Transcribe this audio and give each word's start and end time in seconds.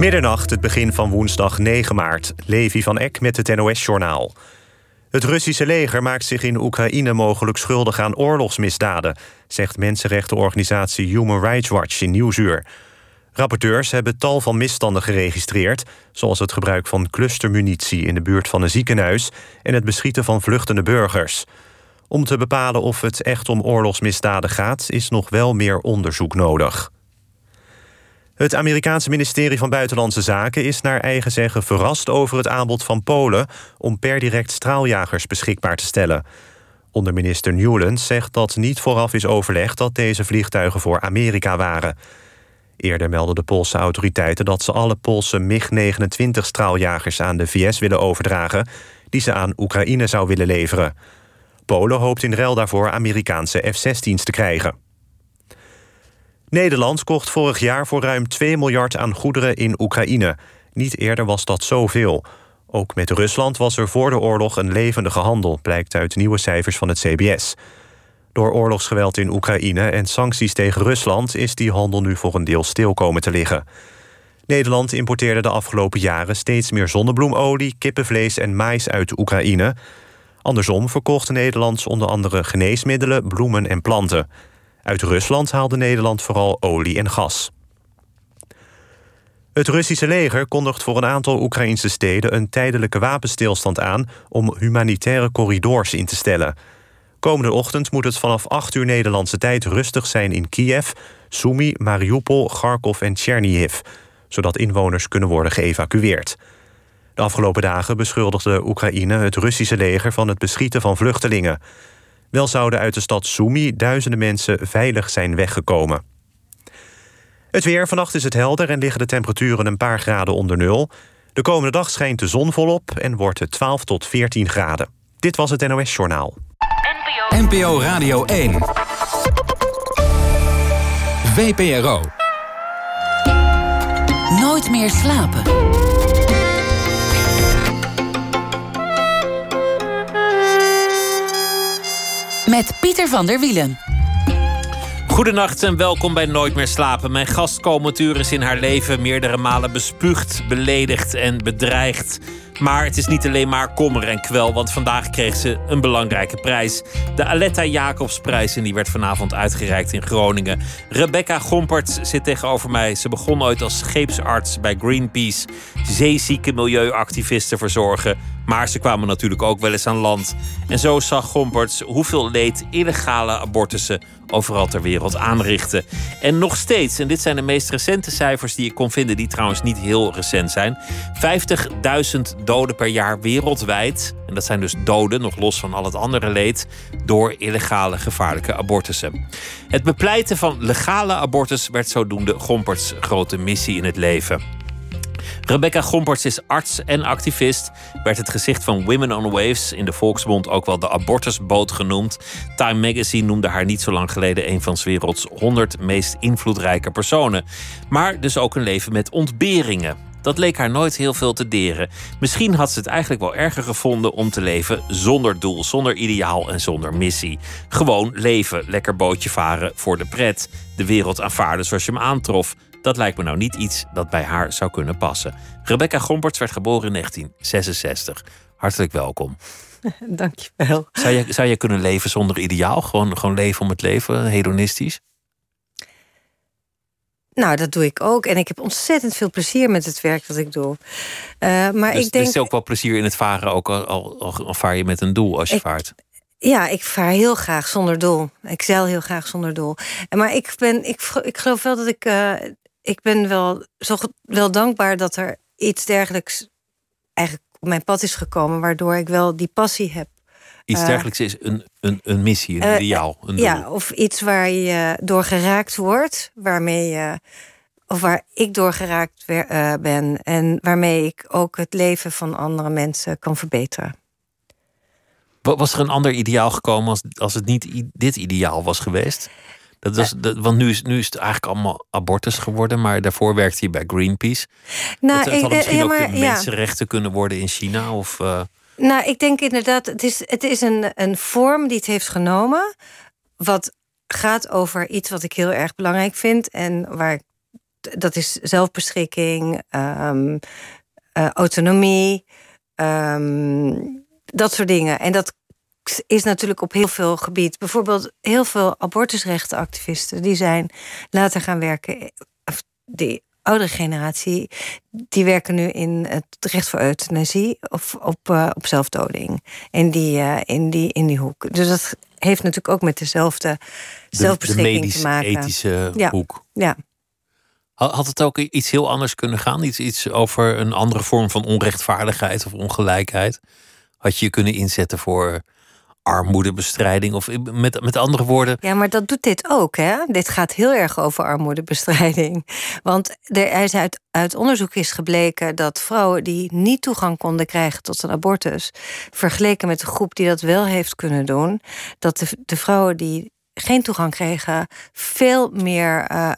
Middernacht, 0.00 0.50
het 0.50 0.60
begin 0.60 0.92
van 0.92 1.10
woensdag 1.10 1.58
9 1.58 1.94
maart. 1.94 2.32
Levi 2.46 2.82
van 2.82 2.98
Eck 2.98 3.20
met 3.20 3.36
het 3.36 3.56
NOS-journaal. 3.56 4.32
Het 5.10 5.24
Russische 5.24 5.66
leger 5.66 6.02
maakt 6.02 6.24
zich 6.24 6.42
in 6.42 6.60
Oekraïne 6.60 7.12
mogelijk 7.12 7.56
schuldig 7.56 7.98
aan 7.98 8.16
oorlogsmisdaden... 8.16 9.16
zegt 9.46 9.76
mensenrechtenorganisatie 9.76 11.06
Human 11.06 11.40
Rights 11.40 11.68
Watch 11.68 12.00
in 12.00 12.10
Nieuwsuur. 12.10 12.66
Rapporteurs 13.32 13.90
hebben 13.90 14.18
tal 14.18 14.40
van 14.40 14.56
misstanden 14.56 15.02
geregistreerd... 15.02 15.82
zoals 16.12 16.38
het 16.38 16.52
gebruik 16.52 16.86
van 16.86 17.10
clustermunitie 17.10 18.06
in 18.06 18.14
de 18.14 18.22
buurt 18.22 18.48
van 18.48 18.62
een 18.62 18.70
ziekenhuis... 18.70 19.30
en 19.62 19.74
het 19.74 19.84
beschieten 19.84 20.24
van 20.24 20.42
vluchtende 20.42 20.82
burgers. 20.82 21.44
Om 22.08 22.24
te 22.24 22.36
bepalen 22.36 22.82
of 22.82 23.00
het 23.00 23.22
echt 23.22 23.48
om 23.48 23.60
oorlogsmisdaden 23.60 24.50
gaat... 24.50 24.86
is 24.88 25.08
nog 25.08 25.30
wel 25.30 25.54
meer 25.54 25.78
onderzoek 25.78 26.34
nodig. 26.34 26.90
Het 28.40 28.54
Amerikaanse 28.54 29.10
ministerie 29.10 29.58
van 29.58 29.70
Buitenlandse 29.70 30.22
Zaken 30.22 30.64
is 30.64 30.80
naar 30.80 31.00
eigen 31.00 31.32
zeggen 31.32 31.62
verrast 31.62 32.08
over 32.08 32.36
het 32.36 32.48
aanbod 32.48 32.84
van 32.84 33.02
Polen 33.02 33.46
om 33.78 33.98
per 33.98 34.20
direct 34.20 34.50
straaljagers 34.50 35.26
beschikbaar 35.26 35.76
te 35.76 35.84
stellen. 35.84 36.24
Onderminister 36.90 37.52
Newland 37.52 38.00
zegt 38.00 38.32
dat 38.32 38.56
niet 38.56 38.80
vooraf 38.80 39.14
is 39.14 39.26
overlegd 39.26 39.78
dat 39.78 39.94
deze 39.94 40.24
vliegtuigen 40.24 40.80
voor 40.80 41.00
Amerika 41.00 41.56
waren. 41.56 41.96
Eerder 42.76 43.08
meldden 43.08 43.34
de 43.34 43.42
Poolse 43.42 43.78
autoriteiten 43.78 44.44
dat 44.44 44.62
ze 44.62 44.72
alle 44.72 44.96
Poolse 44.96 45.38
MiG-29 45.38 46.30
straaljagers 46.30 47.20
aan 47.20 47.36
de 47.36 47.46
VS 47.46 47.78
willen 47.78 48.00
overdragen, 48.00 48.68
die 49.08 49.20
ze 49.20 49.32
aan 49.32 49.52
Oekraïne 49.56 50.06
zou 50.06 50.26
willen 50.26 50.46
leveren. 50.46 50.94
Polen 51.66 51.98
hoopt 51.98 52.22
in 52.22 52.34
ruil 52.34 52.54
daarvoor 52.54 52.90
Amerikaanse 52.90 53.72
F-16's 53.72 54.24
te 54.24 54.32
krijgen. 54.32 54.89
Nederland 56.50 57.04
kocht 57.04 57.30
vorig 57.30 57.58
jaar 57.58 57.86
voor 57.86 58.02
ruim 58.02 58.28
2 58.28 58.56
miljard 58.56 58.96
aan 58.96 59.14
goederen 59.14 59.54
in 59.54 59.80
Oekraïne. 59.80 60.36
Niet 60.72 60.98
eerder 60.98 61.24
was 61.24 61.44
dat 61.44 61.62
zoveel. 61.62 62.24
Ook 62.66 62.94
met 62.94 63.10
Rusland 63.10 63.56
was 63.56 63.76
er 63.76 63.88
voor 63.88 64.10
de 64.10 64.18
oorlog 64.18 64.56
een 64.56 64.72
levendige 64.72 65.18
handel, 65.18 65.58
blijkt 65.62 65.94
uit 65.94 66.16
nieuwe 66.16 66.38
cijfers 66.38 66.76
van 66.78 66.88
het 66.88 66.98
CBS. 66.98 67.54
Door 68.32 68.52
oorlogsgeweld 68.52 69.18
in 69.18 69.30
Oekraïne 69.30 69.88
en 69.88 70.06
sancties 70.06 70.52
tegen 70.52 70.82
Rusland 70.82 71.36
is 71.36 71.54
die 71.54 71.72
handel 71.72 72.00
nu 72.00 72.16
voor 72.16 72.34
een 72.34 72.44
deel 72.44 72.64
stil 72.64 72.94
komen 72.94 73.22
te 73.22 73.30
liggen. 73.30 73.64
Nederland 74.46 74.92
importeerde 74.92 75.42
de 75.42 75.48
afgelopen 75.48 76.00
jaren 76.00 76.36
steeds 76.36 76.70
meer 76.70 76.88
zonnebloemolie, 76.88 77.74
kippenvlees 77.78 78.38
en 78.38 78.56
mais 78.56 78.88
uit 78.88 79.18
Oekraïne. 79.18 79.74
Andersom 80.42 80.88
verkocht 80.88 81.28
Nederland 81.28 81.86
onder 81.86 82.08
andere 82.08 82.44
geneesmiddelen, 82.44 83.28
bloemen 83.28 83.66
en 83.66 83.82
planten. 83.82 84.28
Uit 84.90 85.02
Rusland 85.02 85.50
haalde 85.50 85.76
Nederland 85.76 86.22
vooral 86.22 86.56
olie 86.60 86.98
en 86.98 87.10
gas. 87.10 87.50
Het 89.52 89.68
Russische 89.68 90.06
leger 90.06 90.48
kondigt 90.48 90.82
voor 90.82 90.96
een 90.96 91.04
aantal 91.04 91.42
Oekraïnse 91.42 91.88
steden... 91.88 92.34
een 92.34 92.48
tijdelijke 92.48 92.98
wapenstilstand 92.98 93.80
aan 93.80 94.08
om 94.28 94.56
humanitaire 94.58 95.32
corridors 95.32 95.94
in 95.94 96.06
te 96.06 96.16
stellen. 96.16 96.54
Komende 97.20 97.52
ochtend 97.52 97.90
moet 97.92 98.04
het 98.04 98.18
vanaf 98.18 98.46
8 98.46 98.74
uur 98.74 98.84
Nederlandse 98.84 99.38
tijd 99.38 99.64
rustig 99.64 100.06
zijn 100.06 100.32
in 100.32 100.48
Kiev... 100.48 100.90
Sumy, 101.28 101.74
Mariupol, 101.78 102.48
Kharkov 102.48 103.00
en 103.00 103.16
Chernihiv... 103.16 103.80
zodat 104.28 104.56
inwoners 104.56 105.08
kunnen 105.08 105.28
worden 105.28 105.52
geëvacueerd. 105.52 106.36
De 107.14 107.22
afgelopen 107.22 107.62
dagen 107.62 107.96
beschuldigde 107.96 108.66
Oekraïne 108.66 109.14
het 109.14 109.36
Russische 109.36 109.76
leger... 109.76 110.12
van 110.12 110.28
het 110.28 110.38
beschieten 110.38 110.80
van 110.80 110.96
vluchtelingen... 110.96 111.60
Wel 112.30 112.46
zouden 112.46 112.78
uit 112.78 112.94
de 112.94 113.00
stad 113.00 113.26
Sumy 113.26 113.72
duizenden 113.76 114.18
mensen 114.18 114.66
veilig 114.66 115.10
zijn 115.10 115.36
weggekomen. 115.36 116.02
Het 117.50 117.64
weer. 117.64 117.88
Vannacht 117.88 118.14
is 118.14 118.24
het 118.24 118.34
helder 118.34 118.70
en 118.70 118.78
liggen 118.78 118.98
de 118.98 119.06
temperaturen 119.06 119.66
een 119.66 119.76
paar 119.76 120.00
graden 120.00 120.34
onder 120.34 120.56
nul. 120.56 120.90
De 121.32 121.42
komende 121.42 121.70
dag 121.70 121.90
schijnt 121.90 122.18
de 122.18 122.26
zon 122.26 122.52
volop 122.52 122.90
en 122.90 123.16
wordt 123.16 123.38
het 123.38 123.50
12 123.50 123.84
tot 123.84 124.06
14 124.06 124.48
graden. 124.48 124.88
Dit 125.18 125.36
was 125.36 125.50
het 125.50 125.68
NOS 125.68 125.94
Journaal. 125.96 126.34
NPO, 127.30 127.42
NPO 127.42 127.80
Radio 127.80 128.24
1. 128.24 128.58
VPRO. 131.34 132.02
Nooit 134.40 134.70
meer 134.70 134.90
slapen. 134.90 135.42
Met 142.50 142.72
Pieter 142.80 143.08
van 143.08 143.26
der 143.26 143.40
Wielen. 143.40 143.78
Goedenacht 145.06 145.62
en 145.62 145.76
welkom 145.76 146.14
bij 146.14 146.26
Nooit 146.26 146.54
meer 146.54 146.68
slapen. 146.68 147.12
Mijn 147.12 147.26
gastcomutuur 147.26 148.16
is 148.16 148.32
in 148.32 148.42
haar 148.42 148.58
leven 148.58 149.02
meerdere 149.02 149.36
malen 149.36 149.72
bespuugd, 149.72 150.42
beledigd 150.48 151.14
en 151.14 151.38
bedreigd. 151.38 152.18
Maar 152.60 152.84
het 152.84 152.96
is 152.96 153.06
niet 153.06 153.26
alleen 153.26 153.48
maar 153.48 153.74
kommer 153.74 154.08
en 154.08 154.20
kwel, 154.20 154.52
want 154.52 154.72
vandaag 154.72 155.10
kreeg 155.10 155.36
ze 155.36 155.58
een 155.68 155.80
belangrijke 155.80 156.36
prijs. 156.36 156.82
De 157.16 157.24
Aletta 157.24 157.64
Jacobsprijs 157.64 158.56
en 158.56 158.62
die 158.62 158.74
werd 158.74 158.88
vanavond 158.88 159.34
uitgereikt 159.34 159.92
in 159.92 160.02
Groningen. 160.02 160.60
Rebecca 160.88 161.38
Gomperts 161.38 161.98
zit 162.02 162.24
tegenover 162.24 162.70
mij. 162.70 162.94
Ze 162.94 163.08
begon 163.08 163.42
ooit 163.42 163.62
als 163.62 163.78
scheepsarts 163.78 164.60
bij 164.60 164.76
Greenpeace. 164.78 165.46
Zeezieke 165.82 166.52
milieuactivisten 166.52 167.58
verzorgen. 167.58 168.18
Maar 168.46 168.68
ze 168.68 168.78
kwamen 168.78 169.08
natuurlijk 169.08 169.42
ook 169.42 169.60
wel 169.60 169.72
eens 169.72 169.86
aan 169.86 169.96
land. 169.96 170.36
En 170.68 170.78
zo 170.78 171.00
zag 171.00 171.24
Gomperts 171.24 171.80
hoeveel 171.80 172.30
leed 172.30 172.64
illegale 172.70 173.38
abortussen 173.38 174.00
overal 174.30 174.66
ter 174.66 174.82
wereld 174.82 175.16
aanrichten. 175.16 175.84
En 176.20 176.38
nog 176.38 176.56
steeds, 176.56 176.98
en 176.98 177.08
dit 177.08 177.20
zijn 177.20 177.36
de 177.36 177.42
meest 177.42 177.70
recente 177.70 178.10
cijfers 178.10 178.54
die 178.54 178.66
ik 178.66 178.74
kon 178.74 178.90
vinden, 178.90 179.16
die 179.16 179.26
trouwens 179.26 179.62
niet 179.62 179.78
heel 179.78 180.14
recent 180.14 180.50
zijn: 180.50 180.78
50.000 182.36 182.44
doden 182.44 182.76
per 182.76 182.86
jaar 182.86 183.20
wereldwijd. 183.20 184.14
En 184.26 184.34
dat 184.34 184.44
zijn 184.44 184.60
dus 184.60 184.74
doden, 184.84 185.20
nog 185.20 185.36
los 185.36 185.60
van 185.60 185.74
al 185.74 185.84
het 185.84 185.94
andere 185.94 186.28
leed, 186.28 186.66
door 187.04 187.34
illegale 187.38 187.98
gevaarlijke 187.98 188.56
abortussen. 188.56 189.26
Het 189.68 189.82
bepleiten 189.82 190.36
van 190.36 190.56
legale 190.58 191.14
abortus 191.14 191.68
werd 191.68 191.88
zodoende 191.88 192.34
Gomperts 192.38 192.94
grote 193.00 193.38
missie 193.38 193.76
in 193.76 193.84
het 193.84 193.96
leven. 193.96 194.40
Rebecca 195.40 195.80
Gomperts 195.80 196.24
is 196.24 196.40
arts 196.46 196.84
en 196.84 197.02
activist. 197.02 197.70
Werd 198.02 198.16
het 198.16 198.30
gezicht 198.30 198.64
van 198.64 198.84
Women 198.84 199.12
on 199.12 199.30
Waves, 199.30 199.72
in 199.72 199.84
de 199.84 199.92
Volksmond 199.92 200.48
ook 200.48 200.66
wel 200.66 200.78
de 200.78 200.90
abortusboot 200.90 201.72
genoemd. 201.72 202.18
Time 202.56 202.88
Magazine 202.88 203.26
noemde 203.26 203.48
haar 203.48 203.64
niet 203.64 203.80
zo 203.80 203.92
lang 203.92 204.12
geleden 204.12 204.50
een 204.50 204.62
van 204.62 204.76
's 204.76 204.84
werelds 204.84 205.26
100 205.38 205.80
meest 205.80 206.16
invloedrijke 206.20 206.90
personen. 206.90 207.44
Maar 207.88 208.20
dus 208.20 208.38
ook 208.38 208.54
een 208.54 208.62
leven 208.62 208.92
met 208.92 209.10
ontberingen. 209.10 210.08
Dat 210.22 210.38
leek 210.38 210.56
haar 210.56 210.70
nooit 210.70 210.96
heel 210.96 211.14
veel 211.14 211.32
te 211.32 211.48
deren. 211.48 211.88
Misschien 212.20 212.54
had 212.54 212.70
ze 212.70 212.78
het 212.78 212.88
eigenlijk 212.88 213.20
wel 213.20 213.34
erger 213.34 213.62
gevonden 213.62 214.12
om 214.12 214.30
te 214.30 214.40
leven 214.40 214.82
zonder 214.88 215.40
doel, 215.40 215.64
zonder 215.64 215.94
ideaal 215.94 216.50
en 216.50 216.60
zonder 216.60 216.94
missie. 216.94 217.38
Gewoon 217.68 218.10
leven, 218.14 218.64
lekker 218.66 218.96
bootje 218.96 219.30
varen 219.30 219.72
voor 219.74 219.98
de 219.98 220.06
pret. 220.06 220.48
De 220.76 220.84
wereld 220.84 221.20
aanvaarden 221.20 221.66
zoals 221.66 221.84
je 221.84 221.92
hem 221.92 222.00
aantrof. 222.00 222.54
Dat 222.82 222.96
lijkt 222.96 223.16
me 223.16 223.24
nou 223.24 223.36
niet 223.36 223.54
iets 223.54 223.84
dat 223.94 224.10
bij 224.10 224.22
haar 224.22 224.52
zou 224.52 224.70
kunnen 224.70 224.96
passen. 224.96 225.34
Rebecca 225.64 225.98
Gomperts 225.98 226.38
werd 226.38 226.52
geboren 226.52 226.86
in 226.86 226.92
1966. 226.92 228.24
Hartelijk 228.56 228.92
welkom. 228.92 229.36
Dankjewel. 230.20 230.88
Zou 230.92 231.14
je, 231.14 231.32
zou 231.32 231.48
je 231.48 231.56
kunnen 231.56 231.80
leven 231.80 232.10
zonder 232.10 232.38
ideaal? 232.38 232.82
Gewoon, 232.82 233.18
gewoon 233.18 233.34
leven 233.34 233.60
om 233.60 233.68
het 233.68 233.82
leven, 233.82 234.24
hedonistisch? 234.24 235.00
Nou, 237.32 237.56
dat 237.56 237.72
doe 237.72 237.84
ik 237.84 238.02
ook. 238.02 238.26
En 238.26 238.36
ik 238.36 238.48
heb 238.48 238.60
ontzettend 238.60 239.16
veel 239.16 239.30
plezier 239.30 239.70
met 239.70 239.84
het 239.84 240.00
werk 240.00 240.26
dat 240.26 240.36
ik 240.36 240.52
doe. 240.52 240.76
Uh, 241.38 241.70
maar 241.70 241.92
dus, 241.92 242.04
ik 242.04 242.12
denk. 242.12 242.24
Er 242.24 242.30
is 242.30 242.36
ook 242.36 242.50
wel 242.50 242.62
plezier 242.62 242.96
in 242.96 243.04
het 243.04 243.16
varen, 243.16 243.52
ook 243.52 243.68
al, 243.68 243.86
al, 243.86 244.20
al 244.46 244.54
vaar 244.54 244.76
je 244.76 244.84
met 244.84 245.00
een 245.00 245.12
doel 245.12 245.38
als 245.38 245.50
je 245.50 245.60
vaart. 245.60 245.94
Ja, 246.38 246.68
ik 246.68 246.84
vaar 246.84 247.10
heel 247.10 247.34
graag 247.34 247.68
zonder 247.68 247.98
doel. 247.98 248.30
Ik 248.42 248.62
zeil 248.62 248.86
heel 248.86 249.00
graag 249.00 249.26
zonder 249.26 249.54
doel. 249.54 249.76
Maar 250.16 250.34
ik, 250.34 250.54
ben, 250.58 250.84
ik, 250.84 251.12
ik 251.22 251.38
geloof 251.38 251.62
wel 251.62 251.76
dat 251.76 251.86
ik 251.86 252.04
uh, 252.04 252.32
ik 252.90 253.02
ben 253.02 253.28
wel, 253.28 253.66
zo, 253.78 253.96
wel 254.22 254.50
dankbaar 254.50 254.96
dat 254.96 255.16
er 255.16 255.36
iets 255.56 255.84
dergelijks 255.84 256.48
eigenlijk 257.12 257.48
op 257.60 257.68
mijn 257.68 257.84
pad 257.84 258.02
is 258.02 258.14
gekomen, 258.14 258.60
waardoor 258.60 258.96
ik 258.96 259.08
wel 259.08 259.36
die 259.36 259.50
passie 259.54 259.92
heb. 259.92 260.08
Iets 260.64 260.80
eh, 260.80 260.86
dergelijks 260.86 261.20
is 261.20 261.36
een, 261.40 261.64
een, 261.80 262.00
een 262.02 262.22
missie, 262.22 262.60
een 262.62 262.68
uh, 262.68 262.74
ideaal. 262.74 263.18
Een 263.26 263.36
ja, 263.36 263.70
of 263.70 263.90
iets 263.90 264.20
waar 264.20 264.50
je 264.50 264.98
door 265.02 265.24
geraakt 265.24 265.76
wordt, 265.76 266.30
waarmee 266.34 266.88
je, 266.88 267.20
of 267.86 268.00
waar 268.00 268.22
ik 268.34 268.54
door 268.54 268.72
geraakt 268.72 269.24
uh, 269.26 269.74
ben 269.80 270.22
en 270.22 270.58
waarmee 270.60 271.04
ik 271.04 271.24
ook 271.28 271.56
het 271.56 271.74
leven 271.74 272.12
van 272.12 272.36
andere 272.36 272.70
mensen 272.70 273.18
kan 273.18 273.36
verbeteren. 273.36 273.94
Was 275.42 275.72
er 275.72 275.80
een 275.80 275.88
ander 275.88 276.12
ideaal 276.12 276.50
gekomen 276.50 276.88
als, 276.88 277.02
als 277.14 277.34
het 277.34 277.44
niet 277.44 277.84
dit 277.92 278.16
ideaal 278.16 278.62
was 278.62 278.78
geweest? 278.78 279.30
Dat 279.80 279.96
was, 279.96 280.14
dat, 280.16 280.38
want 280.38 280.56
nu 280.56 280.68
is, 280.68 280.82
nu 280.82 280.98
is 280.98 281.04
het 281.04 281.14
eigenlijk 281.14 281.46
allemaal 281.52 281.86
abortus 281.90 282.38
geworden, 282.38 282.80
maar 282.80 283.00
daarvoor 283.00 283.34
werkte 283.34 283.58
hij 283.60 283.70
bij 283.70 283.84
Greenpeace. 283.86 284.46
Nou, 285.00 285.24
dat, 285.24 285.32
het 285.32 285.42
had 285.42 285.50
misschien 285.50 285.76
ja, 285.76 285.84
maar, 285.84 286.02
ook 286.02 286.12
de 286.12 286.18
mensenrechten 286.18 286.86
kunnen 286.86 287.12
worden 287.12 287.40
in 287.40 287.48
China? 287.48 287.92
Of, 287.92 288.18
uh... 288.18 288.40
Nou, 288.76 289.04
ik 289.04 289.18
denk 289.18 289.40
inderdaad, 289.40 289.86
het 289.86 290.02
is, 290.02 290.22
het 290.24 290.42
is 290.42 290.60
een, 290.60 290.92
een 290.94 291.16
vorm 291.16 291.68
die 291.68 291.76
het 291.76 291.86
heeft 291.86 292.08
genomen, 292.08 292.74
wat 293.36 293.72
gaat 294.06 294.48
over 294.48 294.88
iets 294.88 295.10
wat 295.10 295.22
ik 295.22 295.32
heel 295.32 295.52
erg 295.52 295.74
belangrijk 295.74 296.14
vind 296.14 296.48
en 296.48 296.96
waar 296.96 297.12
ik 297.12 297.22
dat 297.80 298.16
is 298.16 298.32
zelfbeschikking, 298.32 299.62
ehm, 299.68 300.38
eh, 301.12 301.30
autonomie, 301.30 302.24
ehm, 302.74 303.74
dat 304.24 304.52
soort 304.52 304.68
dingen. 304.68 304.98
En 304.98 305.12
dat 305.12 305.34
is 306.06 306.22
natuurlijk 306.22 306.62
op 306.62 306.72
heel 306.72 306.88
veel 306.88 307.16
gebied. 307.16 307.58
Bijvoorbeeld 307.58 308.12
heel 308.20 308.44
veel 308.44 308.80
abortusrechtenactivisten 308.80 310.22
die 310.22 310.34
zijn 310.34 310.68
later 311.10 311.40
gaan 311.40 311.58
werken. 311.58 312.12
Die 312.84 313.22
oudere 313.42 313.68
generatie, 313.68 314.50
die 314.90 315.24
werken 315.24 315.54
nu 315.54 315.68
in 315.68 316.06
het 316.08 316.36
recht 316.40 316.68
voor 316.68 316.80
euthanasie 316.80 317.58
of 317.60 317.94
op, 317.94 318.28
uh, 318.30 318.50
op 318.54 318.66
zelfdoding. 318.66 319.44
In 319.70 319.90
die, 319.90 320.18
uh, 320.18 320.40
in, 320.44 320.70
die, 320.70 320.92
in 320.92 321.06
die 321.06 321.18
hoek. 321.18 321.54
Dus 321.54 321.68
dat 321.68 321.96
heeft 322.18 322.42
natuurlijk 322.42 322.68
ook 322.68 322.82
met 322.82 322.98
dezelfde 322.98 323.58
de, 324.08 324.16
zelfbeschikking 324.16 324.92
de 324.92 324.98
te 324.98 325.02
maken. 325.02 325.28
ethische 325.28 325.92
ja. 325.96 326.10
hoek. 326.10 326.44
Ja. 326.52 326.76
Had 327.74 328.06
het 328.06 328.22
ook 328.22 328.38
iets 328.38 328.70
heel 328.70 328.90
anders 328.90 329.14
kunnen 329.14 329.38
gaan? 329.38 329.62
Iets, 329.62 329.80
iets 329.80 330.10
over 330.10 330.58
een 330.58 330.72
andere 330.72 331.02
vorm 331.02 331.30
van 331.30 331.44
onrechtvaardigheid 331.44 332.46
of 332.46 332.52
ongelijkheid? 332.52 333.40
Had 333.96 334.18
je 334.18 334.24
je 334.24 334.30
kunnen 334.30 334.54
inzetten 334.54 334.98
voor 334.98 335.42
armoedebestrijding? 336.10 337.14
Of 337.14 337.28
met, 337.52 337.80
met 337.80 337.96
andere 337.96 338.24
woorden. 338.24 338.56
Ja, 338.60 338.74
maar 338.74 338.88
dat 338.88 339.08
doet 339.08 339.22
dit 339.22 339.50
ook. 339.50 339.76
Hè? 339.76 339.96
Dit 340.06 340.28
gaat 340.28 340.52
heel 340.52 340.72
erg 340.72 340.98
over 340.98 341.24
armoedebestrijding. 341.24 342.46
Want 342.82 343.16
er 343.22 343.62
is 343.62 343.74
uit, 343.74 344.00
uit 344.10 344.34
onderzoek 344.34 344.74
is 344.74 344.92
gebleken 344.92 345.56
dat 345.56 345.80
vrouwen 345.80 346.24
die 346.24 346.54
niet 346.54 346.82
toegang 346.82 347.18
konden 347.18 347.46
krijgen 347.46 347.82
tot 347.82 348.02
een 348.02 348.10
abortus, 348.10 348.70
vergeleken 349.10 349.68
met 349.68 349.80
de 349.80 349.86
groep 349.86 350.14
die 350.14 350.26
dat 350.26 350.40
wel 350.40 350.66
heeft 350.66 350.94
kunnen 350.94 351.26
doen, 351.26 351.60
dat 351.98 352.18
de, 352.18 352.26
de 352.44 352.56
vrouwen 352.56 352.96
die 352.96 353.32
geen 353.54 353.82
toegang 353.82 354.10
kregen, 354.10 354.66
veel 354.92 355.50
meer. 355.50 356.10
Uh, 356.12 356.32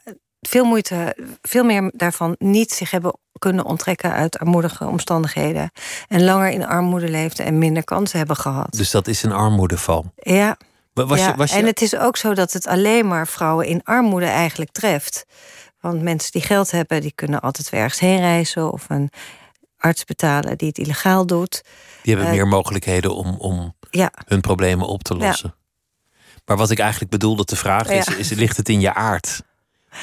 veel 0.48 0.64
moeite, 0.64 1.16
veel 1.42 1.64
meer 1.64 1.92
daarvan 1.94 2.34
niet 2.38 2.72
zich 2.72 2.90
hebben 2.90 3.12
kunnen 3.38 3.64
onttrekken 3.64 4.12
uit 4.12 4.38
armoedige 4.38 4.86
omstandigheden. 4.86 5.70
En 6.08 6.24
langer 6.24 6.50
in 6.50 6.66
armoede 6.66 7.08
leefden 7.08 7.46
en 7.46 7.58
minder 7.58 7.84
kansen 7.84 8.18
hebben 8.18 8.36
gehad. 8.36 8.72
Dus 8.72 8.90
dat 8.90 9.08
is 9.08 9.22
een 9.22 9.32
armoedeval. 9.32 10.12
Ja. 10.14 10.56
Was 10.92 11.18
ja. 11.18 11.28
Je, 11.28 11.36
was 11.36 11.50
je... 11.50 11.56
En 11.56 11.66
het 11.66 11.82
is 11.82 11.96
ook 11.96 12.16
zo 12.16 12.34
dat 12.34 12.52
het 12.52 12.66
alleen 12.66 13.06
maar 13.06 13.26
vrouwen 13.26 13.66
in 13.66 13.80
armoede 13.84 14.26
eigenlijk 14.26 14.72
treft. 14.72 15.24
Want 15.80 16.02
mensen 16.02 16.32
die 16.32 16.42
geld 16.42 16.70
hebben, 16.70 17.00
die 17.00 17.12
kunnen 17.14 17.40
altijd 17.40 17.70
weer 17.70 17.80
ergens 17.80 18.00
heen 18.00 18.18
reizen 18.18 18.72
of 18.72 18.84
een 18.88 19.10
arts 19.78 20.04
betalen 20.04 20.58
die 20.58 20.68
het 20.68 20.78
illegaal 20.78 21.26
doet. 21.26 21.62
Die 22.02 22.14
hebben 22.14 22.32
uh, 22.32 22.38
meer 22.38 22.48
mogelijkheden 22.48 23.14
om, 23.14 23.34
om 23.38 23.74
ja. 23.90 24.12
hun 24.26 24.40
problemen 24.40 24.86
op 24.86 25.02
te 25.02 25.16
lossen. 25.16 25.54
Ja. 25.56 25.60
Maar 26.44 26.56
wat 26.56 26.70
ik 26.70 26.78
eigenlijk 26.78 27.10
bedoelde 27.10 27.44
te 27.44 27.56
vragen 27.56 27.96
is, 27.96 28.06
is: 28.06 28.30
ligt 28.30 28.56
het 28.56 28.68
in 28.68 28.80
je 28.80 28.94
aard? 28.94 29.42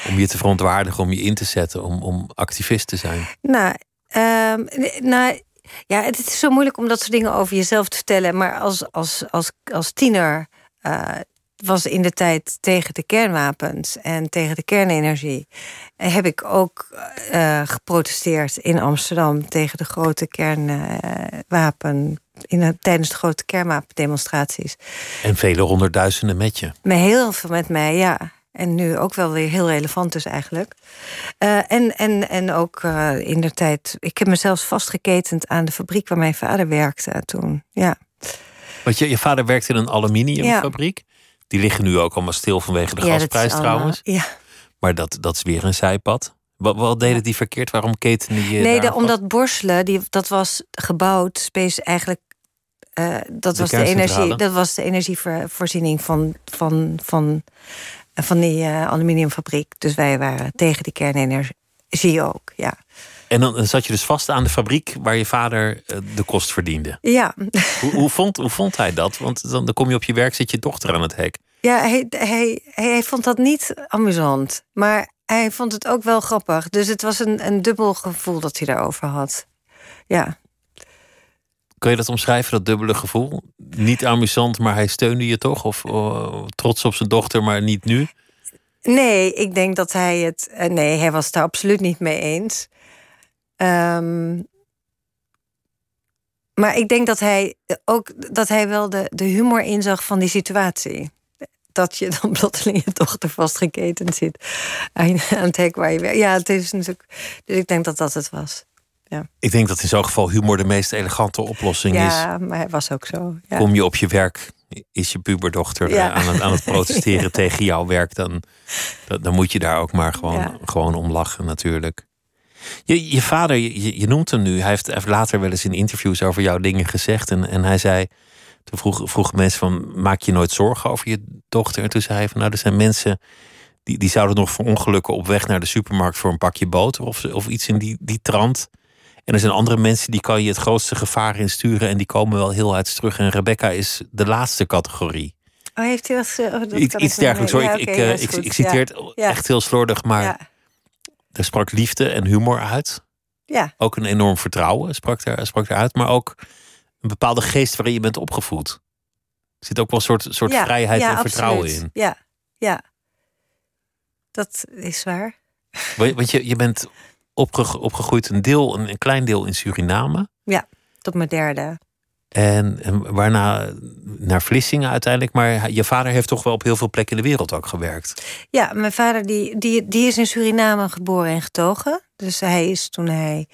Om 0.08 0.18
je 0.18 0.28
te 0.28 0.36
verontwaardigen, 0.36 1.02
om 1.02 1.12
je 1.12 1.20
in 1.20 1.34
te 1.34 1.44
zetten, 1.44 1.84
om, 1.84 2.02
om 2.02 2.30
activist 2.34 2.86
te 2.86 2.96
zijn? 2.96 3.26
Nou, 3.42 3.74
um, 4.16 4.68
nou, 5.00 5.40
ja, 5.86 6.02
het 6.02 6.18
is 6.18 6.38
zo 6.38 6.50
moeilijk 6.50 6.76
om 6.76 6.88
dat 6.88 6.98
soort 6.98 7.12
dingen 7.12 7.32
over 7.32 7.56
jezelf 7.56 7.88
te 7.88 7.96
vertellen. 7.96 8.36
Maar 8.36 8.58
als, 8.58 8.92
als, 8.92 9.24
als, 9.30 9.52
als 9.72 9.92
tiener 9.92 10.46
uh, 10.82 11.08
was 11.56 11.86
in 11.86 12.02
de 12.02 12.10
tijd 12.10 12.58
tegen 12.60 12.94
de 12.94 13.02
kernwapens 13.02 13.96
en 13.96 14.30
tegen 14.30 14.54
de 14.54 14.62
kernenergie. 14.62 15.48
En 15.96 16.12
heb 16.12 16.26
ik 16.26 16.44
ook 16.44 16.88
uh, 17.32 17.62
geprotesteerd 17.64 18.56
in 18.56 18.80
Amsterdam 18.80 19.48
tegen 19.48 19.78
de 19.78 19.84
grote 19.84 20.26
kernwapen. 20.26 22.20
In, 22.40 22.78
tijdens 22.80 23.08
de 23.08 23.14
grote 23.14 23.44
kernwapendemonstraties. 23.44 24.76
En 25.22 25.36
vele 25.36 25.62
honderdduizenden 25.62 26.36
met 26.36 26.58
je. 26.58 26.72
Heel 26.82 27.32
veel 27.32 27.50
met 27.50 27.68
mij, 27.68 27.96
ja. 27.96 28.32
En 28.52 28.74
nu 28.74 28.98
ook 28.98 29.14
wel 29.14 29.30
weer 29.30 29.48
heel 29.48 29.68
relevant 29.68 30.12
dus 30.12 30.24
eigenlijk. 30.24 30.74
Uh, 31.38 31.72
en, 31.72 31.96
en, 31.96 32.28
en 32.28 32.52
ook 32.52 32.82
uh, 32.82 33.18
in 33.18 33.40
de 33.40 33.50
tijd... 33.50 33.96
Ik 33.98 34.18
heb 34.18 34.28
mezelf 34.28 34.66
vastgeketend 34.66 35.48
aan 35.48 35.64
de 35.64 35.72
fabriek 35.72 36.08
waar 36.08 36.18
mijn 36.18 36.34
vader 36.34 36.68
werkte 36.68 37.22
toen. 37.24 37.64
Ja. 37.70 37.96
Want 38.84 38.98
je, 38.98 39.08
je 39.08 39.18
vader 39.18 39.46
werkte 39.46 39.72
in 39.72 39.78
een 39.78 39.90
aluminiumfabriek. 39.90 40.98
Ja. 40.98 41.14
Die 41.46 41.60
liggen 41.60 41.84
nu 41.84 41.98
ook 41.98 42.14
allemaal 42.14 42.32
stil 42.32 42.60
vanwege 42.60 42.94
de 42.94 43.06
ja, 43.06 43.12
gasprijs 43.12 43.52
trouwens. 43.52 44.00
Ja. 44.02 44.26
Maar 44.78 44.94
dat, 44.94 45.18
dat 45.20 45.36
is 45.36 45.42
weer 45.42 45.64
een 45.64 45.74
zijpad. 45.74 46.34
Wat, 46.56 46.76
wat 46.76 47.00
deden 47.00 47.22
die 47.22 47.36
verkeerd? 47.36 47.70
Waarom 47.70 47.98
ketende 47.98 48.48
je 48.48 48.60
Nee, 48.60 48.80
de, 48.80 48.94
omdat 48.94 49.28
Borselen, 49.28 49.84
die, 49.84 50.00
dat 50.10 50.28
was 50.28 50.62
gebouwd... 50.70 51.38
Space 51.38 51.82
eigenlijk 51.82 52.20
uh, 52.98 53.16
dat, 53.32 53.56
De 53.56 53.60
was 53.60 53.70
de 53.70 53.84
energie, 53.84 54.36
dat 54.36 54.52
was 54.52 54.74
de 54.74 54.82
energievoorziening 54.82 56.00
van, 56.00 56.34
van, 56.44 56.98
van 57.02 57.42
van 58.22 58.40
die 58.40 58.62
uh, 58.62 58.86
aluminiumfabriek. 58.86 59.74
Dus 59.78 59.94
wij 59.94 60.18
waren 60.18 60.52
tegen 60.54 60.82
die 60.82 60.92
kernenergie 60.92 62.22
ook, 62.22 62.52
ja. 62.56 62.78
En 63.28 63.40
dan 63.40 63.66
zat 63.66 63.86
je 63.86 63.92
dus 63.92 64.04
vast 64.04 64.28
aan 64.28 64.44
de 64.44 64.50
fabriek 64.50 64.94
waar 65.02 65.16
je 65.16 65.26
vader 65.26 65.82
uh, 65.86 65.98
de 66.14 66.22
kost 66.22 66.52
verdiende. 66.52 66.98
Ja. 67.00 67.34
Hoe, 67.80 67.92
hoe, 67.92 68.10
vond, 68.10 68.36
hoe 68.36 68.50
vond 68.50 68.76
hij 68.76 68.94
dat? 68.94 69.18
Want 69.18 69.50
dan, 69.50 69.64
dan 69.64 69.74
kom 69.74 69.88
je 69.88 69.94
op 69.94 70.04
je 70.04 70.12
werk, 70.12 70.34
zit 70.34 70.50
je 70.50 70.58
dochter 70.58 70.94
aan 70.94 71.02
het 71.02 71.16
hek. 71.16 71.38
Ja, 71.60 71.78
hij, 71.78 72.06
hij, 72.08 72.62
hij 72.64 73.02
vond 73.02 73.24
dat 73.24 73.38
niet 73.38 73.74
amusant. 73.86 74.64
Maar 74.72 75.10
hij 75.26 75.50
vond 75.50 75.72
het 75.72 75.88
ook 75.88 76.02
wel 76.02 76.20
grappig. 76.20 76.68
Dus 76.68 76.86
het 76.86 77.02
was 77.02 77.18
een, 77.18 77.46
een 77.46 77.62
dubbel 77.62 77.94
gevoel 77.94 78.40
dat 78.40 78.58
hij 78.58 78.66
daarover 78.66 79.08
had. 79.08 79.46
Ja. 80.06 80.38
Kun 81.80 81.90
je 81.90 81.96
dat 81.96 82.08
omschrijven, 82.08 82.50
dat 82.50 82.66
dubbele 82.66 82.94
gevoel? 82.94 83.42
Niet 83.56 84.04
amusant, 84.04 84.58
maar 84.58 84.74
hij 84.74 84.86
steunde 84.86 85.26
je 85.26 85.38
toch? 85.38 85.64
Of 85.64 85.84
oh, 85.84 86.46
trots 86.54 86.84
op 86.84 86.94
zijn 86.94 87.08
dochter, 87.08 87.42
maar 87.42 87.62
niet 87.62 87.84
nu? 87.84 88.08
Nee, 88.82 89.32
ik 89.32 89.54
denk 89.54 89.76
dat 89.76 89.92
hij 89.92 90.18
het. 90.18 90.48
Uh, 90.52 90.64
nee, 90.64 90.98
hij 90.98 91.12
was 91.12 91.30
daar 91.30 91.42
absoluut 91.42 91.80
niet 91.80 91.98
mee 91.98 92.20
eens. 92.20 92.68
Um, 93.56 94.46
maar 96.54 96.76
ik 96.76 96.88
denk 96.88 97.06
dat 97.06 97.18
hij 97.18 97.54
ook 97.84 98.34
dat 98.34 98.48
hij 98.48 98.68
wel 98.68 98.90
de, 98.90 99.06
de 99.14 99.24
humor 99.24 99.62
inzag 99.62 100.04
van 100.04 100.18
die 100.18 100.28
situatie. 100.28 101.10
Dat 101.72 101.96
je 101.96 102.10
dan 102.20 102.32
plotseling 102.38 102.84
je 102.84 102.90
dochter 102.92 103.28
vastgeketend 103.28 104.14
zit 104.14 104.44
aan 104.92 105.20
het 105.28 105.56
hek 105.56 105.76
waar 105.76 105.92
je 105.92 105.98
werkt. 105.98 106.18
Ja, 106.18 106.32
het 106.32 106.48
is 106.48 106.72
natuurlijk. 106.72 107.04
Dus 107.44 107.56
ik 107.56 107.66
denk 107.66 107.84
dat 107.84 107.96
dat 107.96 108.14
het 108.14 108.30
was. 108.30 108.64
Ja. 109.10 109.26
Ik 109.38 109.50
denk 109.50 109.68
dat 109.68 109.82
in 109.82 109.88
zo'n 109.88 110.04
geval 110.04 110.30
humor 110.30 110.56
de 110.56 110.64
meest 110.64 110.92
elegante 110.92 111.42
oplossing 111.42 111.96
ja, 111.96 112.06
is. 112.06 112.12
Ja, 112.12 112.38
maar 112.38 112.58
het 112.58 112.70
was 112.70 112.90
ook 112.90 113.06
zo. 113.06 113.36
Ja. 113.48 113.56
Kom 113.56 113.74
je 113.74 113.84
op 113.84 113.96
je 113.96 114.06
werk, 114.06 114.50
is 114.92 115.12
je 115.12 115.18
puberdochter 115.18 116.00
aan, 116.00 116.28
het, 116.28 116.40
aan 116.40 116.52
het 116.52 116.64
protesteren 116.64 117.32
tegen 117.42 117.64
jouw 117.64 117.86
werk, 117.86 118.14
dan, 118.14 118.42
dan, 119.06 119.22
dan 119.22 119.34
moet 119.34 119.52
je 119.52 119.58
daar 119.58 119.78
ook 119.78 119.92
maar 119.92 120.14
gewoon, 120.14 120.58
gewoon 120.64 120.94
om 120.94 121.10
lachen 121.10 121.44
natuurlijk. 121.44 122.06
Je, 122.84 123.10
je 123.10 123.22
vader, 123.22 123.56
je, 123.56 124.00
je 124.00 124.06
noemt 124.06 124.30
hem 124.30 124.42
nu, 124.42 124.60
hij 124.60 124.68
heeft, 124.68 124.86
hij 124.86 124.94
heeft 124.94 125.08
later 125.08 125.40
wel 125.40 125.50
eens 125.50 125.64
in 125.64 125.72
interviews 125.72 126.22
over 126.22 126.42
jouw 126.42 126.58
dingen 126.58 126.86
gezegd. 126.86 127.30
En, 127.30 127.48
en 127.48 127.64
hij 127.64 127.78
zei, 127.78 128.06
toen 128.64 128.78
vroeg, 128.78 129.10
vroegen 129.10 129.36
mensen 129.36 129.58
van, 129.58 130.00
maak 130.02 130.22
je 130.22 130.32
nooit 130.32 130.50
zorgen 130.50 130.90
over 130.90 131.08
je 131.08 131.40
dochter? 131.48 131.82
En 131.82 131.88
toen 131.88 132.02
zei 132.02 132.18
hij 132.18 132.28
van, 132.28 132.40
nou 132.40 132.52
er 132.52 132.58
zijn 132.58 132.76
mensen 132.76 133.18
die, 133.82 133.98
die 133.98 134.10
zouden 134.10 134.36
nog 134.36 134.50
verongelukken 134.50 135.14
op 135.14 135.26
weg 135.26 135.46
naar 135.46 135.60
de 135.60 135.66
supermarkt 135.66 136.18
voor 136.18 136.30
een 136.30 136.38
pakje 136.38 136.66
boter 136.66 137.04
of, 137.04 137.24
of 137.24 137.48
iets 137.48 137.68
in 137.68 137.78
die, 137.78 137.96
die 138.00 138.18
trant. 138.22 138.68
En 139.30 139.36
er 139.36 139.42
zijn 139.42 139.52
andere 139.52 139.76
mensen 139.76 140.10
die 140.10 140.20
kan 140.20 140.42
je 140.42 140.48
het 140.48 140.56
grootste 140.56 140.94
gevaar 140.94 141.36
insturen 141.36 141.88
en 141.88 141.96
die 141.96 142.06
komen 142.06 142.38
wel 142.38 142.50
heel 142.50 142.74
uit 142.74 142.94
terug. 142.94 143.18
En 143.18 143.28
Rebecca 143.28 143.70
is 143.70 144.00
de 144.10 144.26
laatste 144.26 144.66
categorie. 144.66 145.34
Oh, 145.74 145.84
heeft 145.84 146.08
hij 146.08 146.16
dat 146.16 146.26
gezegd? 146.26 146.54
Oh, 146.54 146.60
dat 146.60 146.72
Iets, 146.72 146.94
iets 146.94 147.16
dergelijks 147.16 147.52
hoor. 147.52 147.62
Ja, 147.62 147.72
ik, 147.72 147.80
ik, 147.80 147.96
eh, 147.96 148.22
ik, 148.22 148.52
citeer 148.52 148.78
het 148.80 149.12
Ja. 149.14 149.28
echt 149.28 149.46
heel 149.46 149.60
slordig, 149.60 150.02
maar 150.02 150.22
Ja. 150.22 150.38
er 151.32 151.44
sprak 151.44 151.72
liefde 151.72 152.08
en 152.08 152.26
humor 152.26 152.60
uit. 152.60 153.04
Ja. 153.44 153.74
Ook 153.76 153.96
een 153.96 154.04
enorm 154.04 154.36
vertrouwen 154.36 154.94
sprak, 154.94 155.20
er, 155.24 155.46
sprak 155.46 155.68
eruit. 155.68 155.94
Maar 155.94 156.08
ook 156.08 156.34
een 157.00 157.08
bepaalde 157.08 157.42
geest 157.42 157.76
waarin 157.76 157.94
je 157.94 158.00
bent 158.00 158.16
opgevoed. 158.16 158.80
Er 159.58 159.66
zit 159.66 159.78
ook 159.78 159.90
wel 159.90 159.98
een 159.98 160.04
soort, 160.04 160.26
soort 160.30 160.54
vrijheid 160.54 161.02
en 161.02 161.18
vertrouwen 161.18 161.74
in. 161.74 161.90
Ja, 161.92 162.16
ja. 162.58 162.82
Dat 164.30 164.64
is 164.70 165.04
waar. 165.04 165.34
Want 165.96 166.30
je, 166.30 166.46
je 166.46 166.56
bent 166.56 166.86
opge, 167.40 167.78
opgegroeid 167.78 168.28
een 168.28 168.42
deel, 168.42 168.78
een, 168.78 168.88
een 168.88 168.98
klein 168.98 169.24
deel 169.24 169.44
in 169.44 169.54
Suriname. 169.54 170.28
Ja, 170.42 170.68
tot 171.00 171.14
mijn 171.14 171.28
derde. 171.28 171.78
En, 172.28 172.82
en 172.82 173.12
waarna 173.12 173.72
naar 174.18 174.42
Vlissingen 174.42 174.90
uiteindelijk. 174.90 175.32
Maar 175.32 175.70
je 175.70 175.84
vader 175.84 176.12
heeft 176.12 176.28
toch 176.28 176.42
wel 176.42 176.52
op 176.52 176.62
heel 176.62 176.76
veel 176.76 176.90
plekken 176.90 177.16
in 177.16 177.22
de 177.22 177.28
wereld 177.28 177.52
ook 177.52 177.66
gewerkt. 177.66 178.22
Ja, 178.50 178.72
mijn 178.74 178.92
vader 178.92 179.26
die, 179.26 179.58
die, 179.58 179.88
die 179.88 180.06
is 180.06 180.18
in 180.18 180.26
Suriname 180.26 180.88
geboren 180.88 181.30
en 181.30 181.42
getogen. 181.42 182.02
Dus 182.16 182.40
hij 182.40 182.70
is 182.70 182.88
toen 182.88 183.06
hij 183.08 183.48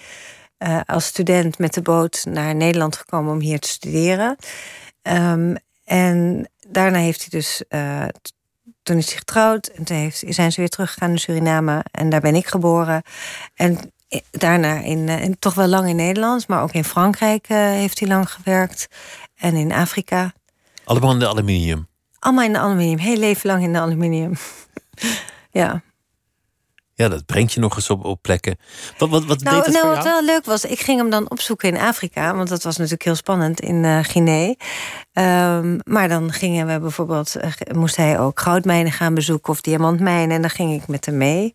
eh, 0.59 0.81
als 0.87 1.07
student 1.07 1.59
met 1.59 1.75
de 1.75 1.83
boot 1.83 2.25
naar 2.29 2.55
Nederland 2.55 2.97
gekomen 2.97 3.33
om 3.33 3.41
hier 3.41 3.61
te 3.61 3.69
studeren. 3.69 4.37
Ehm, 5.03 5.55
en 5.85 6.49
daarna 6.69 6.99
heeft 6.99 7.21
hij 7.21 7.41
dus. 7.41 7.63
eh, 7.69 8.05
toen 8.87 8.97
is 8.97 9.07
hij 9.09 9.17
getrouwd 9.17 9.67
en 9.67 9.85
toen 9.85 9.97
heeft, 9.97 10.23
zijn 10.29 10.53
ze 10.53 10.61
weer 10.61 10.69
teruggegaan 10.69 11.09
naar 11.09 11.19
Suriname. 11.19 11.85
En 11.91 12.09
daar 12.11 12.21
ben 12.21 12.35
ik 12.35 12.47
geboren. 12.47 13.03
En 13.55 13.93
daarna 14.31 14.81
in, 14.81 15.09
eh, 15.09 15.23
in- 15.23 15.39
toch 15.39 15.55
wel 15.55 15.67
lang 15.67 15.89
in 15.89 15.97
Nederland, 15.97 16.49
maar 16.49 16.63
ook 16.63 16.73
in 16.73 16.85
Frankrijk 16.85 17.49
eh, 17.49 17.57
heeft 17.57 17.99
hij 17.99 18.09
lang 18.09 18.31
gewerkt. 18.31 18.89
En 19.37 19.55
in 19.55 19.73
Afrika. 19.73 20.33
Allemaal 20.85 21.13
in 21.13 21.19
de 21.19 21.29
aluminium. 21.29 21.89
Allemaal 22.19 22.45
in 22.45 22.53
de 22.53 22.59
aluminium. 22.59 22.99
Heel 22.99 23.17
leven 23.17 23.51
lang 23.51 23.63
in 23.63 23.73
de 23.73 23.79
aluminium. 23.79 24.33
ja. 25.51 25.83
Ja, 26.97 27.09
dat 27.09 27.27
brengt 27.27 27.53
je 27.53 27.61
nog 27.61 27.77
eens 27.77 27.91
op, 27.91 28.05
op 28.05 28.23
plekken. 28.23 28.59
Wat, 28.99 29.09
wat, 29.09 29.25
wat 29.25 29.43
nou, 29.43 29.57
deed 29.57 29.65
het 29.65 29.75
nou, 29.75 29.87
voor 29.87 29.95
wat 29.95 30.05
jou? 30.05 30.17
wel 30.17 30.35
leuk 30.35 30.45
was, 30.45 30.65
ik 30.65 30.81
ging 30.81 30.99
hem 31.01 31.11
dan 31.11 31.31
opzoeken 31.31 31.69
in 31.69 31.81
Afrika, 31.81 32.35
want 32.35 32.49
dat 32.49 32.63
was 32.63 32.77
natuurlijk 32.77 33.05
heel 33.05 33.15
spannend 33.15 33.61
in 33.61 33.85
uh, 33.85 33.99
Guinea. 34.03 34.55
Um, 35.13 35.81
maar 35.85 36.09
dan 36.09 36.33
gingen 36.33 36.67
we 36.67 36.81
bijvoorbeeld, 36.81 37.37
uh, 37.37 37.51
moest 37.75 37.97
hij 37.97 38.19
ook 38.19 38.41
goudmijnen 38.41 38.93
gaan 38.93 39.15
bezoeken 39.15 39.53
of 39.53 39.61
diamantmijnen, 39.61 40.37
en 40.37 40.41
dan 40.41 40.51
ging 40.51 40.83
ik 40.83 40.89
met 40.89 41.07
hem 41.07 41.17
mee. 41.17 41.55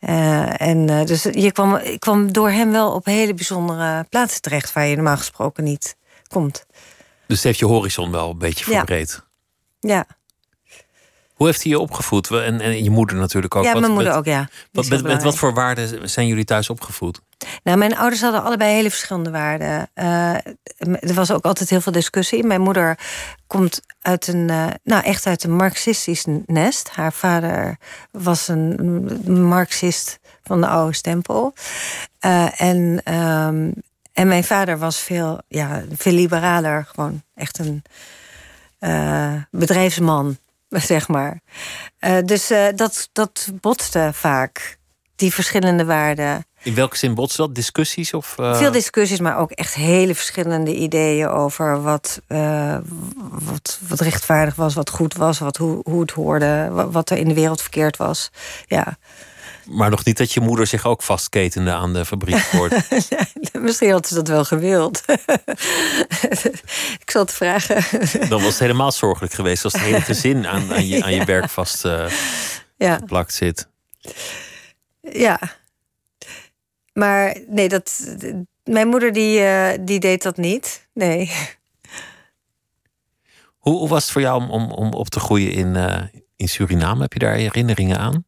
Uh, 0.00 0.60
en 0.60 0.86
dus 0.86 1.22
je 1.22 1.52
kwam, 1.52 1.76
ik 1.76 2.00
kwam 2.00 2.32
door 2.32 2.50
hem 2.50 2.72
wel 2.72 2.92
op 2.92 3.04
hele 3.04 3.34
bijzondere 3.34 4.06
plaatsen 4.08 4.42
terecht 4.42 4.72
waar 4.72 4.86
je 4.86 4.94
normaal 4.94 5.16
gesproken 5.16 5.64
niet 5.64 5.96
komt. 6.28 6.66
Dus 7.26 7.42
heeft 7.42 7.58
je 7.58 7.66
horizon 7.66 8.10
wel 8.10 8.30
een 8.30 8.38
beetje 8.38 8.64
verbreed. 8.64 9.22
Ja. 9.80 9.94
ja. 9.94 10.06
Hoe 11.36 11.46
heeft 11.46 11.62
hij 11.62 11.72
je 11.72 11.78
opgevoed? 11.78 12.30
En, 12.30 12.60
en 12.60 12.84
je 12.84 12.90
moeder 12.90 13.16
natuurlijk 13.16 13.54
ook. 13.54 13.64
Ja, 13.64 13.72
wat, 13.72 13.80
mijn 13.80 13.92
moeder 13.92 14.10
met, 14.10 14.18
ook, 14.18 14.24
ja. 14.24 14.48
Wat, 14.72 14.88
met, 14.88 15.02
met, 15.02 15.22
wat 15.22 15.36
voor 15.36 15.54
waarden 15.54 16.08
zijn 16.08 16.26
jullie 16.26 16.44
thuis 16.44 16.70
opgevoed? 16.70 17.20
Nou, 17.62 17.78
mijn 17.78 17.96
ouders 17.96 18.22
hadden 18.22 18.42
allebei 18.42 18.74
hele 18.74 18.90
verschillende 18.90 19.30
waarden. 19.30 19.90
Uh, 19.94 20.34
er 20.78 21.14
was 21.14 21.30
ook 21.30 21.44
altijd 21.44 21.70
heel 21.70 21.80
veel 21.80 21.92
discussie. 21.92 22.44
Mijn 22.44 22.60
moeder 22.60 22.98
komt 23.46 23.80
uit 24.00 24.26
een, 24.26 24.48
uh, 24.50 24.66
nou 24.82 25.02
echt 25.02 25.26
uit 25.26 25.44
een 25.44 25.56
marxistisch 25.56 26.24
nest. 26.46 26.88
Haar 26.88 27.12
vader 27.12 27.76
was 28.10 28.48
een 28.48 29.20
marxist 29.48 30.18
van 30.42 30.60
de 30.60 30.66
oude 30.66 30.94
stempel. 30.94 31.54
Uh, 32.20 32.60
en, 32.60 32.76
um, 33.14 33.74
en 34.12 34.28
mijn 34.28 34.44
vader 34.44 34.78
was 34.78 34.98
veel, 34.98 35.40
ja, 35.48 35.82
veel 35.96 36.12
liberaler. 36.12 36.86
Gewoon 36.94 37.22
echt 37.34 37.58
een 37.58 37.82
bedrijfsman 39.50 40.36
zeg 40.80 41.08
maar. 41.08 41.40
Uh, 42.00 42.18
dus 42.24 42.50
uh, 42.50 42.66
dat, 42.74 43.08
dat 43.12 43.50
botste 43.60 44.10
vaak, 44.12 44.78
die 45.16 45.34
verschillende 45.34 45.84
waarden. 45.84 46.44
In 46.62 46.74
welke 46.74 46.96
zin 46.96 47.14
botste 47.14 47.42
dat? 47.42 47.54
Discussies? 47.54 48.14
Of, 48.14 48.36
uh... 48.40 48.56
Veel 48.56 48.72
discussies, 48.72 49.20
maar 49.20 49.38
ook 49.38 49.50
echt 49.50 49.74
hele 49.74 50.14
verschillende 50.14 50.74
ideeën 50.74 51.28
over 51.28 51.82
wat, 51.82 52.20
wat, 53.30 53.80
wat 53.88 54.00
rechtvaardig 54.00 54.54
was, 54.54 54.74
wat 54.74 54.90
goed 54.90 55.14
was, 55.14 55.38
wat, 55.38 55.56
hoe, 55.56 55.80
hoe 55.84 56.00
het 56.00 56.10
hoorde, 56.10 56.68
wat 56.90 57.10
er 57.10 57.16
in 57.16 57.28
de 57.28 57.34
wereld 57.34 57.60
verkeerd 57.60 57.96
was. 57.96 58.30
Ja. 58.66 58.96
Maar 59.68 59.90
nog 59.90 60.04
niet 60.04 60.16
dat 60.16 60.32
je 60.32 60.40
moeder 60.40 60.66
zich 60.66 60.86
ook 60.86 61.02
vastketende 61.02 61.72
aan 61.72 61.92
de 61.92 62.04
fabriekpoort. 62.04 62.74
Misschien 63.52 63.90
had 63.90 64.06
ze 64.06 64.14
dat 64.14 64.28
wel 64.28 64.44
gewild. 64.44 65.02
ik 67.02 67.10
zal 67.10 67.22
het 67.22 67.32
vragen. 67.32 67.84
Dan 68.28 68.42
was 68.42 68.50
het 68.50 68.58
helemaal 68.58 68.92
zorgelijk 68.92 69.32
geweest 69.32 69.64
als 69.64 69.72
het 69.72 69.82
hele 69.82 70.00
gezin 70.12 70.46
aan, 70.46 70.72
aan, 70.72 70.86
je, 70.86 71.04
aan 71.04 71.14
je 71.14 71.24
werk 71.24 71.48
vast 71.48 71.84
uh, 71.84 72.10
ja. 72.76 72.94
geplakt 72.94 73.34
zit. 73.34 73.68
Ja. 75.00 75.40
Maar 76.92 77.36
nee, 77.48 77.68
dat, 77.68 78.16
mijn 78.64 78.88
moeder 78.88 79.12
die, 79.12 79.40
uh, 79.40 79.68
die 79.80 80.00
deed 80.00 80.22
dat 80.22 80.36
niet. 80.36 80.88
Nee. 80.94 81.32
Hoe, 83.58 83.78
hoe 83.78 83.88
was 83.88 84.02
het 84.02 84.12
voor 84.12 84.22
jou 84.22 84.42
om, 84.42 84.50
om, 84.50 84.70
om 84.70 84.92
op 84.92 85.08
te 85.08 85.20
groeien 85.20 85.52
in, 85.52 85.74
uh, 85.74 86.02
in 86.36 86.48
Suriname? 86.48 87.02
Heb 87.02 87.12
je 87.12 87.18
daar 87.18 87.34
herinneringen 87.34 87.98
aan? 87.98 88.25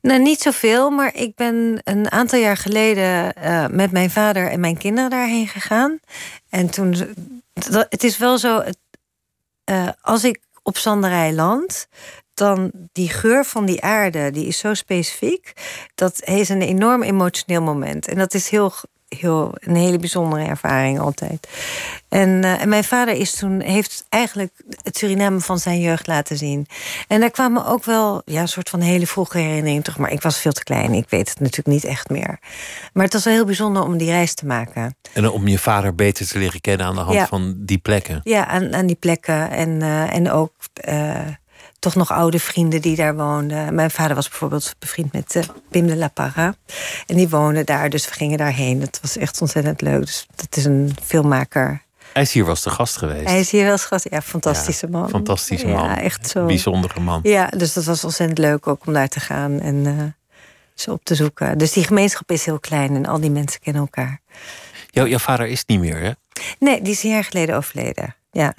Nou, 0.00 0.20
niet 0.20 0.40
zoveel, 0.40 0.90
maar 0.90 1.14
ik 1.14 1.34
ben 1.34 1.80
een 1.84 2.10
aantal 2.10 2.38
jaar 2.38 2.56
geleden 2.56 3.34
uh, 3.38 3.66
met 3.66 3.92
mijn 3.92 4.10
vader 4.10 4.50
en 4.50 4.60
mijn 4.60 4.76
kinderen 4.78 5.10
daarheen 5.10 5.48
gegaan. 5.48 6.00
En 6.48 6.70
toen, 6.70 6.94
het 7.88 8.04
is 8.04 8.18
wel 8.18 8.38
zo, 8.38 8.62
uh, 9.70 9.88
als 10.00 10.24
ik 10.24 10.40
op 10.62 10.76
Zanderij 10.76 11.32
land, 11.32 11.88
dan 12.34 12.70
die 12.92 13.08
geur 13.08 13.44
van 13.44 13.66
die 13.66 13.82
aarde, 13.82 14.30
die 14.30 14.46
is 14.46 14.58
zo 14.58 14.74
specifiek. 14.74 15.52
Dat 15.94 16.22
is 16.22 16.48
een 16.48 16.62
enorm 16.62 17.02
emotioneel 17.02 17.62
moment. 17.62 18.08
En 18.08 18.18
dat 18.18 18.34
is 18.34 18.48
heel, 18.48 18.72
heel, 19.18 19.54
een 19.54 19.76
hele 19.76 19.98
bijzondere 19.98 20.44
ervaring 20.44 21.00
altijd. 21.00 21.48
En, 22.08 22.28
uh, 22.28 22.60
en 22.60 22.68
mijn 22.68 22.84
vader 22.84 23.14
is 23.14 23.34
toen, 23.34 23.60
heeft 23.60 24.04
eigenlijk 24.08 24.52
het 24.82 24.96
Suriname 24.96 25.40
van 25.40 25.58
zijn 25.58 25.80
jeugd 25.80 26.06
laten 26.06 26.36
zien. 26.36 26.66
En 27.08 27.20
daar 27.20 27.30
kwamen 27.30 27.66
ook 27.66 27.84
wel 27.84 28.22
ja, 28.24 28.40
een 28.40 28.48
soort 28.48 28.68
van 28.68 28.80
hele 28.80 29.06
vroege 29.06 29.38
herinneringen 29.38 29.82
terug. 29.82 29.98
Maar 29.98 30.12
ik 30.12 30.22
was 30.22 30.38
veel 30.38 30.52
te 30.52 30.64
klein, 30.64 30.92
ik 30.92 31.08
weet 31.08 31.28
het 31.28 31.40
natuurlijk 31.40 31.68
niet 31.68 31.84
echt 31.84 32.10
meer. 32.10 32.38
Maar 32.92 33.04
het 33.04 33.12
was 33.12 33.24
wel 33.24 33.34
heel 33.34 33.44
bijzonder 33.44 33.82
om 33.82 33.96
die 33.96 34.10
reis 34.10 34.34
te 34.34 34.46
maken. 34.46 34.96
En 35.12 35.30
om 35.30 35.48
je 35.48 35.58
vader 35.58 35.94
beter 35.94 36.26
te 36.28 36.38
leren 36.38 36.60
kennen 36.60 36.86
aan 36.86 36.94
de 36.94 37.00
hand 37.00 37.16
Ja. 37.16 37.26
van 37.26 37.54
die 37.58 37.78
plekken. 37.78 38.20
Ja, 38.22 38.46
aan, 38.46 38.74
aan 38.74 38.86
die 38.86 38.96
plekken. 38.96 39.50
En, 39.50 39.68
uh, 39.80 40.14
en 40.14 40.30
ook 40.30 40.52
uh, 40.88 41.20
toch 41.82 41.94
nog 41.94 42.12
oude 42.12 42.38
vrienden 42.38 42.82
die 42.82 42.96
daar 42.96 43.16
woonden. 43.16 43.74
Mijn 43.74 43.90
vader 43.90 44.14
was 44.14 44.28
bijvoorbeeld 44.28 44.74
bevriend 44.78 45.12
met 45.12 45.34
uh, 45.34 45.42
Pim 45.70 45.86
de 45.86 45.96
La 45.96 46.08
Parra. 46.08 46.54
En 47.06 47.16
die 47.16 47.28
woonde 47.28 47.64
daar, 47.64 47.90
dus 47.90 48.06
we 48.06 48.12
gingen 48.12 48.38
daarheen. 48.38 48.80
Dat 48.80 48.98
was 49.02 49.16
echt 49.16 49.40
ontzettend 49.40 49.80
leuk. 49.80 50.00
Dus 50.00 50.26
dat 50.34 50.56
is 50.56 50.64
een 50.64 50.96
filmmaker. 51.02 51.82
Hij 52.12 52.22
is 52.22 52.32
hier 52.32 52.44
was 52.44 52.62
de 52.62 52.70
gast 52.70 52.96
geweest. 52.96 53.28
Hij 53.28 53.40
is 53.40 53.50
hier 53.50 53.62
wel 53.62 53.72
eens 53.72 53.84
gast. 53.84 54.06
Ja, 54.10 54.22
fantastische 54.22 54.86
Ja, 54.86 54.98
man. 54.98 55.08
Fantastische 55.08 55.66
man. 55.66 55.84
Ja, 55.84 56.00
echt 56.00 56.28
zo. 56.28 56.46
Bijzondere 56.46 57.00
man. 57.00 57.20
Ja, 57.22 57.46
dus 57.46 57.72
dat 57.72 57.84
was 57.84 58.04
ontzettend 58.04 58.38
leuk 58.38 58.66
ook 58.66 58.86
om 58.86 58.92
daar 58.92 59.08
te 59.08 59.20
gaan 59.20 59.60
en 59.60 59.74
uh, 59.74 60.02
ze 60.74 60.92
op 60.92 61.04
te 61.04 61.14
zoeken. 61.14 61.58
Dus 61.58 61.72
die 61.72 61.84
gemeenschap 61.84 62.30
is 62.30 62.44
heel 62.44 62.60
klein 62.60 62.94
en 62.94 63.06
al 63.06 63.20
die 63.20 63.30
mensen 63.30 63.60
kennen 63.60 63.82
elkaar. 63.82 64.20
Jouw, 64.90 65.06
jouw 65.06 65.18
vader 65.18 65.46
is 65.46 65.64
niet 65.64 65.80
meer, 65.80 65.98
hè? 65.98 66.10
Nee, 66.58 66.82
die 66.82 66.92
is 66.92 67.02
een 67.02 67.10
jaar 67.10 67.24
geleden 67.24 67.56
overleden. 67.56 68.16
Ja. 68.30 68.54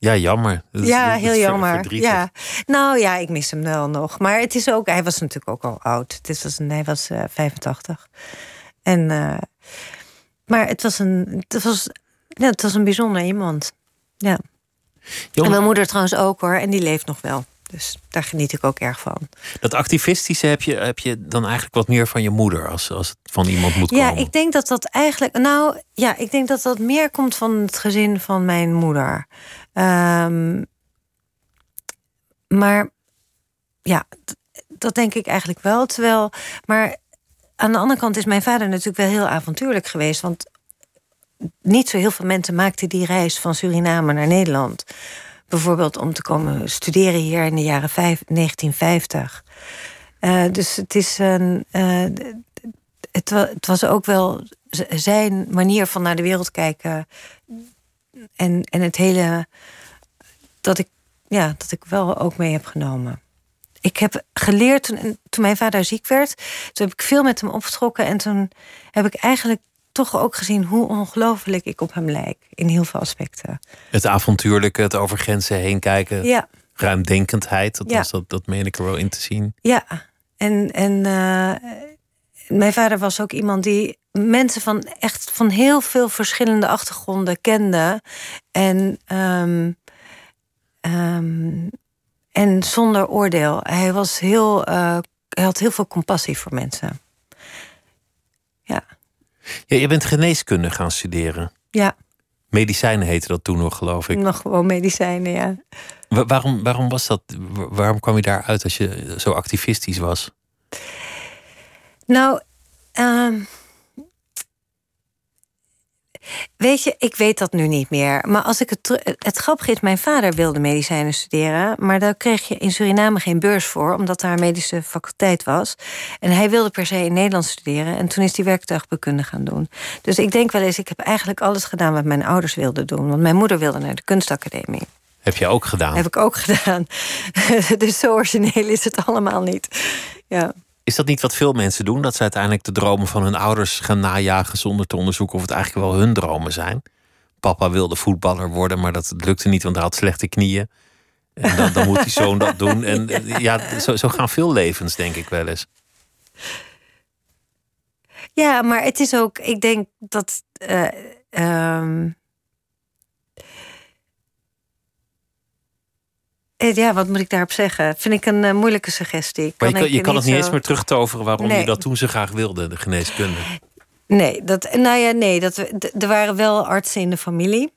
Ja, 0.00 0.16
jammer. 0.16 0.62
Dat 0.72 0.86
ja, 0.86 1.14
is 1.14 1.20
heel 1.20 1.34
jammer. 1.34 1.72
verdrietig. 1.72 2.10
Ja. 2.10 2.30
Nou 2.66 2.98
ja, 2.98 3.16
ik 3.16 3.28
mis 3.28 3.50
hem 3.50 3.62
wel 3.62 3.88
nog. 3.88 4.18
Maar 4.18 4.40
het 4.40 4.54
is 4.54 4.70
ook, 4.70 4.86
hij 4.86 5.02
was 5.02 5.18
natuurlijk 5.18 5.48
ook 5.50 5.72
al 5.72 5.80
oud. 5.82 6.14
Het 6.14 6.28
is, 6.28 6.42
was 6.42 6.58
hij 6.58 6.84
was 6.84 7.10
uh, 7.10 7.22
85. 7.28 8.08
En, 8.82 9.10
uh, 9.10 9.38
maar 10.46 10.66
het 10.66 10.82
was 10.82 10.98
een, 10.98 11.44
het 11.48 11.62
was, 11.62 11.88
ja, 12.28 12.46
het 12.46 12.62
was 12.62 12.74
een 12.74 12.84
bijzonder 12.84 13.22
iemand. 13.22 13.72
Ja. 14.16 14.38
En 15.32 15.50
mijn 15.50 15.62
moeder 15.62 15.86
trouwens 15.86 16.14
ook 16.14 16.40
hoor. 16.40 16.54
En 16.54 16.70
die 16.70 16.82
leeft 16.82 17.06
nog 17.06 17.20
wel. 17.20 17.44
Dus 17.70 17.96
daar 18.08 18.22
geniet 18.22 18.52
ik 18.52 18.64
ook 18.64 18.78
erg 18.78 19.00
van. 19.00 19.16
Dat 19.60 19.74
activistische 19.74 20.46
heb 20.46 20.62
je, 20.62 20.74
heb 20.74 20.98
je 20.98 21.26
dan 21.26 21.44
eigenlijk 21.44 21.74
wat 21.74 21.88
meer 21.88 22.06
van 22.06 22.22
je 22.22 22.30
moeder 22.30 22.68
als, 22.68 22.90
als 22.90 23.08
het 23.08 23.18
van 23.22 23.46
iemand 23.46 23.76
moet 23.76 23.90
Ja, 23.90 24.08
komen. 24.08 24.22
ik 24.22 24.32
denk 24.32 24.52
dat 24.52 24.66
dat 24.66 24.84
eigenlijk. 24.84 25.38
Nou 25.38 25.80
ja, 25.92 26.16
ik 26.16 26.30
denk 26.30 26.48
dat 26.48 26.62
dat 26.62 26.78
meer 26.78 27.10
komt 27.10 27.34
van 27.34 27.56
het 27.56 27.78
gezin 27.78 28.20
van 28.20 28.44
mijn 28.44 28.74
moeder. 28.74 29.26
Um, 29.72 30.66
maar 32.48 32.90
ja, 33.82 34.04
dat 34.68 34.94
denk 34.94 35.14
ik 35.14 35.26
eigenlijk 35.26 35.60
wel. 35.60 35.86
Terwijl, 35.86 36.32
maar 36.64 36.96
aan 37.56 37.72
de 37.72 37.78
andere 37.78 38.00
kant 38.00 38.16
is 38.16 38.24
mijn 38.24 38.42
vader 38.42 38.68
natuurlijk 38.68 38.96
wel 38.96 39.08
heel 39.08 39.28
avontuurlijk 39.28 39.86
geweest. 39.86 40.20
Want 40.20 40.44
niet 41.62 41.88
zo 41.88 41.98
heel 41.98 42.10
veel 42.10 42.26
mensen 42.26 42.54
maakten 42.54 42.88
die 42.88 43.06
reis 43.06 43.38
van 43.38 43.54
Suriname 43.54 44.12
naar 44.12 44.26
Nederland. 44.26 44.84
Bijvoorbeeld 45.50 45.96
om 45.96 46.12
te 46.12 46.22
komen 46.22 46.70
studeren 46.70 47.20
hier 47.20 47.44
in 47.44 47.54
de 47.56 47.62
jaren 47.62 47.88
vijf, 47.88 48.22
1950. 48.26 49.44
Uh, 50.20 50.44
dus 50.52 50.76
het 50.76 50.94
is 50.94 51.18
een. 51.18 51.64
Uh, 51.72 52.04
het, 53.10 53.30
wa- 53.30 53.48
het 53.54 53.66
was 53.66 53.84
ook 53.84 54.04
wel 54.04 54.42
zijn 54.88 55.46
manier 55.50 55.86
van 55.86 56.02
naar 56.02 56.16
de 56.16 56.22
wereld 56.22 56.50
kijken. 56.50 57.06
En, 58.36 58.62
en 58.62 58.80
het 58.80 58.96
hele. 58.96 59.46
Dat 60.60 60.78
ik, 60.78 60.88
ja, 61.28 61.54
dat 61.58 61.72
ik 61.72 61.84
wel 61.84 62.18
ook 62.18 62.36
mee 62.36 62.52
heb 62.52 62.66
genomen. 62.66 63.20
Ik 63.80 63.96
heb 63.96 64.22
geleerd 64.32 64.82
toen, 64.82 65.18
toen 65.28 65.42
mijn 65.42 65.56
vader 65.56 65.84
ziek 65.84 66.06
werd. 66.06 66.34
Toen 66.72 66.86
heb 66.86 66.92
ik 66.92 67.02
veel 67.02 67.22
met 67.22 67.40
hem 67.40 67.50
opgetrokken. 67.50 68.06
En 68.06 68.16
toen 68.16 68.50
heb 68.90 69.06
ik 69.06 69.14
eigenlijk 69.14 69.60
toch 70.04 70.16
ook 70.20 70.36
gezien 70.36 70.64
hoe 70.64 70.88
ongelooflijk 70.88 71.64
ik 71.64 71.80
op 71.80 71.94
hem 71.94 72.10
lijk. 72.10 72.36
In 72.50 72.68
heel 72.68 72.84
veel 72.84 73.00
aspecten. 73.00 73.58
Het 73.90 74.06
avontuurlijke, 74.06 74.82
het 74.82 74.94
over 74.96 75.18
grenzen 75.18 75.56
heen 75.56 75.78
kijken. 75.78 76.24
Ja, 76.24 76.48
Ruimdenkendheid, 76.74 77.76
dat, 77.78 77.90
Ja. 77.90 77.96
was, 77.96 78.10
dat, 78.10 78.28
dat 78.28 78.46
meen 78.46 78.66
ik 78.66 78.78
er 78.78 78.84
wel 78.84 78.96
in 78.96 79.08
te 79.08 79.20
zien. 79.20 79.54
ja. 79.60 79.84
En, 80.36 80.70
en 80.70 81.06
eh, 81.06 81.54
mijn 82.48 82.72
vader 82.72 82.98
was 82.98 83.20
ook 83.20 83.32
iemand 83.32 83.62
die 83.62 83.98
mensen 84.12 84.60
van 84.60 84.82
echt 84.98 85.30
van 85.30 85.48
heel 85.48 85.80
veel 85.80 86.08
verschillende 86.08 86.68
achtergronden 86.68 87.40
kende. 87.40 88.02
En, 88.50 88.98
ehm, 89.04 89.70
ehm, 90.80 91.68
en 92.32 92.62
zonder 92.62 93.08
oordeel. 93.08 93.60
Hij 93.62 93.92
was 93.92 94.18
heel. 94.18 94.64
eh, 94.64 94.98
hij 95.28 95.44
had 95.44 95.58
heel 95.58 95.70
veel 95.70 95.86
compassie 95.86 96.38
voor 96.38 96.54
mensen. 96.54 97.00
Ja, 99.66 99.76
je 99.76 99.86
bent 99.88 100.04
geneeskunde 100.04 100.70
gaan 100.70 100.90
studeren. 100.90 101.52
ja 101.70 101.96
Medicijnen 102.48 103.06
heette 103.06 103.28
dat 103.28 103.44
toen 103.44 103.58
nog, 103.58 103.76
geloof 103.76 104.08
ik. 104.08 104.18
nog 104.18 104.36
gewoon 104.40 104.66
medicijnen, 104.66 105.32
ja. 105.32 105.56
Wa- 106.08 106.24
waarom, 106.24 106.62
waarom 106.62 106.88
was 106.88 107.06
dat? 107.06 107.22
Wa- 107.50 107.68
Waarom 107.70 108.00
kwam 108.00 108.16
je 108.16 108.22
daaruit 108.22 108.64
als 108.64 108.76
je 108.76 109.14
zo 109.18 109.30
activistisch 109.30 109.98
was? 109.98 110.30
Nou, 112.06 112.40
ehm, 112.92 113.34
Weet 116.56 116.82
je, 116.82 116.94
ik 116.98 117.16
weet 117.16 117.38
dat 117.38 117.52
nu 117.52 117.66
niet 117.66 117.90
meer. 117.90 118.24
Maar 118.28 118.42
als 118.42 118.60
ik 118.60 118.70
het. 118.70 119.00
Het 119.18 119.36
grappige 119.36 119.70
is, 119.70 119.80
mijn 119.80 119.98
vader 119.98 120.32
wilde 120.32 120.58
medicijnen 120.58 121.14
studeren. 121.14 121.74
Maar 121.78 121.98
daar 121.98 122.14
kreeg 122.14 122.48
je 122.48 122.56
in 122.56 122.72
Suriname 122.72 123.20
geen 123.20 123.38
beurs 123.38 123.66
voor, 123.66 123.94
omdat 123.94 124.20
daar 124.20 124.32
een 124.32 124.40
medische 124.40 124.82
faculteit 124.82 125.44
was. 125.44 125.74
En 126.20 126.30
hij 126.30 126.50
wilde 126.50 126.70
per 126.70 126.86
se 126.86 127.04
in 127.04 127.12
Nederland 127.12 127.44
studeren. 127.44 127.96
En 127.96 128.08
toen 128.08 128.24
is 128.24 128.36
hij 128.36 128.44
werktuigbekunde 128.44 129.22
gaan 129.22 129.44
doen. 129.44 129.68
Dus 130.02 130.18
ik 130.18 130.32
denk 130.32 130.52
wel 130.52 130.62
eens, 130.62 130.78
ik 130.78 130.88
heb 130.88 130.98
eigenlijk 130.98 131.40
alles 131.40 131.64
gedaan 131.64 131.92
wat 131.92 132.04
mijn 132.04 132.24
ouders 132.24 132.54
wilden 132.54 132.86
doen. 132.86 133.08
Want 133.08 133.20
mijn 133.20 133.36
moeder 133.36 133.58
wilde 133.58 133.78
naar 133.78 133.94
de 133.94 134.04
kunstacademie. 134.04 134.82
Heb 135.20 135.36
je 135.36 135.46
ook 135.46 135.64
gedaan. 135.64 135.96
Heb 135.96 136.06
ik 136.06 136.16
ook 136.16 136.36
gedaan. 136.36 136.86
dus 137.78 137.98
zo 137.98 138.12
origineel 138.12 138.68
is 138.68 138.84
het 138.84 139.06
allemaal 139.06 139.42
niet. 139.42 139.68
Ja. 140.26 140.52
Is 140.90 140.96
dat 140.96 141.06
niet 141.06 141.20
wat 141.20 141.34
veel 141.34 141.52
mensen 141.52 141.84
doen? 141.84 142.02
Dat 142.02 142.14
ze 142.14 142.22
uiteindelijk 142.22 142.62
de 142.62 142.72
dromen 142.72 143.06
van 143.06 143.22
hun 143.22 143.34
ouders 143.34 143.80
gaan 143.80 144.00
najagen 144.00 144.58
zonder 144.58 144.86
te 144.86 144.96
onderzoeken 144.96 145.34
of 145.36 145.40
het 145.42 145.50
eigenlijk 145.50 145.86
wel 145.86 145.94
hun 145.94 146.14
dromen 146.14 146.52
zijn. 146.52 146.82
Papa 147.40 147.70
wilde 147.70 147.96
voetballer 147.96 148.48
worden, 148.48 148.80
maar 148.80 148.92
dat 148.92 149.12
lukte 149.16 149.48
niet, 149.48 149.62
want 149.62 149.74
hij 149.74 149.84
had 149.84 149.94
slechte 149.94 150.28
knieën. 150.28 150.68
En 151.34 151.56
dan, 151.56 151.72
dan 151.72 151.86
moet 151.86 152.02
die 152.02 152.12
zoon 152.12 152.38
dat 152.38 152.58
doen. 152.58 152.84
En 152.92 153.08
eh, 153.08 153.38
ja, 153.38 153.80
zo, 153.80 153.96
zo 153.96 154.08
gaan 154.08 154.28
veel 154.28 154.52
levens, 154.52 154.96
denk 154.96 155.14
ik 155.14 155.28
wel 155.28 155.46
eens. 155.46 155.66
Ja, 158.32 158.62
maar 158.62 158.82
het 158.82 159.00
is 159.00 159.14
ook, 159.14 159.38
ik 159.38 159.60
denk 159.60 159.88
dat. 159.98 160.42
eh, 160.52 160.88
ehm, 161.30 162.08
ja, 166.74 166.92
wat 166.92 167.08
moet 167.08 167.18
ik 167.20 167.28
daarop 167.30 167.52
zeggen? 167.52 167.94
Vind 167.98 168.14
ik 168.14 168.26
een 168.26 168.44
eh, 168.44 168.52
moeilijke 168.52 168.90
suggestie. 168.90 169.54
Maar 169.58 169.68
je 169.68 169.74
kan, 169.74 169.92
je 169.92 170.00
kan 170.00 170.14
het 170.14 170.24
niet 170.24 170.34
zo- 170.34 170.40
eens 170.40 170.50
meer 170.50 170.60
terugtoveren 170.60 171.24
waarom 171.24 171.46
je 171.46 171.52
Nee. 171.52 171.64
dat 171.64 171.80
toen 171.80 171.96
zo 171.96 172.06
graag 172.06 172.30
wilde, 172.30 172.66
de 172.68 172.76
geneeskunde. 172.76 173.38
Nee, 174.06 174.44
dat, 174.44 174.68
nou 174.72 174.98
ja, 174.98 175.10
nee 175.10 175.40
dat, 175.40 175.58
er 175.98 176.08
waren 176.08 176.36
wel 176.36 176.66
artsen 176.66 177.00
in 177.00 177.10
de 177.10 177.16
familie. 177.16 177.72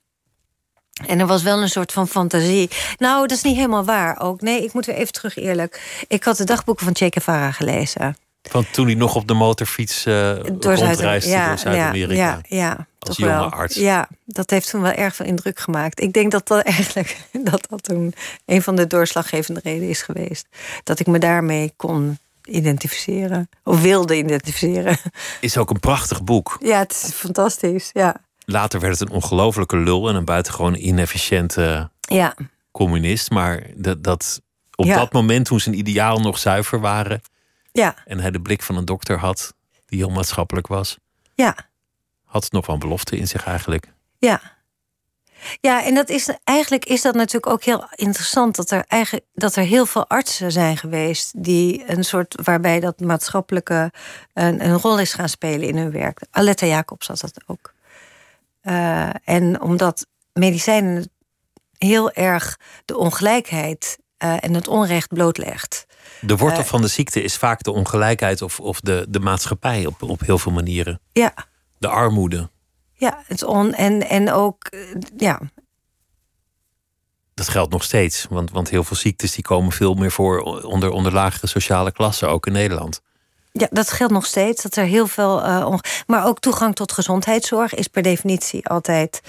En 1.08 1.20
er 1.20 1.28
was 1.28 1.44
wel 1.44 1.62
een 1.62 1.70
soort 1.70 1.92
van 1.92 2.08
fantasie. 2.08 2.70
Nou, 2.98 3.28
dat 3.28 3.38
is 3.38 3.44
niet 3.44 3.56
helemaal 3.56 3.84
waar 3.86 4.20
ook. 4.22 4.42
Nee, 4.42 4.64
ik 4.64 4.74
moet 4.74 4.86
weer 4.86 4.96
even 4.96 5.14
terug 5.14 5.38
eerlijk. 5.38 6.04
Ik 6.08 6.24
had 6.24 6.38
de 6.38 6.44
dagboeken 6.44 6.86
van 6.86 6.96
Che 6.96 7.08
Guevara 7.10 7.52
gelezen. 7.52 8.18
Want 8.52 8.74
toen 8.74 8.86
hij 8.86 8.96
nog 8.96 9.16
op 9.16 9.28
de 9.28 9.34
motorfiets 9.34 10.06
eh 10.06 10.14
Door 10.44 10.60
door 10.60 10.78
Zuid-Amerika. 10.78 12.14
Ja, 12.14 12.42
ja, 12.48 12.58
ja, 12.58 12.88
Als 13.00 13.16
toch 13.16 13.18
jonge 13.18 13.40
wel. 13.40 13.50
arts. 13.50 13.76
Ja, 13.76 14.08
dat 14.26 14.50
heeft 14.50 14.70
toen 14.70 14.82
wel 14.82 14.92
erg 14.92 15.16
veel 15.16 15.26
indruk 15.26 15.60
gemaakt. 15.60 16.02
Ik 16.02 16.14
denk 16.14 16.32
dat 16.32 16.48
dat 16.48 16.62
eigenlijk 16.74 17.18
dat 17.44 17.66
dat 17.70 17.84
toen 17.84 18.14
een 18.46 18.62
van 18.62 18.76
de 18.76 18.88
doorslaggevende 18.88 19.60
redenen 19.64 19.90
is 19.90 20.02
geweest. 20.02 20.48
Dat 20.84 21.00
ik 21.00 21.08
me 21.08 21.20
daarmee 21.20 21.74
kon 21.76 22.18
identificeren. 22.46 23.50
Of 23.64 23.82
wilde 23.82 24.18
identificeren. 24.18 24.98
Is 25.40 25.58
ook 25.58 25.70
een 25.70 25.80
prachtig 25.80 26.24
boek. 26.24 26.58
Ja, 26.62 26.80
het 26.80 26.92
is 26.92 27.14
fantastisch. 27.14 27.90
Ja, 27.94 28.16
Later 28.46 28.80
werd 28.80 29.00
het 29.00 29.10
een 29.10 29.16
ongelofelijke 29.16 29.78
lul 29.78 30.10
en 30.10 30.16
een 30.16 30.26
buitengewoon 30.26 30.76
inefficiënte 30.76 31.90
ja. 32.00 32.36
communist. 32.72 33.30
Maar 33.30 33.64
dat, 33.76 34.04
dat 34.04 34.42
op 34.76 34.86
Ja. 34.86 34.96
dat 34.96 35.14
moment, 35.14 35.46
toen 35.46 35.60
zijn 35.60 35.78
ideaal 35.78 36.20
nog 36.20 36.38
zuiver 36.38 36.80
waren 36.80 37.22
ja. 37.74 37.96
en 38.06 38.20
hij 38.20 38.32
de 38.32 38.42
blik 38.42 38.62
van 38.62 38.78
een 38.78 38.86
dokter 38.86 39.20
had, 39.20 39.54
die 39.86 40.00
heel 40.00 40.10
maatschappelijk 40.10 40.68
was, 40.68 40.98
ja. 41.34 41.56
had 42.24 42.44
het 42.44 42.52
nog 42.52 42.66
wel 42.66 42.76
een 42.76 42.82
belofte 42.82 43.18
in 43.18 43.28
zich 43.28 43.46
eigenlijk. 43.46 43.92
Ja. 44.18 44.42
Ja, 45.62 45.84
en 45.84 45.96
dat 45.96 46.10
is, 46.10 46.30
eigenlijk 46.44 46.86
is 46.86 47.02
dat 47.02 47.16
natuurlijk 47.16 47.54
ook 47.54 47.64
heel 47.64 47.88
interessant 47.96 48.56
dat 48.56 48.72
er, 48.72 48.84
eigenlijk, 48.88 49.26
dat 49.34 49.56
er 49.56 49.64
heel 49.64 49.86
veel 49.86 50.08
artsen 50.08 50.52
zijn 50.52 50.78
geweest 50.78 51.44
die 51.44 51.84
een 51.92 52.04
soort 52.04 52.36
waarbij 52.44 52.80
dat 52.80 53.00
maatschappelijke 53.00 53.92
een, 54.34 54.66
een 54.66 54.78
rol 54.78 55.00
is 55.00 55.14
gaan 55.14 55.30
spelen 55.30 55.68
in 55.68 55.78
hun 55.78 55.92
werk. 55.92 56.22
Aletta 56.32 56.66
Jacobs 56.66 57.08
had 57.08 57.20
dat 57.20 57.44
ook. 57.46 57.74
Eh, 58.62 59.10
en 59.24 59.62
omdat 59.62 60.08
medicijnen 60.34 61.12
heel 61.78 62.12
erg 62.12 62.60
de 62.86 62.98
ongelijkheid 62.98 63.98
eh, 64.18 64.44
en 64.44 64.54
het 64.54 64.68
onrecht 64.68 65.14
blootlegt. 65.14 65.86
De 66.22 66.38
wortel 66.38 66.62
Eh, 66.64 66.68
van 66.70 66.82
de 66.82 66.88
ziekte 66.88 67.22
is 67.24 67.38
vaak 67.38 67.64
de 67.64 67.72
ongelijkheid 67.72 68.42
of, 68.42 68.60
of 68.60 68.80
de, 68.80 69.06
de 69.10 69.20
maatschappij 69.20 69.86
op, 69.86 70.02
op 70.02 70.20
heel 70.20 70.38
veel 70.38 70.52
manieren. 70.52 71.00
Ja, 71.12 71.34
De 71.78 71.88
armoede. 71.88 72.50
ja 72.94 73.24
het 73.28 73.44
on, 73.44 73.74
en, 73.74 74.10
en 74.10 74.32
ook, 74.32 74.64
eh, 74.66 74.80
ja, 75.18 75.40
Dat 77.34 77.50
geldt 77.50 77.72
nog 77.72 77.84
steeds, 77.84 78.26
want, 78.30 78.52
want 78.52 78.70
heel 78.70 78.84
veel 78.84 78.98
ziektes 78.98 79.32
die 79.32 79.44
komen 79.44 79.72
veel 79.72 79.94
meer 79.94 80.12
voor 80.12 80.40
onder, 80.64 80.90
onder 80.90 81.14
lagere 81.14 81.48
sociale 81.48 81.92
klassen, 81.92 82.30
ook 82.30 82.46
in 82.46 82.54
Nederland. 82.54 83.02
Ja, 83.52 83.68
dat 83.72 83.92
geldt 83.92 84.14
nog 84.14 84.26
steeds. 84.26 84.64
Dat 84.64 84.76
er 84.76 84.84
heel 84.86 85.08
veel. 85.08 85.36
onge- 85.66 85.84
maar 86.08 86.26
ook 86.26 86.40
toegang 86.40 86.76
tot 86.76 86.92
gezondheidszorg 86.92 87.74
is 87.74 87.88
per 87.88 88.02
definitie 88.02 88.68
altijd 88.68 89.22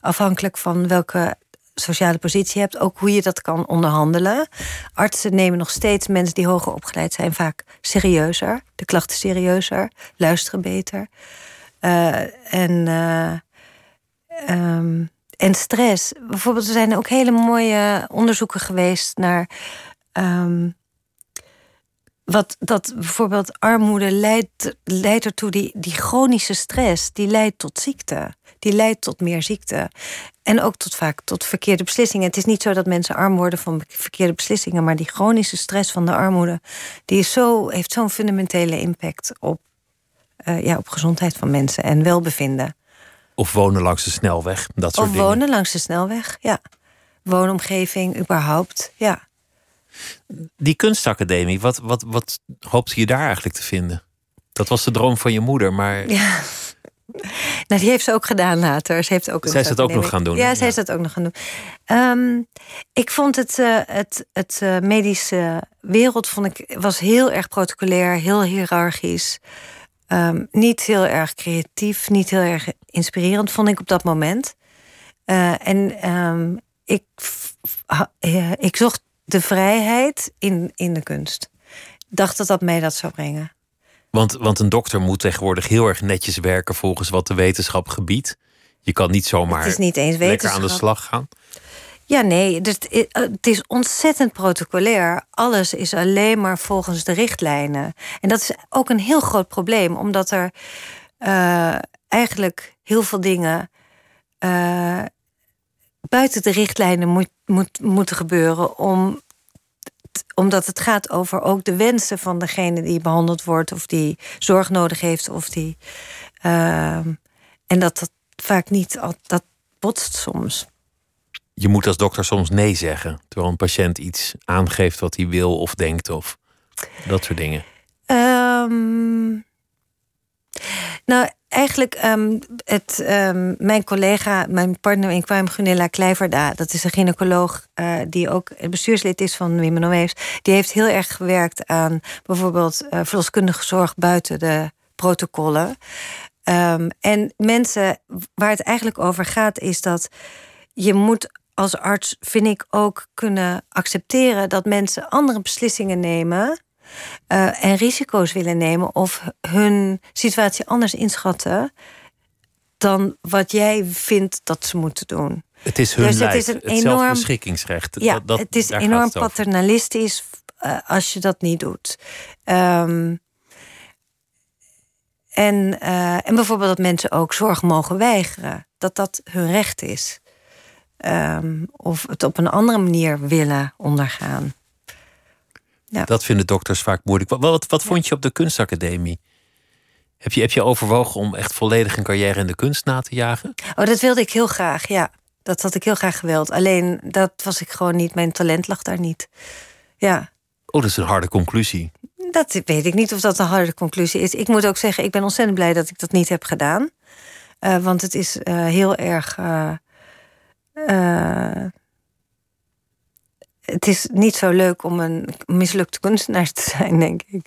afhankelijk 0.00 0.56
van 0.58 0.88
welke 0.88 1.36
sociale 1.80 2.18
positie 2.18 2.60
hebt. 2.60 2.78
Ook 2.78 2.98
hoe 2.98 3.12
je 3.14 3.22
dat 3.22 3.40
kan 3.40 3.66
onderhandelen. 3.66 4.48
Artsen 4.94 5.34
nemen 5.34 5.58
nog 5.58 5.70
steeds 5.70 6.06
mensen 6.06 6.34
die 6.34 6.46
hoger 6.46 6.74
opgeleid 6.74 7.12
zijn 7.12 7.32
vaak 7.32 7.64
serieuzer. 7.80 8.62
De 8.74 8.84
klachten 8.84 9.16
serieuzer, 9.16 9.90
luisteren 10.16 10.60
beter. 10.60 11.06
Eh, 11.78 12.54
en. 12.54 12.88
eh, 12.88 13.32
ehm, 14.46 15.04
en 15.36 15.54
stress. 15.54 16.12
Bijvoorbeeld, 16.28 16.66
er 16.66 16.72
zijn 16.72 16.96
ook 16.96 17.08
hele 17.08 17.30
mooie 17.30 18.08
onderzoeken 18.12 18.60
geweest 18.60 19.16
naar. 19.16 19.50
ehm, 20.12 20.70
wat 22.24 22.56
dat 22.58 22.92
bijvoorbeeld 22.94 23.60
armoede 23.60 24.10
leidt, 24.10 24.76
leidt 24.84 25.24
ertoe, 25.24 25.50
die, 25.50 25.72
die 25.76 25.92
chronische 25.92 26.54
stress, 26.54 27.12
die 27.12 27.26
leidt 27.26 27.58
tot 27.58 27.78
ziekte. 27.78 28.34
Die 28.58 28.72
leidt 28.72 29.00
tot 29.00 29.20
meer 29.20 29.42
ziekte. 29.42 29.90
En 30.42 30.60
ook 30.62 30.76
tot 30.76 30.94
vaak 30.94 31.20
tot 31.24 31.44
verkeerde 31.44 31.84
beslissingen. 31.84 32.26
Het 32.26 32.36
is 32.36 32.44
niet 32.44 32.62
zo 32.62 32.72
dat 32.72 32.86
mensen 32.86 33.14
arm 33.14 33.36
worden 33.36 33.58
van 33.58 33.82
verkeerde 33.88 34.32
beslissingen, 34.32 34.84
maar 34.84 34.96
die 34.96 35.08
chronische 35.08 35.56
stress 35.56 35.92
van 35.92 36.06
de 36.06 36.12
armoede, 36.14 36.60
die 37.04 37.18
is 37.18 37.32
zo, 37.32 37.68
heeft 37.68 37.92
zo'n 37.92 38.10
fundamentele 38.10 38.80
impact 38.80 39.32
op, 39.38 39.60
eh, 40.36 40.64
ja, 40.64 40.76
op 40.76 40.88
gezondheid 40.88 41.36
van 41.36 41.50
mensen 41.50 41.82
en 41.84 42.02
welbevinden. 42.02 42.76
Of 43.34 43.52
wonen 43.52 43.82
langs 43.82 44.04
de 44.04 44.10
snelweg, 44.10 44.68
dat 44.74 44.94
soort 44.94 45.06
Of 45.06 45.12
dingen. 45.12 45.28
wonen 45.28 45.48
langs 45.48 45.72
de 45.72 45.78
snelweg, 45.78 46.36
ja. 46.40 46.60
Woonomgeving, 47.22 48.16
überhaupt, 48.18 48.92
ja. 48.96 49.26
Die 50.56 50.74
kunstacademie, 50.74 51.60
wat, 51.60 51.78
wat, 51.82 52.04
wat 52.06 52.38
hoopte 52.68 53.00
je 53.00 53.06
daar 53.06 53.24
eigenlijk 53.26 53.54
te 53.54 53.62
vinden? 53.62 54.02
Dat 54.52 54.68
was 54.68 54.84
de 54.84 54.90
droom 54.90 55.16
van 55.16 55.32
je 55.32 55.40
moeder, 55.40 55.72
maar 55.72 56.08
Ja. 56.08 56.40
Nou, 57.68 57.80
die 57.80 57.90
heeft 57.90 58.04
ze 58.04 58.12
ook 58.12 58.26
gedaan 58.26 58.58
later. 58.58 59.04
Ze 59.04 59.12
heeft 59.12 59.30
ook 59.30 59.46
Zij 59.46 59.60
is 59.60 59.68
dat 59.68 59.80
ook 59.80 59.92
nog 59.92 60.08
gaan 60.08 60.24
doen, 60.24 60.36
Ja, 60.36 60.54
zij 60.54 60.68
is 60.68 60.74
dat 60.74 60.90
ook 60.90 61.00
nog 61.00 61.12
gaan 61.12 61.22
doen. 61.22 61.34
Ehm, 61.84 62.42
ik 62.92 63.10
vond 63.10 63.36
het, 63.36 63.58
eh, 63.58 63.78
het, 63.86 64.26
het 64.32 64.58
eh, 64.62 64.78
medische 64.78 65.62
wereld 65.80 66.28
vond 66.28 66.46
ik, 66.46 66.76
was 66.78 66.98
heel 66.98 67.32
erg 67.32 67.48
protocolair, 67.48 68.12
heel 68.12 68.42
hiërarchisch. 68.42 69.38
Ehm, 70.06 70.44
niet 70.50 70.80
heel 70.80 71.06
erg 71.06 71.34
creatief, 71.34 72.10
niet 72.10 72.30
heel 72.30 72.40
erg 72.40 72.68
inspirerend, 72.86 73.50
vond 73.50 73.68
ik 73.68 73.80
op 73.80 73.88
dat 73.88 74.04
moment. 74.04 74.54
Eh, 75.24 75.68
en 75.68 76.00
ehm, 76.00 76.56
ik, 76.84 77.04
ik 78.56 78.76
zocht 78.76 79.02
de 79.24 79.40
vrijheid 79.40 80.32
in, 80.38 80.72
in 80.74 80.92
de 80.92 81.02
kunst. 81.02 81.50
Ik 81.98 82.16
dacht 82.16 82.36
dat 82.36 82.46
dat 82.46 82.60
mij 82.60 82.80
dat 82.80 82.94
zou 82.94 83.12
brengen. 83.12 83.52
Want, 84.10 84.32
want 84.32 84.58
een 84.58 84.68
dokter 84.68 85.00
moet 85.00 85.18
tegenwoordig 85.18 85.68
heel 85.68 85.86
erg 85.86 86.00
netjes 86.00 86.36
werken 86.38 86.74
volgens 86.74 87.08
wat 87.08 87.26
de 87.26 87.34
wetenschap 87.34 87.88
gebiedt. 87.88 88.36
Je 88.80 88.92
kan 88.92 89.10
niet 89.10 89.26
zomaar 89.26 89.58
het 89.62 89.68
is 89.68 89.76
niet 89.76 89.96
eens 89.96 90.16
lekker 90.16 90.50
aan 90.50 90.60
de 90.60 90.68
slag 90.68 91.04
gaan. 91.04 91.28
Ja, 92.04 92.20
nee, 92.20 92.60
dus 92.60 92.74
het 92.74 92.88
i- 92.92 93.06
het 93.08 93.46
is 93.46 93.62
ontzettend 93.66 94.32
protocolair. 94.32 95.22
Alles 95.30 95.74
is 95.74 95.94
alleen 95.94 96.40
maar 96.40 96.58
volgens 96.58 97.04
de 97.04 97.12
richtlijnen. 97.12 97.92
En 98.20 98.28
dat 98.28 98.40
is 98.40 98.50
ook 98.68 98.88
een 98.90 98.98
heel 99.00 99.20
groot 99.20 99.48
probleem, 99.48 99.96
omdat 99.96 100.30
er 100.30 100.50
eh, 101.18 101.74
eigenlijk 102.08 102.76
heel 102.82 103.02
veel 103.02 103.20
dingen 103.20 103.70
eh, 104.38 105.02
buiten 106.08 106.42
de 106.42 106.50
richtlijnen 106.50 107.08
moet, 107.08 107.28
moet, 107.46 107.80
moeten 107.80 108.16
gebeuren. 108.16 108.78
Om, 108.78 109.20
omdat 110.34 110.66
het 110.66 110.80
gaat 110.80 111.10
over 111.10 111.40
ook 111.40 111.64
de 111.64 111.76
wensen 111.76 112.18
van 112.18 112.38
degene 112.38 112.82
die 112.82 113.00
behandeld 113.00 113.44
wordt, 113.44 113.72
of 113.72 113.86
die 113.86 114.18
zorg 114.38 114.70
nodig 114.70 115.00
heeft, 115.00 115.28
of 115.28 115.48
die. 115.48 115.76
ehm, 116.40 117.12
en 117.66 117.78
dat 117.78 117.98
dat 117.98 118.10
vaak 118.36 118.70
niet 118.70 119.00
dat 119.26 119.42
botst 119.78 120.14
soms. 120.14 120.66
Je 121.54 121.68
moet 121.68 121.86
als 121.86 121.96
dokter 121.96 122.24
soms 122.24 122.50
nee 122.50 122.74
zeggen. 122.74 123.20
Terwijl 123.28 123.50
een 123.50 123.56
patiënt 123.56 123.98
iets 123.98 124.34
aangeeft 124.44 124.98
wat 124.98 125.16
hij 125.16 125.28
wil 125.28 125.58
of 125.58 125.74
denkt 125.74 126.08
of 126.08 126.38
dat 127.06 127.24
soort 127.24 127.38
dingen. 127.38 127.64
Ehm, 128.06 129.47
nou, 131.04 131.28
eigenlijk, 131.48 131.94
ehm, 131.94 132.38
het, 132.64 133.00
ehm, 133.00 133.54
mijn 133.58 133.84
collega, 133.84 134.46
mijn 134.48 134.80
partner 134.80 135.10
in 135.10 135.22
crime, 135.22 135.48
Gunilla 135.48 135.86
Kleiverda, 135.86 136.52
dat 136.54 136.72
is 136.72 136.84
een 136.84 136.90
gynaecoloog 136.90 137.66
eh, 137.74 137.94
die 138.08 138.30
ook 138.30 138.70
bestuurslid 138.70 139.20
is 139.20 139.36
van 139.36 139.60
Women 139.60 139.90
Waves, 139.90 140.12
die 140.42 140.54
heeft 140.54 140.72
heel 140.72 140.88
erg 140.88 141.16
gewerkt 141.16 141.66
aan 141.66 142.00
bijvoorbeeld 142.22 142.88
eh, 142.88 143.00
verloskundige 143.02 143.64
zorg 143.64 143.94
buiten 143.94 144.38
de 144.38 144.70
protocollen. 144.94 145.76
Ehm, 146.42 146.88
en 147.00 147.32
mensen, 147.36 147.98
waar 148.34 148.50
het 148.50 148.62
eigenlijk 148.62 148.98
over 148.98 149.24
gaat, 149.24 149.58
is 149.58 149.80
dat 149.80 150.08
je 150.72 150.94
moet 150.94 151.28
als 151.54 151.76
arts, 151.76 152.16
vind 152.20 152.46
ik, 152.46 152.66
ook 152.70 153.06
kunnen 153.14 153.64
accepteren 153.68 154.48
dat 154.48 154.64
mensen 154.64 155.08
andere 155.08 155.40
beslissingen 155.40 156.00
nemen. 156.00 156.60
Uh, 157.28 157.64
en 157.64 157.76
risico's 157.76 158.32
willen 158.32 158.56
nemen 158.56 158.94
of 158.94 159.22
hun 159.40 160.00
situatie 160.12 160.66
anders 160.66 160.94
inschatten 160.94 161.72
dan 162.78 163.16
wat 163.20 163.52
jij 163.52 163.84
vindt 163.84 164.40
dat 164.44 164.66
ze 164.66 164.76
moeten 164.76 165.06
doen. 165.06 165.42
Het 165.58 165.78
is 165.78 165.94
hun 165.94 166.06
dus 166.06 166.18
het 166.18 166.34
is 166.34 166.46
een 166.46 166.54
het 166.54 166.64
enorm 166.64 167.08
beschikkingsrecht. 167.08 167.96
Ja, 168.00 168.20
dat, 168.20 168.38
het 168.38 168.56
is 168.56 168.70
enorm 168.70 169.10
paternalistisch 169.10 170.24
uh, 170.60 170.78
als 170.86 171.12
je 171.12 171.20
dat 171.20 171.40
niet 171.40 171.60
doet. 171.60 171.98
Um, 172.44 173.20
en, 175.30 175.78
uh, 175.82 176.28
en 176.28 176.34
bijvoorbeeld 176.34 176.68
dat 176.68 176.86
mensen 176.86 177.10
ook 177.10 177.32
zorg 177.32 177.62
mogen 177.62 177.98
weigeren. 177.98 178.66
Dat 178.78 178.94
dat 178.94 179.20
hun 179.24 179.50
recht 179.50 179.82
is. 179.82 180.20
Um, 181.06 181.68
of 181.72 182.04
het 182.08 182.22
op 182.22 182.38
een 182.38 182.48
andere 182.48 182.78
manier 182.78 183.20
willen 183.20 183.74
ondergaan. 183.76 184.52
Ja. 185.88 186.04
Dat 186.04 186.24
vinden 186.24 186.46
dokters 186.46 186.82
vaak 186.82 187.00
moeilijk. 187.04 187.30
Wat, 187.30 187.40
wat, 187.40 187.66
wat 187.66 187.82
vond 187.82 188.06
je 188.06 188.14
op 188.14 188.22
de 188.22 188.30
kunstacademie? 188.30 189.20
Heb 190.18 190.32
je, 190.32 190.40
heb 190.40 190.50
je 190.50 190.64
overwogen 190.64 191.20
om 191.20 191.34
echt 191.34 191.54
volledig 191.54 191.96
een 191.96 192.02
carrière 192.02 192.40
in 192.40 192.46
de 192.46 192.54
kunst 192.54 192.84
na 192.84 193.00
te 193.00 193.14
jagen? 193.14 193.54
Oh, 193.76 193.84
dat 193.84 194.00
wilde 194.00 194.20
ik 194.20 194.30
heel 194.30 194.46
graag, 194.46 194.88
ja. 194.88 195.10
Dat 195.42 195.62
had 195.62 195.74
ik 195.74 195.84
heel 195.84 195.94
graag 195.94 196.18
gewild. 196.18 196.50
Alleen 196.50 197.00
dat 197.04 197.32
was 197.44 197.60
ik 197.60 197.70
gewoon 197.70 197.96
niet. 197.96 198.14
Mijn 198.14 198.32
talent 198.32 198.68
lag 198.68 198.82
daar 198.82 199.00
niet. 199.00 199.28
Ja. 199.96 200.30
Oh, 200.66 200.80
dat 200.80 200.90
is 200.90 200.96
een 200.96 201.04
harde 201.04 201.28
conclusie. 201.28 201.92
Dat 202.30 202.60
weet 202.64 202.86
ik 202.86 202.94
niet 202.94 203.12
of 203.12 203.20
dat 203.20 203.38
een 203.38 203.46
harde 203.46 203.74
conclusie 203.74 204.20
is. 204.20 204.34
Ik 204.34 204.48
moet 204.48 204.66
ook 204.66 204.76
zeggen, 204.76 205.04
ik 205.04 205.10
ben 205.10 205.22
ontzettend 205.22 205.58
blij 205.58 205.72
dat 205.72 205.88
ik 205.88 205.98
dat 205.98 206.12
niet 206.12 206.28
heb 206.28 206.44
gedaan. 206.44 206.90
Uh, 207.60 207.76
want 207.76 208.02
het 208.02 208.14
is 208.14 208.36
uh, 208.36 208.64
heel 208.64 208.94
erg. 208.94 209.36
Uh, 209.38 209.72
het 213.72 213.86
is 213.86 214.06
niet 214.12 214.36
zo 214.36 214.50
leuk 214.50 214.82
om 214.82 215.00
een 215.00 215.28
mislukte 215.46 216.00
kunstenaar 216.00 216.52
te 216.52 216.62
zijn, 216.76 216.98
denk 216.98 217.20
ik. 217.26 217.46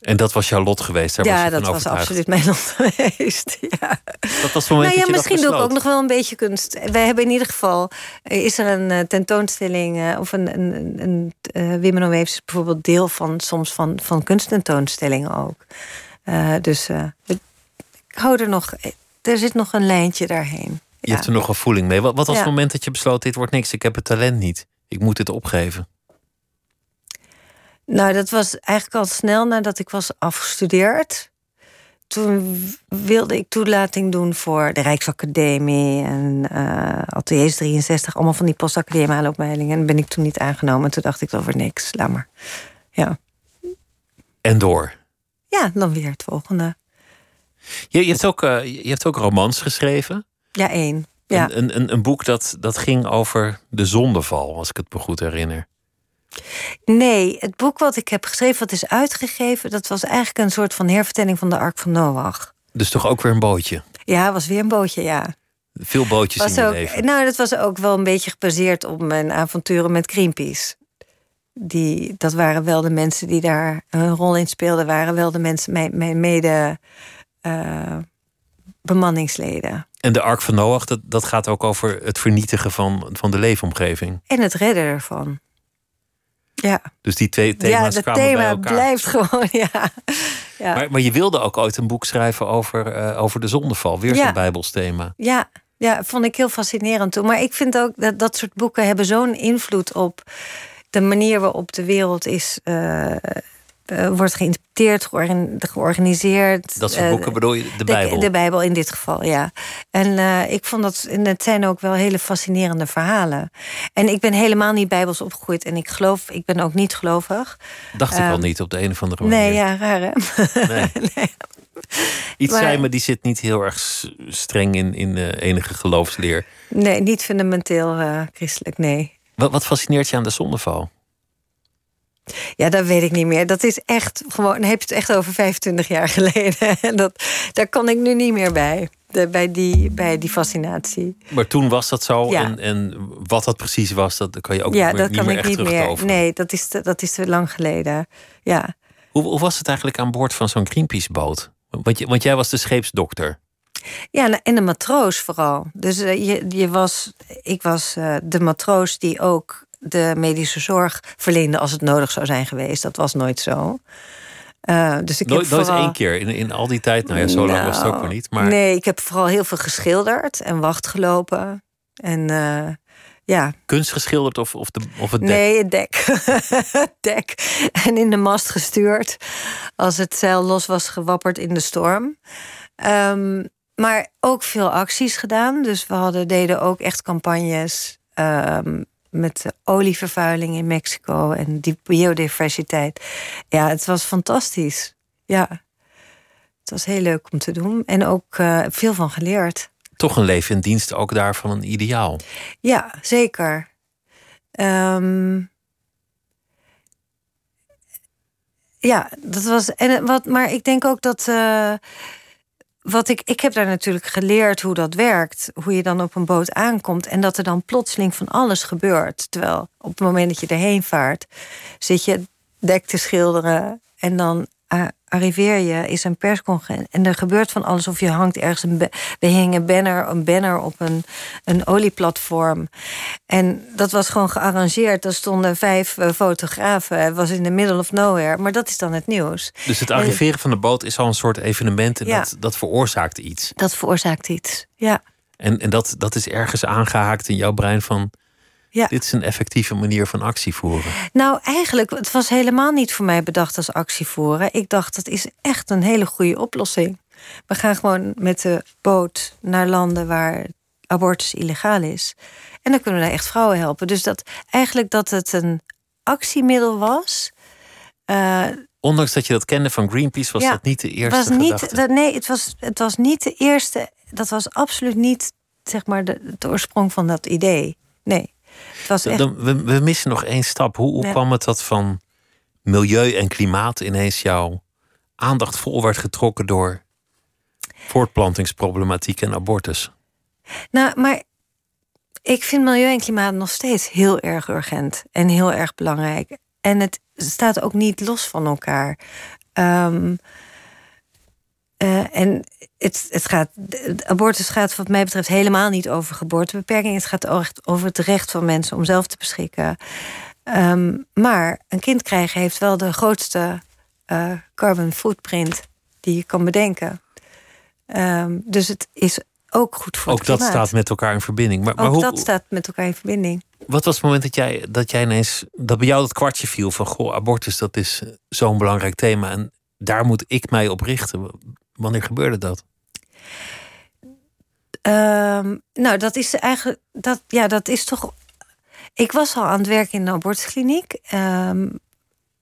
En 0.00 0.16
dat 0.16 0.32
was 0.32 0.48
jouw 0.48 0.62
lot 0.62 0.80
geweest? 0.80 1.16
Daar 1.16 1.26
ja, 1.26 1.42
was 1.42 1.50
dat 1.50 1.66
was 1.66 1.86
absoluut 1.86 2.26
mijn 2.26 2.44
lot 2.44 2.56
geweest. 2.78 3.58
Ja. 3.60 4.00
Dat 4.42 4.52
was 4.52 4.68
het 4.68 4.68
moment 4.68 4.94
nou, 4.94 5.06
ja, 5.06 5.12
Misschien 5.12 5.40
doe 5.40 5.54
ik 5.54 5.60
ook 5.60 5.72
nog 5.72 5.82
wel 5.82 5.98
een 6.00 6.06
beetje 6.06 6.36
kunst. 6.36 6.78
Wij 6.90 7.06
hebben 7.06 7.24
in 7.24 7.30
ieder 7.30 7.46
geval... 7.46 7.90
Is 8.22 8.58
er 8.58 8.66
een 8.66 8.90
uh, 8.90 9.00
tentoonstelling... 9.00 9.96
Uh, 9.96 10.20
of 10.20 10.32
een, 10.32 10.60
een, 10.60 11.32
een 11.42 11.80
Women 11.80 12.10
Waves 12.10 12.40
bijvoorbeeld 12.44 12.84
deel 12.84 13.08
van... 13.08 13.40
soms 13.40 13.72
van, 13.72 13.98
van 14.02 14.22
kunsttentoonstellingen 14.22 15.34
ook. 15.36 15.66
dus 16.60 16.88
ik 17.26 17.38
hou 18.08 18.42
er 18.42 18.48
nog... 18.48 18.72
Er 19.22 19.38
zit 19.38 19.54
nog 19.54 19.72
een 19.72 19.86
lijntje 19.86 20.26
daarheen. 20.26 20.80
Je 21.00 21.12
hebt 21.12 21.26
er 21.26 21.32
nog 21.32 21.48
een 21.48 21.54
voeling 21.54 21.88
mee. 21.88 22.00
Wat, 22.00 22.16
wat 22.16 22.26
was 22.26 22.36
het 22.36 22.46
moment 22.46 22.72
dat 22.72 22.84
je 22.84 22.90
besloot... 22.90 23.22
dit 23.22 23.34
wordt 23.34 23.52
niks, 23.52 23.72
ik 23.72 23.82
heb 23.82 23.94
het 23.94 24.04
talent 24.04 24.38
niet. 24.38 24.66
Ik 24.88 25.00
moet 25.00 25.18
het 25.18 25.28
opgeven? 25.28 25.88
Nou, 27.86 28.12
dat 28.12 28.30
was 28.30 28.58
eigenlijk 28.58 28.98
al 28.98 29.04
snel 29.04 29.46
nadat 29.46 29.78
ik 29.78 29.90
was 29.90 30.10
afgestudeerd. 30.18 31.30
Toen 32.06 32.64
wilde 32.88 33.36
ik 33.36 33.48
toelating 33.48 34.12
doen 34.12 34.34
voor 34.34 34.72
de 34.72 34.80
Rijksacademie 34.80 36.04
en 36.04 36.48
uh, 36.52 37.02
Ateliers 37.06 37.56
63, 37.56 38.14
allemaal 38.14 38.32
van 38.32 38.46
die 38.46 38.54
postacademie 38.54 39.28
opleidingen. 39.28 39.78
En 39.78 39.86
ben 39.86 39.98
ik 39.98 40.08
toen 40.08 40.24
niet 40.24 40.38
aangenomen. 40.38 40.90
Toen 40.90 41.02
dacht 41.02 41.20
ik 41.20 41.34
over 41.34 41.56
niks, 41.56 41.94
laat 41.94 42.10
maar. 42.10 42.28
Ja. 42.90 43.18
En 44.40 44.58
door? 44.58 44.94
Ja, 45.48 45.70
dan 45.74 45.92
weer 45.92 46.10
het 46.10 46.22
volgende. 46.22 46.76
Je, 47.88 48.04
je, 48.04 48.10
hebt, 48.10 48.24
ook, 48.24 48.42
uh, 48.42 48.64
je 48.64 48.88
hebt 48.88 49.06
ook 49.06 49.16
romans 49.16 49.60
geschreven. 49.60 50.26
Ja, 50.52 50.70
één. 50.70 51.06
Ja. 51.26 51.50
Een, 51.50 51.76
een, 51.76 51.92
een 51.92 52.02
boek 52.02 52.24
dat, 52.24 52.56
dat 52.60 52.78
ging 52.78 53.06
over 53.06 53.60
de 53.68 53.86
zondeval, 53.86 54.56
als 54.56 54.68
ik 54.68 54.76
het 54.76 54.92
me 54.92 54.98
goed 54.98 55.20
herinner. 55.20 55.66
Nee, 56.84 57.36
het 57.38 57.56
boek 57.56 57.78
wat 57.78 57.96
ik 57.96 58.08
heb 58.08 58.24
geschreven, 58.24 58.58
wat 58.58 58.72
is 58.72 58.88
uitgegeven, 58.88 59.70
dat 59.70 59.86
was 59.86 60.04
eigenlijk 60.04 60.38
een 60.38 60.50
soort 60.50 60.74
van 60.74 60.88
hervertelling 60.88 61.38
van 61.38 61.50
de 61.50 61.58
Ark 61.58 61.78
van 61.78 61.92
Noach. 61.92 62.54
Dus 62.72 62.90
toch 62.90 63.06
ook 63.06 63.22
weer 63.22 63.32
een 63.32 63.38
bootje? 63.38 63.82
Ja, 64.04 64.32
was 64.32 64.46
weer 64.46 64.58
een 64.58 64.68
bootje, 64.68 65.02
ja. 65.02 65.34
Veel 65.72 66.06
bootjes 66.06 66.42
was 66.42 66.56
in 66.56 66.62
je 66.62 66.68
ook, 66.68 66.74
leven. 66.74 67.04
Nou, 67.04 67.24
dat 67.24 67.36
was 67.36 67.56
ook 67.56 67.78
wel 67.78 67.94
een 67.94 68.04
beetje 68.04 68.30
gebaseerd 68.30 68.84
op 68.84 69.02
mijn 69.02 69.32
avonturen 69.32 69.92
met 69.92 70.10
Greenpeace. 70.10 70.74
Die, 71.54 72.14
dat 72.18 72.32
waren 72.32 72.64
wel 72.64 72.80
de 72.80 72.90
mensen 72.90 73.26
die 73.28 73.40
daar 73.40 73.84
een 73.90 74.14
rol 74.14 74.36
in 74.36 74.46
speelden, 74.46 74.86
waren 74.86 75.14
wel 75.14 75.30
de 75.30 75.38
mensen, 75.38 75.72
mijn, 75.72 75.96
mijn 75.96 76.20
mede 76.20 76.78
uh, 77.42 77.96
bemanningsleden. 78.86 79.86
En 80.00 80.12
de 80.12 80.20
Ark 80.20 80.42
van 80.42 80.54
Noach, 80.54 80.84
dat, 80.84 81.00
dat 81.02 81.24
gaat 81.24 81.48
ook 81.48 81.64
over 81.64 82.00
het 82.04 82.18
vernietigen 82.18 82.70
van, 82.70 83.08
van 83.12 83.30
de 83.30 83.38
leefomgeving. 83.38 84.20
En 84.26 84.40
het 84.40 84.54
redden 84.54 84.82
ervan. 84.82 85.38
Ja. 86.54 86.82
Dus 87.00 87.14
die 87.14 87.28
twee 87.28 87.56
thema's 87.56 87.94
ja, 87.94 88.00
kwamen 88.00 88.22
thema 88.22 88.36
bij 88.36 88.48
elkaar. 88.48 88.72
blijft 88.72 89.06
gewoon, 89.06 89.48
ja. 89.50 89.90
ja. 90.58 90.74
Maar, 90.74 90.90
maar 90.90 91.00
je 91.00 91.12
wilde 91.12 91.40
ook 91.40 91.56
ooit 91.56 91.76
een 91.76 91.86
boek 91.86 92.04
schrijven 92.04 92.46
over, 92.46 92.96
uh, 92.96 93.22
over 93.22 93.40
de 93.40 93.48
zondeval. 93.48 94.00
Weer 94.00 94.14
zo'n 94.14 94.32
Bijbels 94.32 94.70
thema. 94.70 95.12
Ja, 95.16 95.50
ja, 95.76 96.04
vond 96.04 96.24
ik 96.24 96.36
heel 96.36 96.48
fascinerend 96.48 97.12
toen. 97.12 97.26
Maar 97.26 97.42
ik 97.42 97.52
vind 97.52 97.78
ook 97.78 97.92
dat 97.96 98.18
dat 98.18 98.36
soort 98.36 98.54
boeken 98.54 98.86
hebben 98.86 99.04
zo'n 99.04 99.34
invloed 99.34 99.92
op 99.92 100.22
de 100.90 101.00
manier 101.00 101.40
waarop 101.40 101.72
de 101.72 101.84
wereld 101.84 102.26
is 102.26 102.60
uh, 102.64 103.16
uh, 103.86 104.08
wordt 104.08 104.34
geïnterpreteerd, 104.34 105.08
georganiseerd. 105.58 106.80
Dat 106.80 106.92
soort 106.92 107.04
eh, 107.04 107.10
boeken 107.10 107.32
bedoel 107.32 107.54
je? 107.54 107.70
De 107.78 107.84
Bijbel? 107.84 108.20
De, 108.20 108.30
Bijbel 108.30 108.62
in 108.62 108.72
dit 108.72 108.90
geval, 108.90 109.24
ja. 109.24 109.52
En 109.90 110.06
uh, 110.06 110.52
ik 110.52 110.64
vond 110.64 110.82
dat, 110.82 111.06
en 111.10 111.26
het 111.26 111.42
zijn 111.42 111.66
ook 111.66 111.80
wel 111.80 111.92
hele 111.92 112.18
fascinerende 112.18 112.86
verhalen. 112.86 113.50
En 113.92 114.08
ik 114.08 114.20
ben 114.20 114.32
helemaal 114.32 114.72
niet 114.72 114.88
Bijbels 114.88 115.20
opgegroeid 115.20 115.64
en 115.64 115.76
ik 115.76 115.88
geloof, 115.88 116.30
ik 116.30 116.44
ben 116.44 116.60
ook 116.60 116.74
niet 116.74 116.94
gelovig. 116.94 117.58
Dacht 117.96 118.18
ik 118.18 118.30
al 118.30 118.38
niet 118.38 118.60
op 118.60 118.70
de 118.70 118.82
een 118.82 118.90
of 118.90 119.02
andere 119.02 119.22
manier. 119.22 119.38
Nee, 119.38 119.52
ja, 119.52 119.76
raar 119.76 120.00
hè? 120.00 120.10
Nee. 120.66 120.90
nee. 121.14 121.34
Iets 122.36 122.52
maar, 122.52 122.62
zei 122.62 122.78
me, 122.78 122.88
die 122.88 123.00
zit 123.00 123.22
niet 123.22 123.40
heel 123.40 123.62
erg 123.62 124.04
streng 124.28 124.74
in, 124.74 124.94
in 124.94 125.16
enige 125.16 125.74
geloofsleer. 125.74 126.46
Nee, 126.68 127.00
niet 127.00 127.22
fundamenteel 127.22 127.96
christelijk, 128.34 128.78
nee. 128.78 129.18
Wat, 129.34 129.50
wat 129.50 129.66
fascineert 129.66 130.08
je 130.08 130.16
aan 130.16 130.22
de 130.22 130.30
zondeval? 130.30 130.90
Ja, 132.56 132.68
dat 132.68 132.86
weet 132.86 133.02
ik 133.02 133.10
niet 133.10 133.26
meer. 133.26 133.46
Dat 133.46 133.62
is 133.64 133.80
echt 133.84 134.22
gewoon, 134.28 134.62
heb 134.62 134.82
je 134.82 134.86
het 134.88 134.90
echt 134.90 135.12
over 135.12 135.32
25 135.32 135.88
jaar 135.88 136.08
geleden. 136.18 136.76
En 136.80 136.96
dat, 136.96 137.22
daar 137.52 137.68
kan 137.68 137.88
ik 137.88 137.98
nu 137.98 138.14
niet 138.14 138.32
meer 138.32 138.52
bij. 138.52 138.88
De, 139.06 139.28
bij, 139.28 139.52
die, 139.52 139.90
bij 139.90 140.18
die 140.18 140.30
fascinatie. 140.30 141.16
Maar 141.28 141.46
toen 141.46 141.68
was 141.68 141.88
dat 141.88 142.02
zo. 142.02 142.30
Ja. 142.30 142.42
En, 142.42 142.58
en 142.58 143.08
wat 143.26 143.44
dat 143.44 143.56
precies 143.56 143.90
was, 143.90 144.16
dat 144.16 144.40
kan 144.40 144.56
je 144.56 144.64
ook 144.64 144.74
ja, 144.74 144.88
niet, 144.88 144.96
dat 144.96 145.08
niet 145.08 145.16
kan 145.16 145.26
meer 145.26 145.38
ik 145.38 145.44
echt 145.44 145.56
niet 145.56 145.68
meer. 145.68 146.04
Nee, 146.04 146.32
dat 146.32 146.52
is, 146.52 146.68
te, 146.68 146.80
dat 146.80 147.02
is 147.02 147.12
te 147.12 147.26
lang 147.26 147.52
geleden. 147.52 148.06
Ja. 148.42 148.74
Hoe, 149.10 149.22
hoe 149.22 149.38
was 149.38 149.58
het 149.58 149.66
eigenlijk 149.66 149.98
aan 149.98 150.10
boord 150.10 150.34
van 150.34 150.48
zo'n 150.48 150.68
Greenpeace-boot? 150.68 151.50
Want, 151.70 151.98
want 151.98 152.22
jij 152.22 152.36
was 152.36 152.48
de 152.48 152.56
scheepsdokter. 152.56 153.38
Ja, 154.10 154.40
en 154.42 154.54
de 154.54 154.60
matroos 154.60 155.18
vooral. 155.18 155.66
Dus 155.72 155.98
uh, 155.98 156.26
je, 156.26 156.44
je 156.48 156.68
was, 156.68 157.12
ik 157.42 157.62
was 157.62 157.94
uh, 157.98 158.16
de 158.22 158.40
matroos 158.40 158.98
die 158.98 159.20
ook 159.20 159.65
de 159.88 160.14
medische 160.16 160.60
zorg 160.60 161.02
verleende 161.16 161.58
als 161.58 161.72
het 161.72 161.80
nodig 161.80 162.10
zou 162.10 162.26
zijn 162.26 162.46
geweest. 162.46 162.82
Dat 162.82 162.96
was 162.96 163.14
nooit 163.14 163.40
zo. 163.40 163.78
Uh, 164.70 164.98
dus 165.04 165.20
ik 165.20 165.26
nooit, 165.26 165.40
heb 165.40 165.48
vooral... 165.48 165.68
nooit 165.68 165.84
één 165.84 165.92
keer 165.92 166.20
in, 166.20 166.28
in 166.28 166.52
al 166.52 166.66
die 166.66 166.80
tijd. 166.80 167.06
Nou 167.06 167.20
ja, 167.20 167.26
zo 167.26 167.46
lang 167.46 167.66
was 167.66 167.76
het 167.76 167.86
ook 167.86 168.02
nog 168.02 168.10
niet. 168.10 168.30
Maar... 168.30 168.48
Nee, 168.48 168.76
ik 168.76 168.84
heb 168.84 169.00
vooral 169.00 169.26
heel 169.26 169.44
veel 169.44 169.58
geschilderd 169.58 170.40
en 170.40 170.60
wacht 170.60 170.86
gelopen. 170.86 171.64
En 171.94 172.30
uh, 172.30 172.68
ja. 173.24 173.52
Kunst 173.66 173.92
geschilderd 173.92 174.38
of, 174.38 174.54
of, 174.54 174.70
de, 174.70 174.80
of 174.98 175.10
het 175.10 175.20
dek? 175.20 175.30
Nee, 175.30 175.58
het 175.58 175.70
dek. 175.70 176.06
dek. 177.14 177.34
En 177.86 177.96
in 177.96 178.10
de 178.10 178.16
mast 178.16 178.50
gestuurd. 178.50 179.16
Als 179.76 179.96
het 179.96 180.14
zeil 180.14 180.42
los 180.42 180.66
was 180.66 180.88
gewapperd 180.88 181.38
in 181.38 181.54
de 181.54 181.60
storm. 181.60 182.16
Um, 182.86 183.48
maar 183.74 184.08
ook 184.20 184.42
veel 184.42 184.70
acties 184.70 185.16
gedaan. 185.16 185.62
Dus 185.62 185.86
we 185.86 185.94
hadden, 185.94 186.28
deden 186.28 186.60
ook 186.60 186.80
echt 186.80 187.02
campagnes. 187.02 187.98
Um, 188.14 188.84
met 189.20 189.42
de 189.42 189.54
olievervuiling 189.64 190.56
in 190.56 190.66
Mexico 190.66 191.30
en 191.32 191.60
die 191.60 191.78
biodiversiteit. 191.82 193.04
Ja, 193.48 193.68
het 193.68 193.84
was 193.84 194.04
fantastisch. 194.04 194.94
Ja, 195.24 195.48
het 196.60 196.70
was 196.70 196.84
heel 196.84 197.00
leuk 197.00 197.32
om 197.32 197.38
te 197.38 197.52
doen 197.52 197.82
en 197.84 198.04
ook 198.04 198.38
uh, 198.38 198.64
veel 198.68 198.94
van 198.94 199.10
geleerd. 199.10 199.70
Toch 199.96 200.16
een 200.16 200.24
leven 200.24 200.54
in 200.54 200.60
dienst 200.60 200.94
ook 200.94 201.14
daarvan 201.14 201.50
een 201.50 201.70
ideaal. 201.72 202.18
Ja, 202.60 202.94
zeker. 203.00 203.68
Um, 204.60 205.50
ja, 208.78 209.10
dat 209.18 209.42
was. 209.42 209.74
En 209.74 210.06
wat, 210.06 210.24
maar 210.24 210.52
ik 210.52 210.64
denk 210.64 210.84
ook 210.84 211.00
dat. 211.00 211.26
Uh, 211.28 211.72
wat 212.90 213.08
ik, 213.08 213.20
ik 213.24 213.40
heb 213.40 213.52
daar 213.52 213.66
natuurlijk 213.66 214.06
geleerd 214.06 214.60
hoe 214.60 214.74
dat 214.74 214.94
werkt. 214.94 215.50
Hoe 215.64 215.76
je 215.76 215.82
dan 215.82 216.00
op 216.00 216.14
een 216.14 216.24
boot 216.24 216.52
aankomt. 216.52 217.06
En 217.06 217.20
dat 217.20 217.36
er 217.36 217.44
dan 217.44 217.62
plotseling 217.62 218.14
van 218.14 218.28
alles 218.28 218.62
gebeurt. 218.62 219.30
Terwijl 219.30 219.68
op 219.78 219.90
het 219.90 220.00
moment 220.00 220.28
dat 220.28 220.40
je 220.40 220.46
erheen 220.46 220.82
vaart, 220.82 221.26
zit 221.78 222.04
je 222.04 222.22
dek 222.58 222.86
te 222.86 222.96
schilderen. 222.96 223.82
En 223.98 224.16
dan 224.16 224.46
arriveer 225.08 225.58
je, 225.58 225.88
is 225.88 226.04
een 226.04 226.16
persconferentie. 226.16 226.88
En 226.90 227.06
er 227.06 227.14
gebeurt 227.14 227.50
van 227.50 227.64
alles. 227.64 227.88
Of 227.88 228.00
je 228.00 228.10
hangt 228.10 228.36
ergens 228.36 228.62
een. 228.62 228.78
We 229.18 229.26
hingen 229.26 229.54
een 229.54 229.66
banner, 229.66 230.08
een 230.08 230.24
banner 230.24 230.58
op 230.58 230.74
een, 230.78 231.04
een 231.44 231.66
olieplatform. 231.66 232.68
En 233.26 233.64
dat 233.76 233.90
was 233.90 234.08
gewoon 234.08 234.30
gearrangeerd. 234.30 235.04
Er 235.04 235.14
stonden 235.14 235.56
vijf 235.56 235.96
uh, 235.96 236.10
fotografen. 236.10 237.02
Het 237.02 237.14
was 237.14 237.30
in 237.30 237.42
the 237.42 237.50
middle 237.50 237.78
of 237.78 237.92
nowhere. 237.92 238.36
Maar 238.36 238.52
dat 238.52 238.68
is 238.68 238.78
dan 238.78 238.92
het 238.92 239.06
nieuws. 239.06 239.52
Dus 239.66 239.80
het 239.80 239.90
arriveren 239.90 240.38
van 240.38 240.50
de 240.50 240.58
boot 240.58 240.82
is 240.82 240.98
al 240.98 241.06
een 241.06 241.14
soort 241.14 241.36
evenement. 241.38 242.00
En 242.00 242.06
dat, 242.06 242.36
dat 242.38 242.56
veroorzaakt 242.56 243.18
iets. 243.18 243.52
Dat 243.54 243.74
veroorzaakt 243.74 244.28
iets, 244.28 244.66
ja. 244.74 245.02
En, 245.36 245.58
en 245.58 245.70
dat, 245.70 245.94
dat 245.98 246.14
is 246.14 246.28
ergens 246.28 246.64
aangehaakt 246.64 247.28
in 247.28 247.36
jouw 247.36 247.52
brein 247.52 247.82
van 247.82 248.10
ja. 248.76 248.86
Dit 248.86 249.04
is 249.04 249.12
een 249.12 249.22
effectieve 249.22 249.74
manier 249.74 250.06
van 250.06 250.22
actie 250.22 250.54
voeren. 250.54 250.92
Nou, 251.12 251.38
eigenlijk, 251.42 251.90
het 251.90 252.10
was 252.10 252.28
helemaal 252.28 252.72
niet 252.72 252.92
voor 252.92 253.04
mij 253.04 253.22
bedacht 253.22 253.56
als 253.56 253.72
actie 253.72 254.06
voeren. 254.06 254.52
Ik 254.52 254.68
dacht, 254.68 254.96
dat 254.96 255.08
is 255.08 255.26
echt 255.40 255.70
een 255.70 255.82
hele 255.82 256.06
goede 256.06 256.40
oplossing. 256.40 256.98
We 257.46 257.54
gaan 257.54 257.76
gewoon 257.76 258.12
met 258.16 258.40
de 258.40 258.64
boot 258.80 259.36
naar 259.40 259.66
landen 259.66 260.06
waar 260.06 260.46
abortus 260.86 261.34
illegaal 261.34 261.82
is. 261.82 262.14
En 262.62 262.70
dan 262.70 262.80
kunnen 262.80 263.00
we 263.00 263.06
daar 263.06 263.14
echt 263.14 263.26
vrouwen 263.26 263.58
helpen. 263.58 263.86
Dus 263.86 264.02
dat 264.02 264.22
eigenlijk 264.50 264.90
dat 264.90 265.10
het 265.10 265.32
een 265.32 265.60
actiemiddel 266.02 266.78
was. 266.78 267.32
Uh, 268.10 268.46
Ondanks 268.80 269.12
dat 269.12 269.26
je 269.26 269.32
dat 269.32 269.44
kende 269.44 269.70
van 269.70 269.90
Greenpeace, 269.90 270.32
was 270.32 270.42
dat 270.42 270.62
niet 270.62 270.80
de 270.80 270.90
eerste. 270.90 271.16
Was 271.16 271.28
niet, 271.28 271.76
dat, 271.76 271.88
nee, 271.88 272.14
het 272.14 272.26
was, 272.26 272.54
het 272.58 272.78
was 272.78 272.96
niet 272.96 273.22
de 273.22 273.34
eerste. 273.34 273.90
Dat 274.10 274.28
was 274.28 274.50
absoluut 274.50 274.96
niet 274.96 275.32
zeg 275.62 275.86
maar 275.86 276.04
de, 276.04 276.34
de 276.38 276.48
oorsprong 276.48 276.92
van 276.92 277.06
dat 277.06 277.26
idee. 277.26 277.76
Nee 278.04 278.34
we, 278.86 279.62
we, 279.62 279.80
missen 279.80 280.10
nog 280.10 280.24
één 280.24 280.44
stap. 280.44 280.76
Hoe, 280.76 280.92
hoe 280.92 281.10
kwam 281.10 281.32
het 281.32 281.44
dat 281.44 281.62
van 281.62 282.00
milieu 282.62 283.12
en 283.12 283.28
klimaat 283.28 283.80
ineens 283.80 284.22
jouw 284.22 284.62
aandacht 285.14 285.58
vol 285.58 285.82
werd 285.82 285.98
getrokken 285.98 286.46
door 286.46 286.82
voortplantingsproblematiek 287.76 289.20
en 289.20 289.34
abortus? 289.34 289.90
Nou, 290.70 291.00
maar 291.00 291.22
ik 292.22 292.44
vind 292.44 292.64
milieu 292.64 292.92
en 292.92 293.00
klimaat 293.00 293.34
nog 293.34 293.50
steeds 293.50 293.90
heel 293.90 294.20
erg 294.20 294.48
urgent 294.48 295.04
en 295.10 295.28
heel 295.28 295.52
erg 295.52 295.74
belangrijk. 295.74 296.38
En 296.60 296.80
het 296.80 297.00
staat 297.14 297.60
ook 297.60 297.72
niet 297.72 298.00
los 298.00 298.26
van 298.26 298.46
elkaar. 298.46 298.98
Um, 299.52 300.18
uh, 301.82 302.16
en 302.16 302.44
het, 302.78 303.06
het 303.10 303.28
gaat, 303.28 303.48
abortus 304.06 304.48
gaat 304.48 304.76
wat 304.76 304.88
mij 304.88 305.04
betreft 305.04 305.28
helemaal 305.28 305.70
niet 305.70 305.88
over 305.88 306.14
geboortebeperking. 306.14 306.94
Het 306.94 307.06
gaat 307.06 307.24
echt 307.24 307.66
over 307.66 307.86
het 307.86 307.98
recht 307.98 308.30
van 308.30 308.44
mensen 308.44 308.76
om 308.76 308.84
zelf 308.84 309.06
te 309.06 309.16
beschikken. 309.18 309.76
Um, 310.44 311.06
maar 311.12 311.60
een 311.68 311.80
kind 311.80 312.02
krijgen 312.02 312.40
heeft 312.40 312.58
wel 312.58 312.76
de 312.76 312.92
grootste 312.92 313.62
uh, 314.06 314.32
carbon 314.54 314.92
footprint 314.92 315.62
die 316.00 316.16
je 316.16 316.24
kan 316.24 316.44
bedenken. 316.44 317.00
Um, 317.86 318.42
dus 318.44 318.68
het 318.68 318.88
is 318.92 319.18
ook 319.50 319.74
goed 319.74 319.96
voor 319.96 320.12
ook 320.12 320.18
het 320.18 320.26
dat 320.26 320.42
staat 320.42 320.72
met 320.72 320.90
elkaar 320.90 321.12
in 321.12 321.20
verbinding. 321.20 321.64
Maar, 321.64 321.74
maar 321.74 321.86
ook 321.86 321.92
hoe, 321.92 322.02
dat 322.02 322.18
staat 322.18 322.44
met 322.48 322.66
elkaar 322.66 322.86
in 322.86 322.94
verbinding. 322.94 323.44
Wat 323.66 323.84
was 323.84 323.94
het 323.94 324.04
moment 324.04 324.22
dat 324.22 324.34
jij, 324.34 324.66
dat 324.70 324.90
jij 324.90 325.02
ineens... 325.02 325.44
dat 325.52 325.78
bij 325.78 325.86
jou 325.86 326.00
dat 326.00 326.12
kwartje 326.12 326.46
viel 326.46 326.70
van... 326.70 326.86
goh, 326.86 327.14
abortus, 327.14 327.58
dat 327.58 327.76
is 327.76 328.02
zo'n 328.28 328.58
belangrijk 328.58 328.94
thema... 328.94 329.30
en 329.30 329.50
daar 329.78 330.04
moet 330.04 330.24
ik 330.26 330.50
mij 330.50 330.68
op 330.68 330.80
richten. 330.80 331.30
Wanneer 331.76 332.02
gebeurde 332.02 332.38
dat? 332.38 332.64
Um, 334.82 335.62
nou, 335.72 335.96
dat 335.96 336.16
is 336.16 336.34
eigenlijk. 336.34 336.78
Dat, 336.92 337.22
ja, 337.28 337.46
dat 337.46 337.68
is 337.68 337.84
toch. 337.84 338.14
Ik 338.94 339.12
was 339.12 339.36
al 339.36 339.44
aan 339.44 339.58
het 339.58 339.66
werken 339.66 339.98
in 339.98 340.04
de 340.04 340.10
abortuskliniek 340.10 340.98
um, 341.12 341.78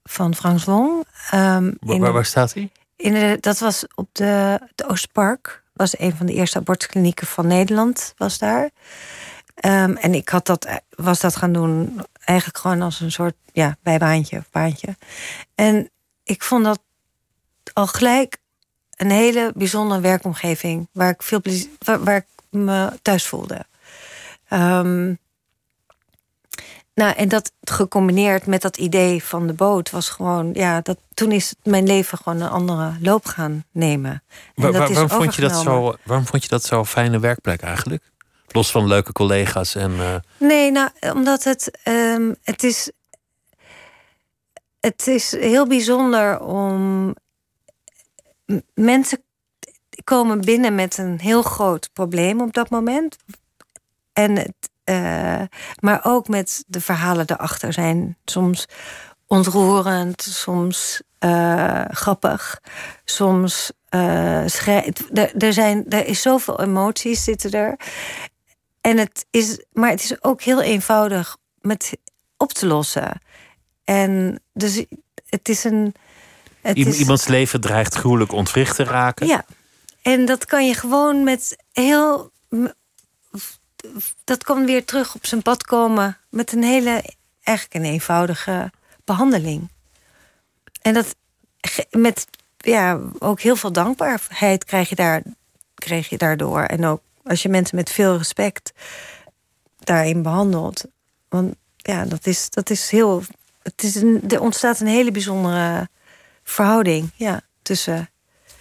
van 0.03 0.35
Frans 0.35 0.65
Wong. 0.65 1.07
Um, 1.35 1.77
waar, 1.81 2.13
waar, 2.13 2.25
staat 2.25 2.55
hij? 2.55 2.71
In 2.97 3.13
de, 3.13 3.37
dat 3.41 3.59
was 3.59 3.87
op 3.95 4.09
de, 4.13 4.61
de 4.75 4.89
Oostpark. 4.89 5.63
Was 5.73 5.99
een 5.99 6.17
van 6.17 6.27
de 6.27 6.33
eerste 6.33 6.59
abortusklinieken 6.59 7.27
van 7.27 7.47
Nederland. 7.47 8.15
Was 8.17 8.39
daar. 8.39 8.71
en 9.55 10.15
ik 10.15 10.29
had 10.29 10.47
dat, 10.47 10.69
was 10.97 11.21
dat 11.21 11.37
gaan 11.37 11.53
doen 11.53 12.01
eigenlijk 12.25 12.59
gewoon 12.59 12.83
als 12.83 13.01
een 13.01 13.13
soort 13.13 13.35
ja, 13.53 13.77
bijbaantje, 13.83 14.43
baantje. 14.51 14.97
En 15.55 15.91
ik 16.25 16.43
vond 16.43 16.65
dat 16.65 16.81
al 17.73 17.87
gelijk 17.87 18.39
een 18.97 19.11
hele 19.11 19.53
bijzondere 19.55 20.01
werkomgeving 20.01 20.89
waar 20.93 21.11
ik 21.11 21.23
veel 21.23 21.41
plezier, 21.41 21.69
waar, 21.79 22.17
ik 22.17 22.27
me 22.51 22.99
thuis 23.03 23.27
voelde. 23.27 23.65
Um, 24.51 25.19
nou, 26.95 27.15
en 27.15 27.29
dat 27.29 27.53
gecombineerd 27.63 28.47
met 28.47 28.63
dat 28.63 28.77
idee 28.77 29.25
van 29.25 29.47
de 29.47 29.53
boot 29.53 29.91
was 29.91 30.09
gewoon, 30.09 30.51
ja, 30.53 30.81
dat, 30.81 30.99
toen 31.15 31.33
is 31.33 31.55
mijn 31.63 31.87
leven 31.87 32.19
gewoon 32.19 32.41
een 32.41 32.49
andere 32.49 32.97
loop 33.01 33.27
gaan 33.27 33.65
nemen. 33.71 34.23
Waar, 34.55 34.73
waarom, 34.73 35.09
vond 35.09 35.35
je 35.35 35.41
dat 35.41 35.57
zo, 35.57 35.95
waarom 36.05 36.27
vond 36.27 36.43
je 36.43 36.49
dat 36.49 36.65
zo'n 36.65 36.87
fijne 36.87 37.19
werkplek 37.19 37.63
eigenlijk? 37.63 38.03
Los 38.49 38.71
van 38.71 38.87
leuke 38.87 39.13
collega's 39.13 39.75
en. 39.75 39.91
Uh... 39.91 40.15
Nee, 40.39 40.71
nou, 40.71 40.91
omdat 41.01 41.45
het, 41.45 41.79
um, 41.85 42.37
het 42.43 42.63
is. 42.63 42.91
Het 44.81 45.07
is 45.07 45.31
heel 45.31 45.67
bijzonder 45.67 46.41
om 46.41 47.15
mensen 48.75 49.25
komen 50.05 50.41
binnen 50.41 50.75
met 50.75 50.99
een 50.99 51.21
heel 51.21 51.43
groot 51.43 51.91
probleem 51.93 52.41
op 52.41 52.53
dat 52.53 52.71
moment. 52.71 53.17
En 54.13 54.37
het, 54.37 54.71
uh, 54.85 55.43
maar 55.81 56.01
ook 56.05 56.29
met 56.29 56.65
de 56.67 56.81
verhalen 56.81 57.31
erachter 57.31 57.73
zijn 57.73 58.17
soms 58.25 58.67
ontroerend, 59.27 60.23
soms 60.23 61.03
uh, 61.21 61.85
grappig, 61.89 62.61
soms 63.05 63.73
uh, 63.91 64.67
er, 64.67 65.37
er, 65.39 65.53
zijn, 65.53 65.89
er 65.89 66.07
is 66.07 66.23
zoveel 66.23 66.61
emoties 66.61 67.25
zitten 67.25 67.51
er. 67.51 67.77
En 68.81 68.99
het 68.99 69.27
is, 69.31 69.65
maar 69.73 69.91
het 69.91 70.03
is 70.03 70.23
ook 70.23 70.43
heel 70.43 70.63
eenvoudig 70.63 71.37
met 71.61 71.99
op 72.37 72.53
te 72.53 72.67
lossen. 72.67 73.21
En 73.85 74.43
dus 74.53 74.85
het 75.27 75.49
is 75.49 75.65
een 75.65 75.95
Iemands 76.73 77.27
leven 77.27 77.61
dreigt 77.61 77.95
gruwelijk 77.95 78.33
ontwricht 78.33 78.77
te 78.77 78.85
raken. 78.85 79.27
Ja, 79.27 79.45
en 80.03 80.25
dat 80.25 80.45
kan 80.45 80.67
je 80.67 80.75
gewoon 80.75 81.25
met 81.25 81.57
heel. 81.73 82.33
Dat 84.25 84.45
kan 84.45 84.65
weer 84.65 84.85
terug 84.85 85.15
op 85.15 85.27
zijn 85.27 85.43
pad 85.43 85.65
komen 85.65 86.19
met 86.31 86.53
een 86.53 86.63
hele, 86.63 87.05
eigenlijk 87.43 87.85
een 87.85 87.93
eenvoudige 87.93 88.71
behandeling. 89.05 89.69
En 90.83 90.95
dat 90.95 91.17
met 91.91 92.27
ja, 92.57 93.01
ook 93.19 93.41
heel 93.41 93.57
veel 93.57 93.73
dankbaarheid 93.73 94.65
krijg 94.65 94.89
je, 94.89 94.95
daar, 94.95 95.23
krijg 95.75 96.09
je 96.09 96.19
daardoor. 96.19 96.63
En 96.63 96.85
ook 96.85 97.01
als 97.25 97.43
je 97.43 97.49
mensen 97.49 97.77
met 97.77 97.91
veel 97.91 98.17
respect 98.17 98.73
daarin 99.79 100.23
behandelt. 100.23 100.85
Want 101.29 101.55
ja, 101.77 102.05
dat 102.05 102.27
is, 102.27 102.51
dat 102.51 102.71
is 102.71 102.91
heel. 102.91 103.23
Het 103.63 103.83
is 103.83 103.95
een, 103.95 104.23
er 104.29 104.41
ontstaat 104.41 104.81
een 104.81 104.87
hele 104.87 105.11
bijzondere 105.11 105.89
verhouding 106.45 107.11
ja, 107.15 107.41
tussen. 107.63 108.09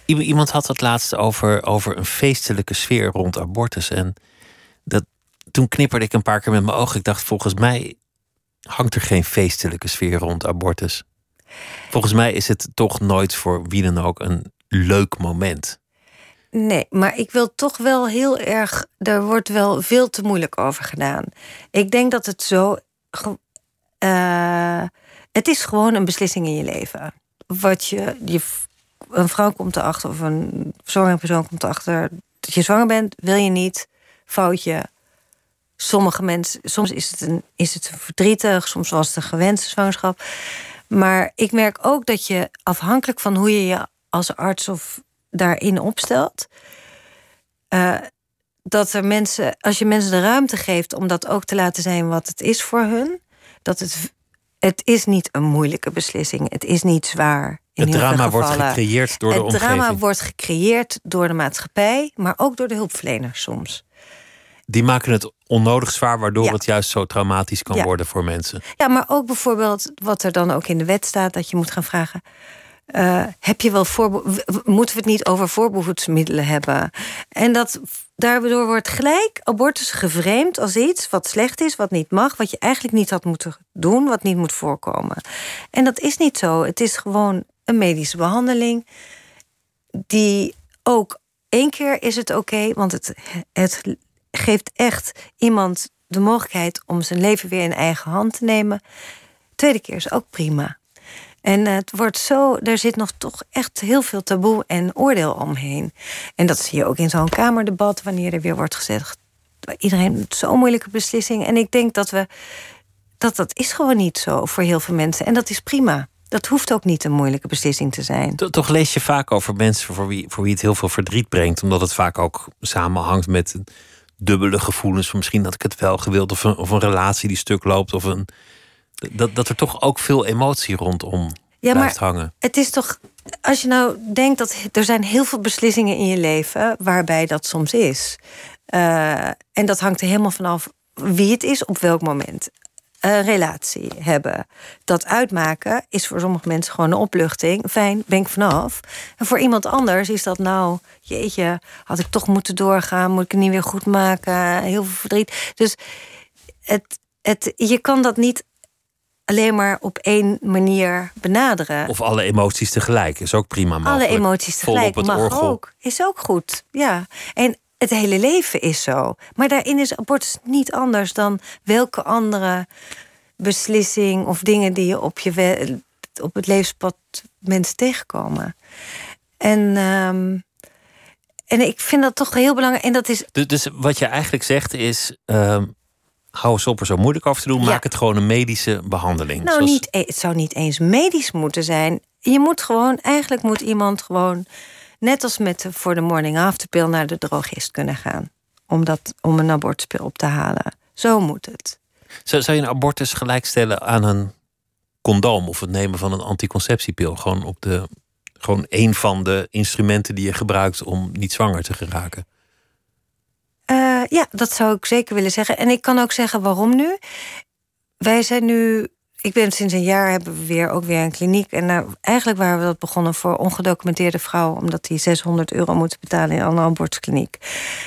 Iemand 0.06 0.50
had 0.50 0.66
het 0.66 0.80
laatst 0.80 1.14
over, 1.14 1.66
over 1.66 1.96
een 1.96 2.04
feestelijke 2.04 2.74
sfeer 2.74 3.06
rond 3.06 3.38
abortus. 3.38 3.90
En 3.90 4.14
dat, 4.84 5.04
toen 5.50 5.68
knipperde 5.68 6.04
ik 6.04 6.12
een 6.12 6.22
paar 6.22 6.40
keer 6.40 6.52
met 6.52 6.64
mijn 6.64 6.76
ogen. 6.76 6.96
Ik 6.96 7.04
dacht, 7.04 7.22
volgens 7.22 7.54
mij 7.54 7.94
hangt 8.60 8.94
er 8.94 9.00
geen 9.00 9.24
feestelijke 9.24 9.88
sfeer 9.88 10.18
rond 10.18 10.46
abortus. 10.46 11.02
Volgens 11.90 12.12
mij 12.12 12.32
is 12.32 12.48
het 12.48 12.68
toch 12.74 13.00
nooit 13.00 13.34
voor 13.34 13.68
wie 13.68 13.82
dan 13.82 13.98
ook 13.98 14.20
een 14.20 14.52
leuk 14.68 15.18
moment. 15.18 15.78
Nee, 16.50 16.86
maar 16.90 17.16
ik 17.16 17.30
wil 17.30 17.54
toch 17.54 17.76
wel 17.76 18.08
heel 18.08 18.38
erg. 18.38 18.86
Er 18.98 19.22
wordt 19.22 19.48
wel 19.48 19.82
veel 19.82 20.10
te 20.10 20.22
moeilijk 20.22 20.58
over 20.58 20.84
gedaan. 20.84 21.24
Ik 21.70 21.90
denk 21.90 22.10
dat 22.10 22.26
het 22.26 22.42
zo. 22.42 22.76
Uh, 23.98 24.82
het 25.32 25.48
is 25.48 25.64
gewoon 25.64 25.94
een 25.94 26.04
beslissing 26.04 26.46
in 26.46 26.56
je 26.56 26.64
leven 26.64 27.14
wat 27.46 27.86
je. 27.86 28.16
Een 29.10 29.28
vrouw 29.28 29.52
komt 29.52 29.76
erachter, 29.76 30.10
of 30.10 30.20
een 30.20 30.74
zwangere 30.84 31.16
persoon 31.16 31.48
komt 31.48 31.62
erachter 31.62 32.10
dat 32.40 32.54
je 32.54 32.62
zwanger 32.62 32.86
bent, 32.86 33.14
wil 33.16 33.34
je 33.34 33.50
niet, 33.50 33.88
foutje. 34.24 34.84
Sommige 35.76 36.22
mensen, 36.22 36.60
soms 36.62 36.90
is 36.90 37.10
het, 37.10 37.20
een, 37.20 37.42
is 37.56 37.74
het 37.74 37.90
verdrietig, 37.96 38.68
soms 38.68 38.90
was 38.90 39.06
het 39.06 39.16
een 39.16 39.22
gewenste 39.22 39.68
zwangerschap. 39.68 40.22
Maar 40.88 41.32
ik 41.34 41.52
merk 41.52 41.78
ook 41.82 42.06
dat 42.06 42.26
je 42.26 42.50
afhankelijk 42.62 43.20
van 43.20 43.36
hoe 43.36 43.50
je 43.50 43.66
je 43.66 43.86
als 44.08 44.36
arts 44.36 44.68
of 44.68 45.02
daarin 45.30 45.78
opstelt, 45.78 46.46
uh, 47.68 47.98
dat 48.62 48.92
er 48.92 49.04
mensen, 49.04 49.56
als 49.60 49.78
je 49.78 49.84
mensen 49.84 50.10
de 50.10 50.20
ruimte 50.20 50.56
geeft 50.56 50.94
om 50.94 51.06
dat 51.06 51.26
ook 51.26 51.44
te 51.44 51.54
laten 51.54 51.82
zijn 51.82 52.08
wat 52.08 52.26
het 52.26 52.40
is 52.40 52.62
voor 52.62 52.82
hun, 52.82 53.20
dat 53.62 53.78
het 53.78 54.12
het 54.64 54.82
is 54.84 55.04
niet 55.04 55.28
een 55.32 55.42
moeilijke 55.42 55.90
beslissing. 55.90 56.52
Het 56.52 56.64
is 56.64 56.82
niet 56.82 57.06
zwaar. 57.06 57.60
In 57.72 57.82
het 57.82 57.92
drama 57.92 58.30
wordt 58.30 58.50
gecreëerd 58.50 59.18
door 59.18 59.32
de 59.32 59.42
omgeving. 59.42 59.70
Het 59.70 59.78
drama 59.78 59.98
wordt 59.98 60.20
gecreëerd 60.20 60.98
door 61.02 61.28
de 61.28 61.34
maatschappij, 61.34 62.12
maar 62.14 62.34
ook 62.36 62.56
door 62.56 62.68
de 62.68 62.74
hulpverleners 62.74 63.42
soms. 63.42 63.84
Die 64.66 64.82
maken 64.82 65.12
het 65.12 65.32
onnodig 65.46 65.90
zwaar, 65.90 66.18
waardoor 66.18 66.52
het 66.52 66.64
juist 66.64 66.90
zo 66.90 67.04
traumatisch 67.04 67.62
kan 67.62 67.82
worden 67.82 68.06
voor 68.06 68.24
mensen. 68.24 68.62
Ja, 68.76 68.88
maar 68.88 69.04
ook 69.06 69.26
bijvoorbeeld 69.26 69.92
wat 69.94 70.22
er 70.22 70.32
dan 70.32 70.50
ook 70.50 70.66
in 70.66 70.78
de 70.78 70.84
wet 70.84 71.06
staat, 71.06 71.32
dat 71.32 71.50
je 71.50 71.56
moet 71.56 71.70
gaan 71.70 71.84
vragen: 71.84 72.22
uh, 72.86 73.24
heb 73.40 73.60
je 73.60 73.70
wel 73.70 73.86
moeten 74.64 74.94
we 74.94 75.00
het 75.00 75.04
niet 75.04 75.26
over 75.26 75.48
voorbehoedsmiddelen 75.48 76.46
hebben? 76.46 76.90
En 77.28 77.52
dat 77.52 77.80
daardoor 78.16 78.66
wordt 78.66 78.88
gelijk 78.88 79.40
abortus 79.42 79.90
gevreemd 79.90 80.58
als 80.58 80.76
iets 80.76 81.10
wat 81.10 81.28
slecht 81.28 81.60
is, 81.60 81.76
wat 81.76 81.90
niet 81.90 82.10
mag, 82.10 82.36
wat 82.36 82.50
je 82.50 82.58
eigenlijk 82.58 82.94
niet 82.94 83.10
had 83.10 83.24
moeten 83.24 83.56
doen, 83.72 84.04
wat 84.04 84.22
niet 84.22 84.36
moet 84.36 84.52
voorkomen. 84.52 85.16
En 85.70 85.84
dat 85.84 85.98
is 85.98 86.16
niet 86.16 86.38
zo. 86.38 86.62
Het 86.62 86.80
is 86.80 86.96
gewoon 86.96 87.44
een 87.64 87.78
medische 87.78 88.16
behandeling 88.16 88.86
die 89.90 90.54
ook 90.82 91.18
één 91.48 91.70
keer 91.70 92.02
is 92.02 92.16
het 92.16 92.30
oké, 92.30 92.72
want 92.72 92.92
het, 92.92 93.14
het 93.52 93.96
geeft 94.30 94.70
echt 94.74 95.12
iemand 95.36 95.90
de 96.06 96.20
mogelijkheid 96.20 96.82
om 96.86 97.02
zijn 97.02 97.20
leven 97.20 97.48
weer 97.48 97.62
in 97.62 97.72
eigen 97.72 98.10
hand 98.10 98.38
te 98.38 98.44
nemen. 98.44 98.80
Tweede 99.54 99.80
keer 99.80 99.96
is 99.96 100.10
ook 100.10 100.24
prima. 100.30 100.78
En 101.44 101.66
het 101.66 101.90
wordt 101.96 102.18
zo, 102.18 102.56
er 102.56 102.78
zit 102.78 102.96
nog 102.96 103.10
toch 103.18 103.42
echt 103.50 103.80
heel 103.80 104.02
veel 104.02 104.22
taboe 104.22 104.64
en 104.66 104.96
oordeel 104.96 105.32
omheen. 105.32 105.92
En 106.34 106.46
dat 106.46 106.58
zie 106.58 106.78
je 106.78 106.84
ook 106.84 106.96
in 106.96 107.10
zo'n 107.10 107.28
kamerdebat, 107.28 108.02
wanneer 108.02 108.34
er 108.34 108.40
weer 108.40 108.56
wordt 108.56 108.74
gezegd: 108.74 109.18
iedereen 109.78 110.26
zo'n 110.28 110.58
moeilijke 110.58 110.90
beslissing. 110.90 111.46
En 111.46 111.56
ik 111.56 111.70
denk 111.70 111.94
dat 111.94 112.10
we 112.10 112.26
dat 113.18 113.36
dat 113.36 113.58
is 113.58 113.72
gewoon 113.72 113.96
niet 113.96 114.18
zo 114.18 114.44
voor 114.44 114.62
heel 114.62 114.80
veel 114.80 114.94
mensen. 114.94 115.26
En 115.26 115.34
dat 115.34 115.50
is 115.50 115.60
prima. 115.60 116.08
Dat 116.28 116.46
hoeft 116.46 116.72
ook 116.72 116.84
niet 116.84 117.04
een 117.04 117.12
moeilijke 117.12 117.48
beslissing 117.48 117.92
te 117.92 118.02
zijn. 118.02 118.36
Toch 118.36 118.68
lees 118.68 118.94
je 118.94 119.00
vaak 119.00 119.30
over 119.30 119.54
mensen 119.54 119.94
voor 119.94 120.06
wie, 120.06 120.24
voor 120.28 120.42
wie 120.42 120.52
het 120.52 120.62
heel 120.62 120.74
veel 120.74 120.88
verdriet 120.88 121.28
brengt, 121.28 121.62
omdat 121.62 121.80
het 121.80 121.94
vaak 121.94 122.18
ook 122.18 122.48
samenhangt 122.60 123.26
met 123.26 123.54
dubbele 124.16 124.58
gevoelens 124.58 125.12
misschien 125.12 125.44
had 125.44 125.54
ik 125.54 125.62
het 125.62 125.80
wel 125.80 125.96
gewild, 125.96 126.32
of 126.32 126.44
een, 126.44 126.56
of 126.56 126.70
een 126.70 126.78
relatie 126.78 127.28
die 127.28 127.36
stuk 127.36 127.64
loopt, 127.64 127.94
of 127.94 128.04
een 128.04 128.26
dat, 128.94 129.34
dat 129.34 129.48
er 129.48 129.56
toch 129.56 129.80
ook 129.80 129.98
veel 129.98 130.26
emotie 130.26 130.76
rondom 130.76 131.32
ja, 131.60 131.72
blijft 131.72 132.00
maar 132.00 132.10
hangen. 132.10 132.34
Het 132.38 132.56
is 132.56 132.70
toch, 132.70 132.98
als 133.40 133.62
je 133.62 133.68
nou 133.68 133.96
denkt 134.12 134.38
dat 134.38 134.56
er 134.72 134.84
zijn 134.84 135.04
heel 135.04 135.24
veel 135.24 135.38
beslissingen 135.38 135.96
in 135.96 136.06
je 136.06 136.18
leven 136.18 136.76
waarbij 136.78 137.26
dat 137.26 137.46
soms 137.46 137.72
is. 137.72 138.18
Uh, 138.74 139.26
en 139.52 139.66
dat 139.66 139.80
hangt 139.80 140.00
er 140.00 140.06
helemaal 140.06 140.30
vanaf 140.30 140.68
wie 140.94 141.32
het 141.32 141.42
is 141.42 141.64
op 141.64 141.78
welk 141.78 142.02
moment. 142.02 142.48
Een 143.00 143.22
relatie 143.22 143.90
hebben. 143.98 144.46
Dat 144.84 145.06
uitmaken 145.06 145.86
is 145.88 146.06
voor 146.06 146.20
sommige 146.20 146.48
mensen 146.48 146.74
gewoon 146.74 146.90
een 146.90 146.98
opluchting. 146.98 147.64
Fijn, 147.70 148.02
ben 148.06 148.20
ik 148.20 148.28
vanaf. 148.28 148.80
En 149.16 149.26
voor 149.26 149.38
iemand 149.38 149.66
anders 149.66 150.08
is 150.08 150.22
dat 150.22 150.38
nou, 150.38 150.78
jeetje, 151.00 151.60
had 151.84 151.98
ik 151.98 152.06
toch 152.06 152.26
moeten 152.26 152.54
doorgaan, 152.54 153.10
moet 153.10 153.24
ik 153.24 153.30
het 153.30 153.40
niet 153.40 153.50
weer 153.50 153.62
goed 153.62 153.86
maken, 153.86 154.62
heel 154.62 154.84
veel 154.84 154.94
verdriet. 154.94 155.52
Dus 155.54 155.76
het, 156.60 156.98
het, 157.22 157.52
je 157.56 157.78
kan 157.78 158.02
dat 158.02 158.16
niet 158.16 158.44
alleen 159.24 159.54
maar 159.54 159.78
op 159.80 159.98
één 159.98 160.38
manier 160.40 161.12
benaderen. 161.14 161.88
Of 161.88 162.00
alle 162.00 162.22
emoties 162.22 162.70
tegelijk 162.70 163.20
is 163.20 163.34
ook 163.34 163.48
prima 163.48 163.78
mogelijk. 163.78 164.10
Alle 164.10 164.18
emoties 164.18 164.58
tegelijk 164.58 164.94
mag 164.94 165.18
orgel. 165.18 165.42
ook. 165.42 165.72
Is 165.78 166.02
ook 166.02 166.18
goed, 166.18 166.64
ja. 166.70 167.06
En 167.34 167.56
het 167.78 167.90
hele 167.90 168.18
leven 168.18 168.60
is 168.60 168.82
zo. 168.82 169.14
Maar 169.34 169.48
daarin 169.48 169.78
is 169.78 169.96
abortus 169.96 170.36
niet 170.42 170.72
anders 170.72 171.12
dan 171.12 171.38
welke 171.62 172.02
andere 172.02 172.66
beslissing 173.36 174.26
of 174.26 174.40
dingen 174.40 174.72
die 174.72 174.86
je 174.86 175.00
op, 175.00 175.18
je 175.18 175.80
op 176.22 176.34
het 176.34 176.46
levenspad 176.46 176.96
mensen 177.38 177.76
tegenkomen. 177.76 178.56
En, 179.36 179.76
um, 179.76 180.44
en 181.46 181.60
ik 181.60 181.80
vind 181.80 182.02
dat 182.02 182.14
toch 182.14 182.34
heel 182.34 182.54
belangrijk. 182.54 182.84
En 182.84 182.92
dat 182.92 183.08
is... 183.08 183.24
Dus, 183.32 183.46
dus 183.46 183.68
wat 183.72 183.98
je 183.98 184.06
eigenlijk 184.06 184.42
zegt 184.42 184.74
is. 184.74 185.16
Um 185.24 185.74
hou 186.34 186.52
eens 186.52 186.66
op 186.66 186.80
er 186.80 186.86
zo 186.86 186.96
moeilijk 186.96 187.26
over 187.26 187.42
te 187.42 187.48
doen. 187.48 187.64
Maak 187.64 187.82
het 187.82 187.94
gewoon 187.94 188.16
een 188.16 188.26
medische 188.26 188.80
behandeling. 188.84 189.44
Nou, 189.44 189.64
niet, 189.64 189.88
e- 189.90 189.98
het 189.98 190.16
zou 190.16 190.34
niet 190.34 190.54
eens 190.54 190.78
medisch 190.78 191.32
moeten 191.32 191.64
zijn. 191.64 192.00
Je 192.18 192.38
moet 192.38 192.62
gewoon, 192.62 192.98
eigenlijk 192.98 193.42
moet 193.42 193.60
iemand 193.60 194.02
gewoon, 194.02 194.46
net 194.98 195.22
als 195.22 195.38
met 195.38 195.66
voor 195.70 195.94
de 195.94 196.00
morning 196.00 196.38
after 196.38 196.68
pill, 196.68 196.86
naar 196.86 197.06
de 197.06 197.18
drogist 197.18 197.70
kunnen 197.70 197.96
gaan. 197.96 198.30
Om, 198.66 198.84
dat, 198.84 199.14
om 199.20 199.38
een 199.38 199.50
abortuspil 199.50 200.04
op 200.04 200.18
te 200.18 200.26
halen. 200.26 200.76
Zo 200.94 201.20
moet 201.20 201.46
het. 201.46 201.78
Zou, 202.24 202.42
zou 202.42 202.56
je 202.56 202.62
een 202.62 202.68
abortus 202.68 203.12
gelijkstellen 203.12 203.80
aan 203.80 204.04
een 204.04 204.32
condoom 205.02 205.48
of 205.48 205.60
het 205.60 205.70
nemen 205.70 205.98
van 205.98 206.12
een 206.12 206.20
anticonceptiepil? 206.20 207.16
Gewoon 207.16 207.44
op 207.44 207.56
de. 207.60 207.88
Gewoon 208.38 208.66
een 208.68 208.94
van 208.94 209.22
de 209.22 209.46
instrumenten 209.50 210.14
die 210.14 210.24
je 210.24 210.32
gebruikt 210.32 210.82
om 210.82 211.10
niet 211.12 211.32
zwanger 211.32 211.62
te 211.62 211.74
geraken. 211.74 212.26
Uh, 213.70 214.02
ja, 214.08 214.26
dat 214.30 214.52
zou 214.52 214.74
ik 214.76 214.86
zeker 214.86 215.14
willen 215.14 215.30
zeggen. 215.30 215.58
En 215.58 215.68
ik 215.68 215.82
kan 215.82 215.98
ook 215.98 216.12
zeggen 216.12 216.40
waarom 216.40 216.76
nu. 216.76 216.98
Wij 217.96 218.22
zijn 218.22 218.44
nu. 218.44 218.88
Ik 219.20 219.32
ben 219.32 219.52
sinds 219.52 219.72
een 219.72 219.82
jaar 219.82 220.10
hebben 220.10 220.38
we 220.38 220.46
weer 220.46 220.68
ook 220.68 220.84
weer 220.84 221.02
een 221.02 221.10
kliniek. 221.10 221.52
En 221.52 221.96
eigenlijk 222.00 222.38
waren 222.38 222.58
we 222.58 222.64
dat 222.64 222.78
begonnen 222.78 223.14
voor 223.14 223.36
ongedocumenteerde 223.36 224.18
vrouwen, 224.18 224.60
omdat 224.60 224.84
die 224.84 224.98
600 224.98 225.52
euro 225.52 225.74
moeten 225.74 226.00
betalen 226.00 226.36
in 226.36 226.42
een 226.42 226.58
abortuskliniek. 226.58 227.36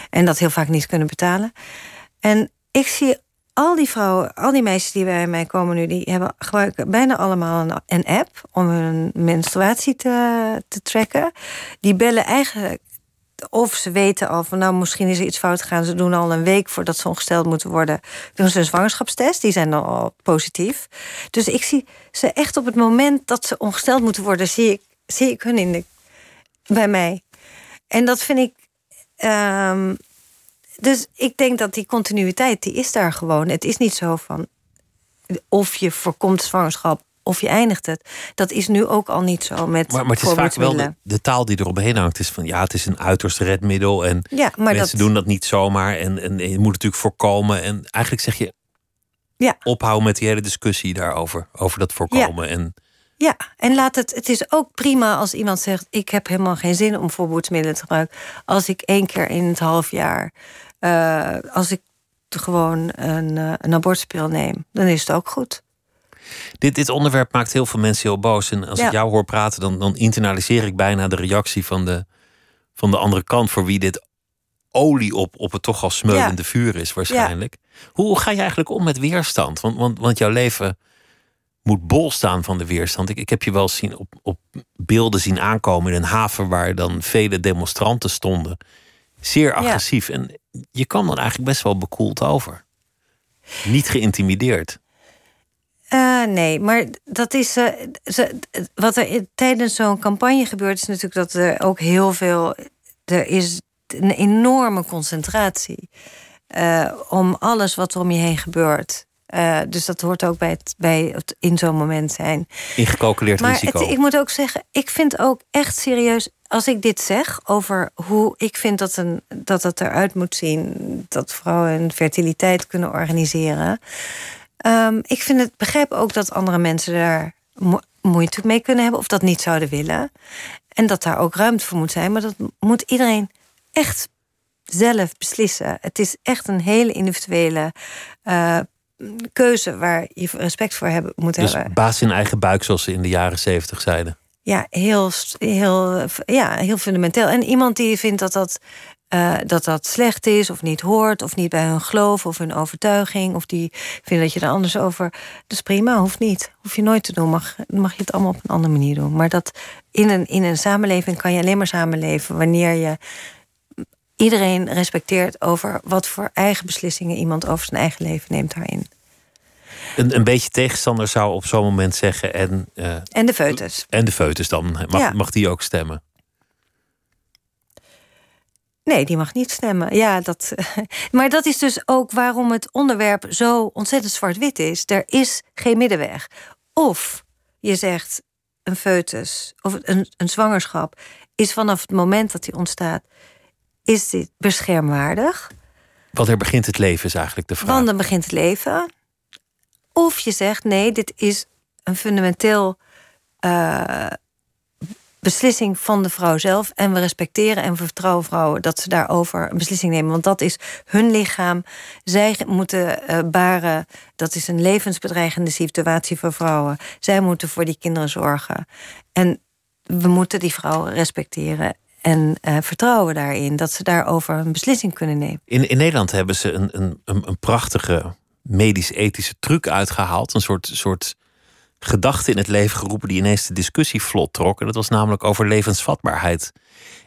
En 0.09 0.25
dat 0.25 0.37
heel 0.37 0.49
vaak 0.49 0.67
niet 0.67 0.85
kunnen 0.85 1.07
betalen. 1.07 1.53
En 2.19 2.51
ik 2.71 2.87
zie 2.87 3.17
al 3.53 3.75
die 3.75 3.89
vrouwen, 3.89 4.33
al 4.33 4.51
die 4.51 4.61
meisjes 4.61 4.91
die 4.91 5.03
bij 5.03 5.27
mij 5.27 5.45
komen 5.45 5.75
nu, 5.75 5.87
die 5.87 6.07
hebben 6.11 6.33
gebruiken 6.37 6.89
bijna 6.89 7.17
allemaal 7.17 7.61
een, 7.61 7.81
een 7.85 8.05
app 8.05 8.41
om 8.51 8.67
hun 8.67 9.11
menstruatie 9.13 9.95
te, 9.95 10.63
te 10.67 10.81
tracken. 10.81 11.31
Die 11.79 11.95
bellen 11.95 12.25
eigenlijk 12.25 12.81
of 13.49 13.73
ze 13.73 13.91
weten 13.91 14.29
al 14.29 14.43
van 14.43 14.57
nou 14.57 14.73
misschien 14.73 15.07
is 15.07 15.19
er 15.19 15.25
iets 15.25 15.37
fout 15.37 15.61
gegaan. 15.61 15.83
Ze 15.83 15.95
doen 15.95 16.13
al 16.13 16.31
een 16.31 16.43
week 16.43 16.69
voordat 16.69 16.97
ze 16.97 17.07
ongesteld 17.07 17.45
moeten 17.45 17.69
worden. 17.69 17.99
Doen 18.33 18.49
ze 18.49 18.59
een 18.59 18.65
zwangerschapstest. 18.65 19.41
Die 19.41 19.51
zijn 19.51 19.71
dan 19.71 19.85
al 19.85 20.15
positief. 20.23 20.87
Dus 21.29 21.47
ik 21.47 21.63
zie 21.63 21.85
ze 22.11 22.33
echt 22.33 22.57
op 22.57 22.65
het 22.65 22.75
moment 22.75 23.27
dat 23.27 23.45
ze 23.45 23.57
ongesteld 23.57 24.01
moeten 24.01 24.23
worden, 24.23 24.47
zie 24.47 24.71
ik, 24.71 24.81
zie 25.05 25.31
ik 25.31 25.41
hun 25.41 25.57
in 25.57 25.71
de, 25.71 25.83
bij 26.67 26.87
mij. 26.87 27.21
En 27.87 28.05
dat 28.05 28.19
vind 28.19 28.39
ik. 28.39 28.53
Um, 29.25 29.97
dus 30.75 31.07
ik 31.13 31.37
denk 31.37 31.57
dat 31.57 31.73
die 31.73 31.85
continuïteit, 31.85 32.61
die 32.61 32.73
is 32.73 32.91
daar 32.91 33.13
gewoon. 33.13 33.49
Het 33.49 33.63
is 33.63 33.77
niet 33.77 33.93
zo 33.93 34.15
van 34.15 34.47
of 35.49 35.75
je 35.75 35.91
voorkomt 35.91 36.41
zwangerschap 36.41 37.01
of 37.27 37.41
je 37.41 37.47
eindigt 37.47 37.85
het. 37.85 38.09
Dat 38.35 38.51
is 38.51 38.67
nu 38.67 38.85
ook 38.85 39.09
al 39.09 39.21
niet 39.21 39.43
zo 39.43 39.67
met 39.67 39.91
Maar, 39.91 40.05
maar 40.05 40.15
het 40.15 40.25
is 40.25 40.33
vaak 40.33 40.53
wel 40.53 40.93
de, 41.01 41.21
taal 41.21 41.45
die 41.45 41.59
eromheen 41.59 41.97
hangt. 41.97 42.19
is 42.19 42.29
van 42.29 42.45
ja, 42.45 42.61
het 42.61 42.73
is 42.73 42.85
een 42.85 42.99
uiterst 42.99 43.39
redmiddel. 43.39 44.05
En 44.05 44.21
ja, 44.29 44.51
maar 44.55 44.75
mensen 44.75 44.97
doen 44.97 45.13
dat 45.13 45.25
niet 45.25 45.45
zomaar. 45.45 45.97
En, 45.97 46.19
en 46.19 46.37
je 46.37 46.59
moet 46.59 46.71
natuurlijk 46.71 47.01
voorkomen. 47.01 47.63
En 47.63 47.85
eigenlijk 47.89 48.23
zeg 48.23 48.35
je 48.35 48.53
ja. 49.37 49.57
ophouden 49.63 50.03
met 50.03 50.15
die 50.15 50.27
hele 50.27 50.41
discussie 50.41 50.93
daarover. 50.93 51.47
Over 51.51 51.79
dat 51.79 51.93
voorkomen. 51.93 52.47
Ja. 52.47 52.53
En, 52.53 52.73
ja, 53.17 53.37
en 53.57 53.75
laat 53.75 53.95
het. 53.95 54.15
Het 54.15 54.29
is 54.29 54.51
ook 54.51 54.71
prima 54.71 55.15
als 55.15 55.33
iemand 55.33 55.59
zegt: 55.59 55.87
Ik 55.89 56.09
heb 56.09 56.27
helemaal 56.27 56.55
geen 56.55 56.75
zin 56.75 56.99
om 56.99 57.11
voorboedsmiddelen 57.11 57.75
te 57.75 57.81
gebruiken. 57.81 58.17
Als 58.45 58.69
ik 58.69 58.81
één 58.81 59.05
keer 59.05 59.29
in 59.29 59.43
het 59.43 59.59
half 59.59 59.91
jaar. 59.91 60.33
Uh, 60.79 61.35
als 61.51 61.71
ik 61.71 61.81
gewoon 62.29 62.91
een, 62.95 63.35
uh, 63.35 63.53
een 63.57 63.73
abortuspil 63.73 64.27
neem, 64.27 64.65
dan 64.71 64.85
is 64.85 64.99
het 64.99 65.11
ook 65.11 65.29
goed. 65.29 65.61
Dit, 66.57 66.75
dit 66.75 66.89
onderwerp 66.89 67.33
maakt 67.33 67.53
heel 67.53 67.65
veel 67.65 67.79
mensen 67.79 68.09
heel 68.09 68.19
boos. 68.19 68.51
En 68.51 68.67
als 68.67 68.79
ik 68.79 68.91
jou 68.91 69.09
hoor 69.09 69.23
praten, 69.23 69.59
dan, 69.59 69.79
dan 69.79 69.95
internaliseer 69.95 70.63
ik 70.63 70.75
bijna 70.75 71.07
de 71.07 71.15
reactie 71.15 71.65
van 71.65 71.85
de, 71.85 72.05
van 72.73 72.91
de 72.91 72.97
andere 72.97 73.23
kant. 73.23 73.51
Voor 73.51 73.65
wie 73.65 73.79
dit 73.79 74.07
olie 74.71 75.13
op, 75.15 75.33
op 75.37 75.51
het 75.51 75.61
toch 75.61 75.83
al 75.83 75.89
smeulende 75.89 76.43
vuur 76.43 76.75
is, 76.75 76.93
waarschijnlijk. 76.93 77.57
Hoe 77.91 78.19
ga 78.19 78.31
je 78.31 78.39
eigenlijk 78.39 78.69
om 78.69 78.83
met 78.83 78.99
weerstand? 78.99 79.59
Want, 79.59 79.77
want, 79.77 79.99
want 79.99 80.17
jouw 80.17 80.29
leven 80.29 80.77
moet 81.63 81.87
bol 81.87 82.11
staan 82.11 82.43
van 82.43 82.57
de 82.57 82.65
weerstand. 82.65 83.09
Ik, 83.09 83.17
ik 83.17 83.29
heb 83.29 83.43
je 83.43 83.51
wel 83.51 83.69
zien 83.69 83.97
op, 83.97 84.13
op 84.21 84.39
beelden 84.75 85.19
zien 85.19 85.39
aankomen 85.39 85.91
in 85.91 85.97
een 85.97 86.07
haven 86.07 86.47
waar 86.47 86.75
dan 86.75 87.01
vele 87.01 87.39
demonstranten 87.39 88.09
stonden. 88.09 88.57
Zeer 89.19 89.53
agressief. 89.53 90.09
En 90.09 90.39
je 90.71 90.85
kan 90.85 91.07
dan 91.07 91.17
eigenlijk 91.17 91.49
best 91.49 91.61
wel 91.61 91.77
bekoeld 91.77 92.21
over. 92.21 92.65
Niet 93.63 93.89
geïntimideerd. 93.89 94.79
Uh, 95.93 96.25
nee, 96.25 96.59
maar 96.59 96.85
dat 97.03 97.33
is. 97.33 97.57
Uh, 97.57 97.67
ze, 98.03 98.39
wat 98.75 98.95
er 98.95 99.25
tijdens 99.35 99.75
zo'n 99.75 99.99
campagne 99.99 100.45
gebeurt, 100.45 100.81
is 100.81 100.87
natuurlijk 100.87 101.13
dat 101.13 101.33
er 101.33 101.61
ook 101.61 101.79
heel 101.79 102.13
veel. 102.13 102.55
Er 103.05 103.27
is 103.27 103.61
een 103.87 104.11
enorme 104.11 104.83
concentratie 104.85 105.89
uh, 106.57 106.91
om 107.09 107.35
alles 107.39 107.75
wat 107.75 107.93
er 107.93 107.99
om 107.99 108.11
je 108.11 108.19
heen 108.19 108.37
gebeurt. 108.37 109.05
dus 109.69 109.85
dat 109.85 110.01
hoort 110.01 110.23
ook 110.23 110.37
bij 110.37 110.49
het, 110.49 110.75
bij 110.77 111.11
het 111.13 111.35
in 111.39 111.57
zo'n 111.57 111.75
moment 111.75 112.11
zijn. 112.11 112.47
Ingecalculeerd 112.75 113.39
maar 113.39 113.51
risico. 113.51 113.79
Het, 113.79 113.89
ik 113.89 113.97
moet 113.97 114.17
ook 114.17 114.29
zeggen, 114.29 114.63
ik 114.71 114.89
vind 114.89 115.19
ook 115.19 115.41
echt 115.51 115.77
serieus. 115.77 116.29
Als 116.47 116.67
ik 116.67 116.81
dit 116.81 116.99
zeg 116.99 117.39
over 117.43 117.89
hoe 117.93 118.33
ik 118.37 118.57
vind 118.57 118.79
dat, 118.79 118.97
een, 118.97 119.21
dat 119.27 119.63
het 119.63 119.81
eruit 119.81 120.13
moet 120.13 120.35
zien. 120.35 120.75
dat 121.09 121.33
vrouwen 121.33 121.71
hun 121.71 121.91
fertiliteit 121.91 122.67
kunnen 122.67 122.91
organiseren. 122.91 123.79
Um, 124.65 125.01
ik 125.03 125.21
vind 125.21 125.39
het, 125.39 125.57
begrijp 125.57 125.91
ook 125.91 126.13
dat 126.13 126.31
andere 126.31 126.57
mensen 126.57 126.93
daar 126.93 127.33
moeite 128.01 128.41
mee 128.43 128.59
kunnen 128.59 128.83
hebben 128.83 129.01
of 129.01 129.07
dat 129.07 129.21
niet 129.21 129.41
zouden 129.41 129.69
willen. 129.69 130.11
En 130.67 130.87
dat 130.87 131.03
daar 131.03 131.17
ook 131.17 131.35
ruimte 131.35 131.65
voor 131.65 131.77
moet 131.77 131.91
zijn. 131.91 132.11
Maar 132.11 132.21
dat 132.21 132.35
moet 132.59 132.81
iedereen 132.81 133.29
echt 133.71 134.09
zelf 134.63 135.17
beslissen. 135.17 135.77
Het 135.81 135.99
is 135.99 136.15
echt 136.23 136.47
een 136.47 136.61
hele 136.61 136.91
individuele 136.91 137.73
uh, 138.23 138.59
keuze 139.33 139.77
waar 139.77 140.07
je 140.13 140.29
respect 140.31 140.75
voor 140.75 140.87
hebben, 140.87 141.13
moet 141.15 141.35
dus 141.35 141.53
hebben. 141.53 141.73
baas 141.73 142.01
in 142.01 142.11
eigen 142.11 142.39
buik, 142.39 142.63
zoals 142.63 142.83
ze 142.83 142.91
in 142.91 143.01
de 143.01 143.09
jaren 143.09 143.39
zeventig 143.39 143.81
zeiden. 143.81 144.17
ja, 144.41 144.67
heel, 144.69 145.11
heel, 145.37 146.05
ja, 146.25 146.55
heel 146.55 146.77
fundamenteel. 146.77 147.27
En 147.27 147.43
iemand 147.43 147.75
die 147.75 147.97
vindt 147.97 148.19
dat 148.19 148.33
dat, 148.33 148.59
uh, 149.09 149.35
dat 149.45 149.63
dat 149.63 149.85
slecht 149.85 150.27
is, 150.27 150.49
of 150.49 150.61
niet 150.61 150.81
hoort, 150.81 151.21
of 151.21 151.35
niet 151.35 151.49
bij 151.49 151.65
hun 151.65 151.81
geloof 151.81 152.25
of 152.25 152.37
hun 152.37 152.53
overtuiging, 152.53 153.35
of 153.35 153.45
die 153.45 153.71
vindt 154.03 154.23
dat 154.23 154.33
je 154.33 154.39
er 154.39 154.49
anders 154.49 154.77
over. 154.77 155.09
Dat 155.11 155.57
is 155.57 155.61
prima, 155.61 155.99
hoeft 155.99 156.19
niet. 156.19 156.51
Hoef 156.61 156.75
je 156.75 156.81
nooit 156.81 157.03
te 157.03 157.13
doen. 157.13 157.29
Mag, 157.29 157.55
mag 157.67 157.91
je 157.91 158.01
het 158.01 158.11
allemaal 158.11 158.31
op 158.31 158.39
een 158.43 158.55
andere 158.55 158.73
manier 158.73 158.95
doen. 158.95 159.15
Maar 159.15 159.29
dat 159.29 159.59
in 159.91 160.09
een, 160.09 160.25
in 160.25 160.43
een 160.43 160.57
samenleving 160.57 161.17
kan 161.17 161.33
je 161.33 161.41
alleen 161.41 161.57
maar 161.57 161.67
samenleven 161.67 162.37
wanneer 162.37 162.73
je 162.73 162.97
iedereen 164.15 164.73
respecteert 164.73 165.41
over 165.41 165.79
wat 165.83 166.07
voor 166.07 166.29
eigen 166.33 166.65
beslissingen 166.65 167.17
iemand 167.17 167.47
over 167.47 167.65
zijn 167.65 167.81
eigen 167.81 168.05
leven 168.05 168.27
neemt 168.29 168.53
daarin. 168.55 168.87
Een, 169.95 170.15
een 170.15 170.23
beetje 170.23 170.49
tegenstander 170.49 171.07
zou 171.07 171.33
op 171.33 171.45
zo'n 171.45 171.63
moment 171.63 171.95
zeggen. 171.95 172.33
En, 172.33 172.65
uh, 172.75 172.95
en 173.09 173.25
de 173.25 173.33
foetus. 173.33 173.85
En 173.89 174.05
de 174.05 174.11
foetus 174.11 174.47
dan. 174.47 174.85
Mag, 174.87 175.01
ja. 175.01 175.11
mag 175.11 175.29
die 175.29 175.49
ook 175.49 175.61
stemmen? 175.61 176.01
Nee, 178.87 179.05
die 179.05 179.17
mag 179.17 179.33
niet 179.33 179.51
stemmen. 179.51 179.95
Ja, 179.95 180.21
dat, 180.21 180.53
maar 181.11 181.29
dat 181.29 181.45
is 181.45 181.57
dus 181.57 181.87
ook 181.87 182.11
waarom 182.11 182.51
het 182.51 182.71
onderwerp 182.71 183.25
zo 183.29 183.69
ontzettend 183.73 184.13
zwart-wit 184.13 184.59
is. 184.59 184.83
Er 184.85 185.03
is 185.05 185.41
geen 185.53 185.77
middenweg. 185.77 186.27
Of 186.73 187.23
je 187.59 187.75
zegt 187.75 188.21
een 188.63 188.75
foetus 188.75 189.53
of 189.61 189.77
een, 189.81 190.07
een 190.17 190.29
zwangerschap 190.29 190.99
is 191.35 191.53
vanaf 191.53 191.81
het 191.81 191.91
moment 191.91 192.31
dat 192.31 192.43
die 192.43 192.55
ontstaat, 192.55 193.03
is 193.83 194.09
dit 194.09 194.31
beschermwaardig. 194.37 195.51
Want 196.11 196.27
er 196.27 196.37
begint 196.37 196.65
het 196.65 196.77
leven, 196.77 197.05
is 197.05 197.15
eigenlijk 197.15 197.47
de 197.47 197.55
vraag. 197.55 197.69
Want 197.69 197.85
dan 197.85 197.97
begint 197.97 198.23
het 198.23 198.33
leven. 198.33 198.93
Of 199.93 200.19
je 200.19 200.31
zegt 200.31 200.63
nee, 200.63 200.91
dit 200.91 201.13
is 201.15 201.45
een 201.83 201.95
fundamenteel 201.95 202.77
uh, 203.45 204.07
beslissing 205.19 205.79
van 205.79 206.03
de 206.03 206.09
vrouw 206.09 206.37
zelf. 206.37 206.71
En 206.75 206.93
we 206.93 206.99
respecteren 206.99 207.63
en 207.63 207.71
we 207.71 207.77
vertrouwen 207.77 208.23
vrouwen 208.23 208.61
dat 208.61 208.79
ze 208.79 208.89
daarover 208.89 209.51
een 209.51 209.57
beslissing 209.57 209.91
nemen. 209.93 210.11
Want 210.11 210.23
dat 210.23 210.41
is 210.41 210.57
hun 210.85 211.11
lichaam. 211.11 211.63
Zij 212.03 212.37
moeten 212.47 212.99
uh, 213.09 213.19
baren. 213.31 213.85
Dat 214.15 214.35
is 214.35 214.47
een 214.47 214.61
levensbedreigende 214.61 215.51
situatie 215.51 216.19
voor 216.19 216.33
vrouwen. 216.33 216.77
Zij 216.99 217.21
moeten 217.21 217.49
voor 217.49 217.65
die 217.65 217.77
kinderen 217.79 218.09
zorgen. 218.09 218.65
En 219.11 219.41
we 219.83 220.07
moeten 220.07 220.39
die 220.39 220.53
vrouwen 220.53 220.93
respecteren. 220.93 221.77
En 222.01 222.35
uh, 222.41 222.57
vertrouwen 222.61 223.15
daarin 223.15 223.55
dat 223.55 223.71
ze 223.71 223.83
daarover 223.83 224.35
een 224.35 224.51
beslissing 224.51 224.93
kunnen 224.93 225.17
nemen. 225.17 225.41
In, 225.45 225.69
in 225.69 225.77
Nederland 225.77 226.11
hebben 226.11 226.35
ze 226.35 226.51
een, 226.51 226.69
een, 226.71 227.01
een 227.03 227.39
prachtige 227.39 228.15
medisch-ethische 228.41 229.33
truc 229.39 229.67
uitgehaald. 229.67 230.33
Een 230.33 230.41
soort, 230.41 230.69
soort 230.73 231.15
gedachte 231.79 232.31
in 232.31 232.37
het 232.37 232.47
leven 232.47 232.77
geroepen 232.77 233.07
die 233.07 233.17
ineens 233.17 233.47
de 233.47 233.53
discussie 233.53 234.01
vlot 234.01 234.33
trok. 234.33 234.59
En 234.59 234.65
dat 234.65 234.75
was 234.75 234.89
namelijk 234.89 235.23
over 235.23 235.47
levensvatbaarheid. 235.47 236.51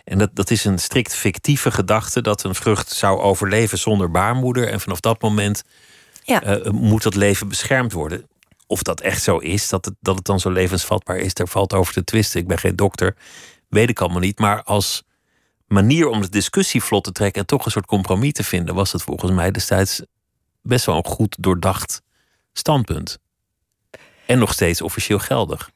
En 0.04 0.18
dat, 0.18 0.30
dat 0.34 0.50
is 0.50 0.64
een 0.64 0.78
strikt 0.78 1.14
fictieve 1.14 1.70
gedachte 1.70 2.20
dat 2.20 2.42
een 2.42 2.54
vrucht 2.54 2.90
zou 2.90 3.20
overleven 3.20 3.78
zonder 3.78 4.10
baarmoeder. 4.10 4.68
En 4.68 4.80
vanaf 4.80 5.00
dat 5.00 5.22
moment 5.22 5.62
ja. 6.24 6.58
uh, 6.58 6.70
moet 6.70 7.02
dat 7.02 7.14
leven 7.14 7.48
beschermd 7.48 7.92
worden. 7.92 8.28
Of 8.66 8.82
dat 8.82 9.00
echt 9.00 9.22
zo 9.22 9.38
is, 9.38 9.68
dat 9.68 9.84
het, 9.84 9.94
dat 10.00 10.16
het 10.16 10.24
dan 10.24 10.40
zo 10.40 10.50
levensvatbaar 10.50 11.16
is, 11.16 11.34
daar 11.34 11.48
valt 11.48 11.72
over 11.72 11.92
te 11.92 12.04
twisten. 12.04 12.40
Ik 12.40 12.46
ben 12.46 12.58
geen 12.58 12.76
dokter, 12.76 13.16
weet 13.68 13.88
ik 13.88 14.00
allemaal 14.00 14.20
niet. 14.20 14.38
Maar 14.38 14.62
als 14.62 15.02
manier 15.66 16.08
om 16.08 16.20
de 16.20 16.28
discussie 16.28 16.82
vlot 16.82 17.04
te 17.04 17.12
trekken 17.12 17.40
en 17.40 17.46
toch 17.46 17.64
een 17.64 17.70
soort 17.70 17.86
compromis 17.86 18.32
te 18.32 18.44
vinden, 18.44 18.74
was 18.74 18.92
het 18.92 19.02
volgens 19.02 19.32
mij 19.32 19.50
destijds 19.50 20.02
best 20.62 20.86
wel 20.86 20.96
een 20.96 21.04
goed 21.04 21.36
doordacht 21.40 22.02
standpunt. 22.52 23.18
En 24.30 24.38
nog 24.38 24.52
steeds 24.52 24.82
officieel 24.82 25.18
geldig. 25.18 25.70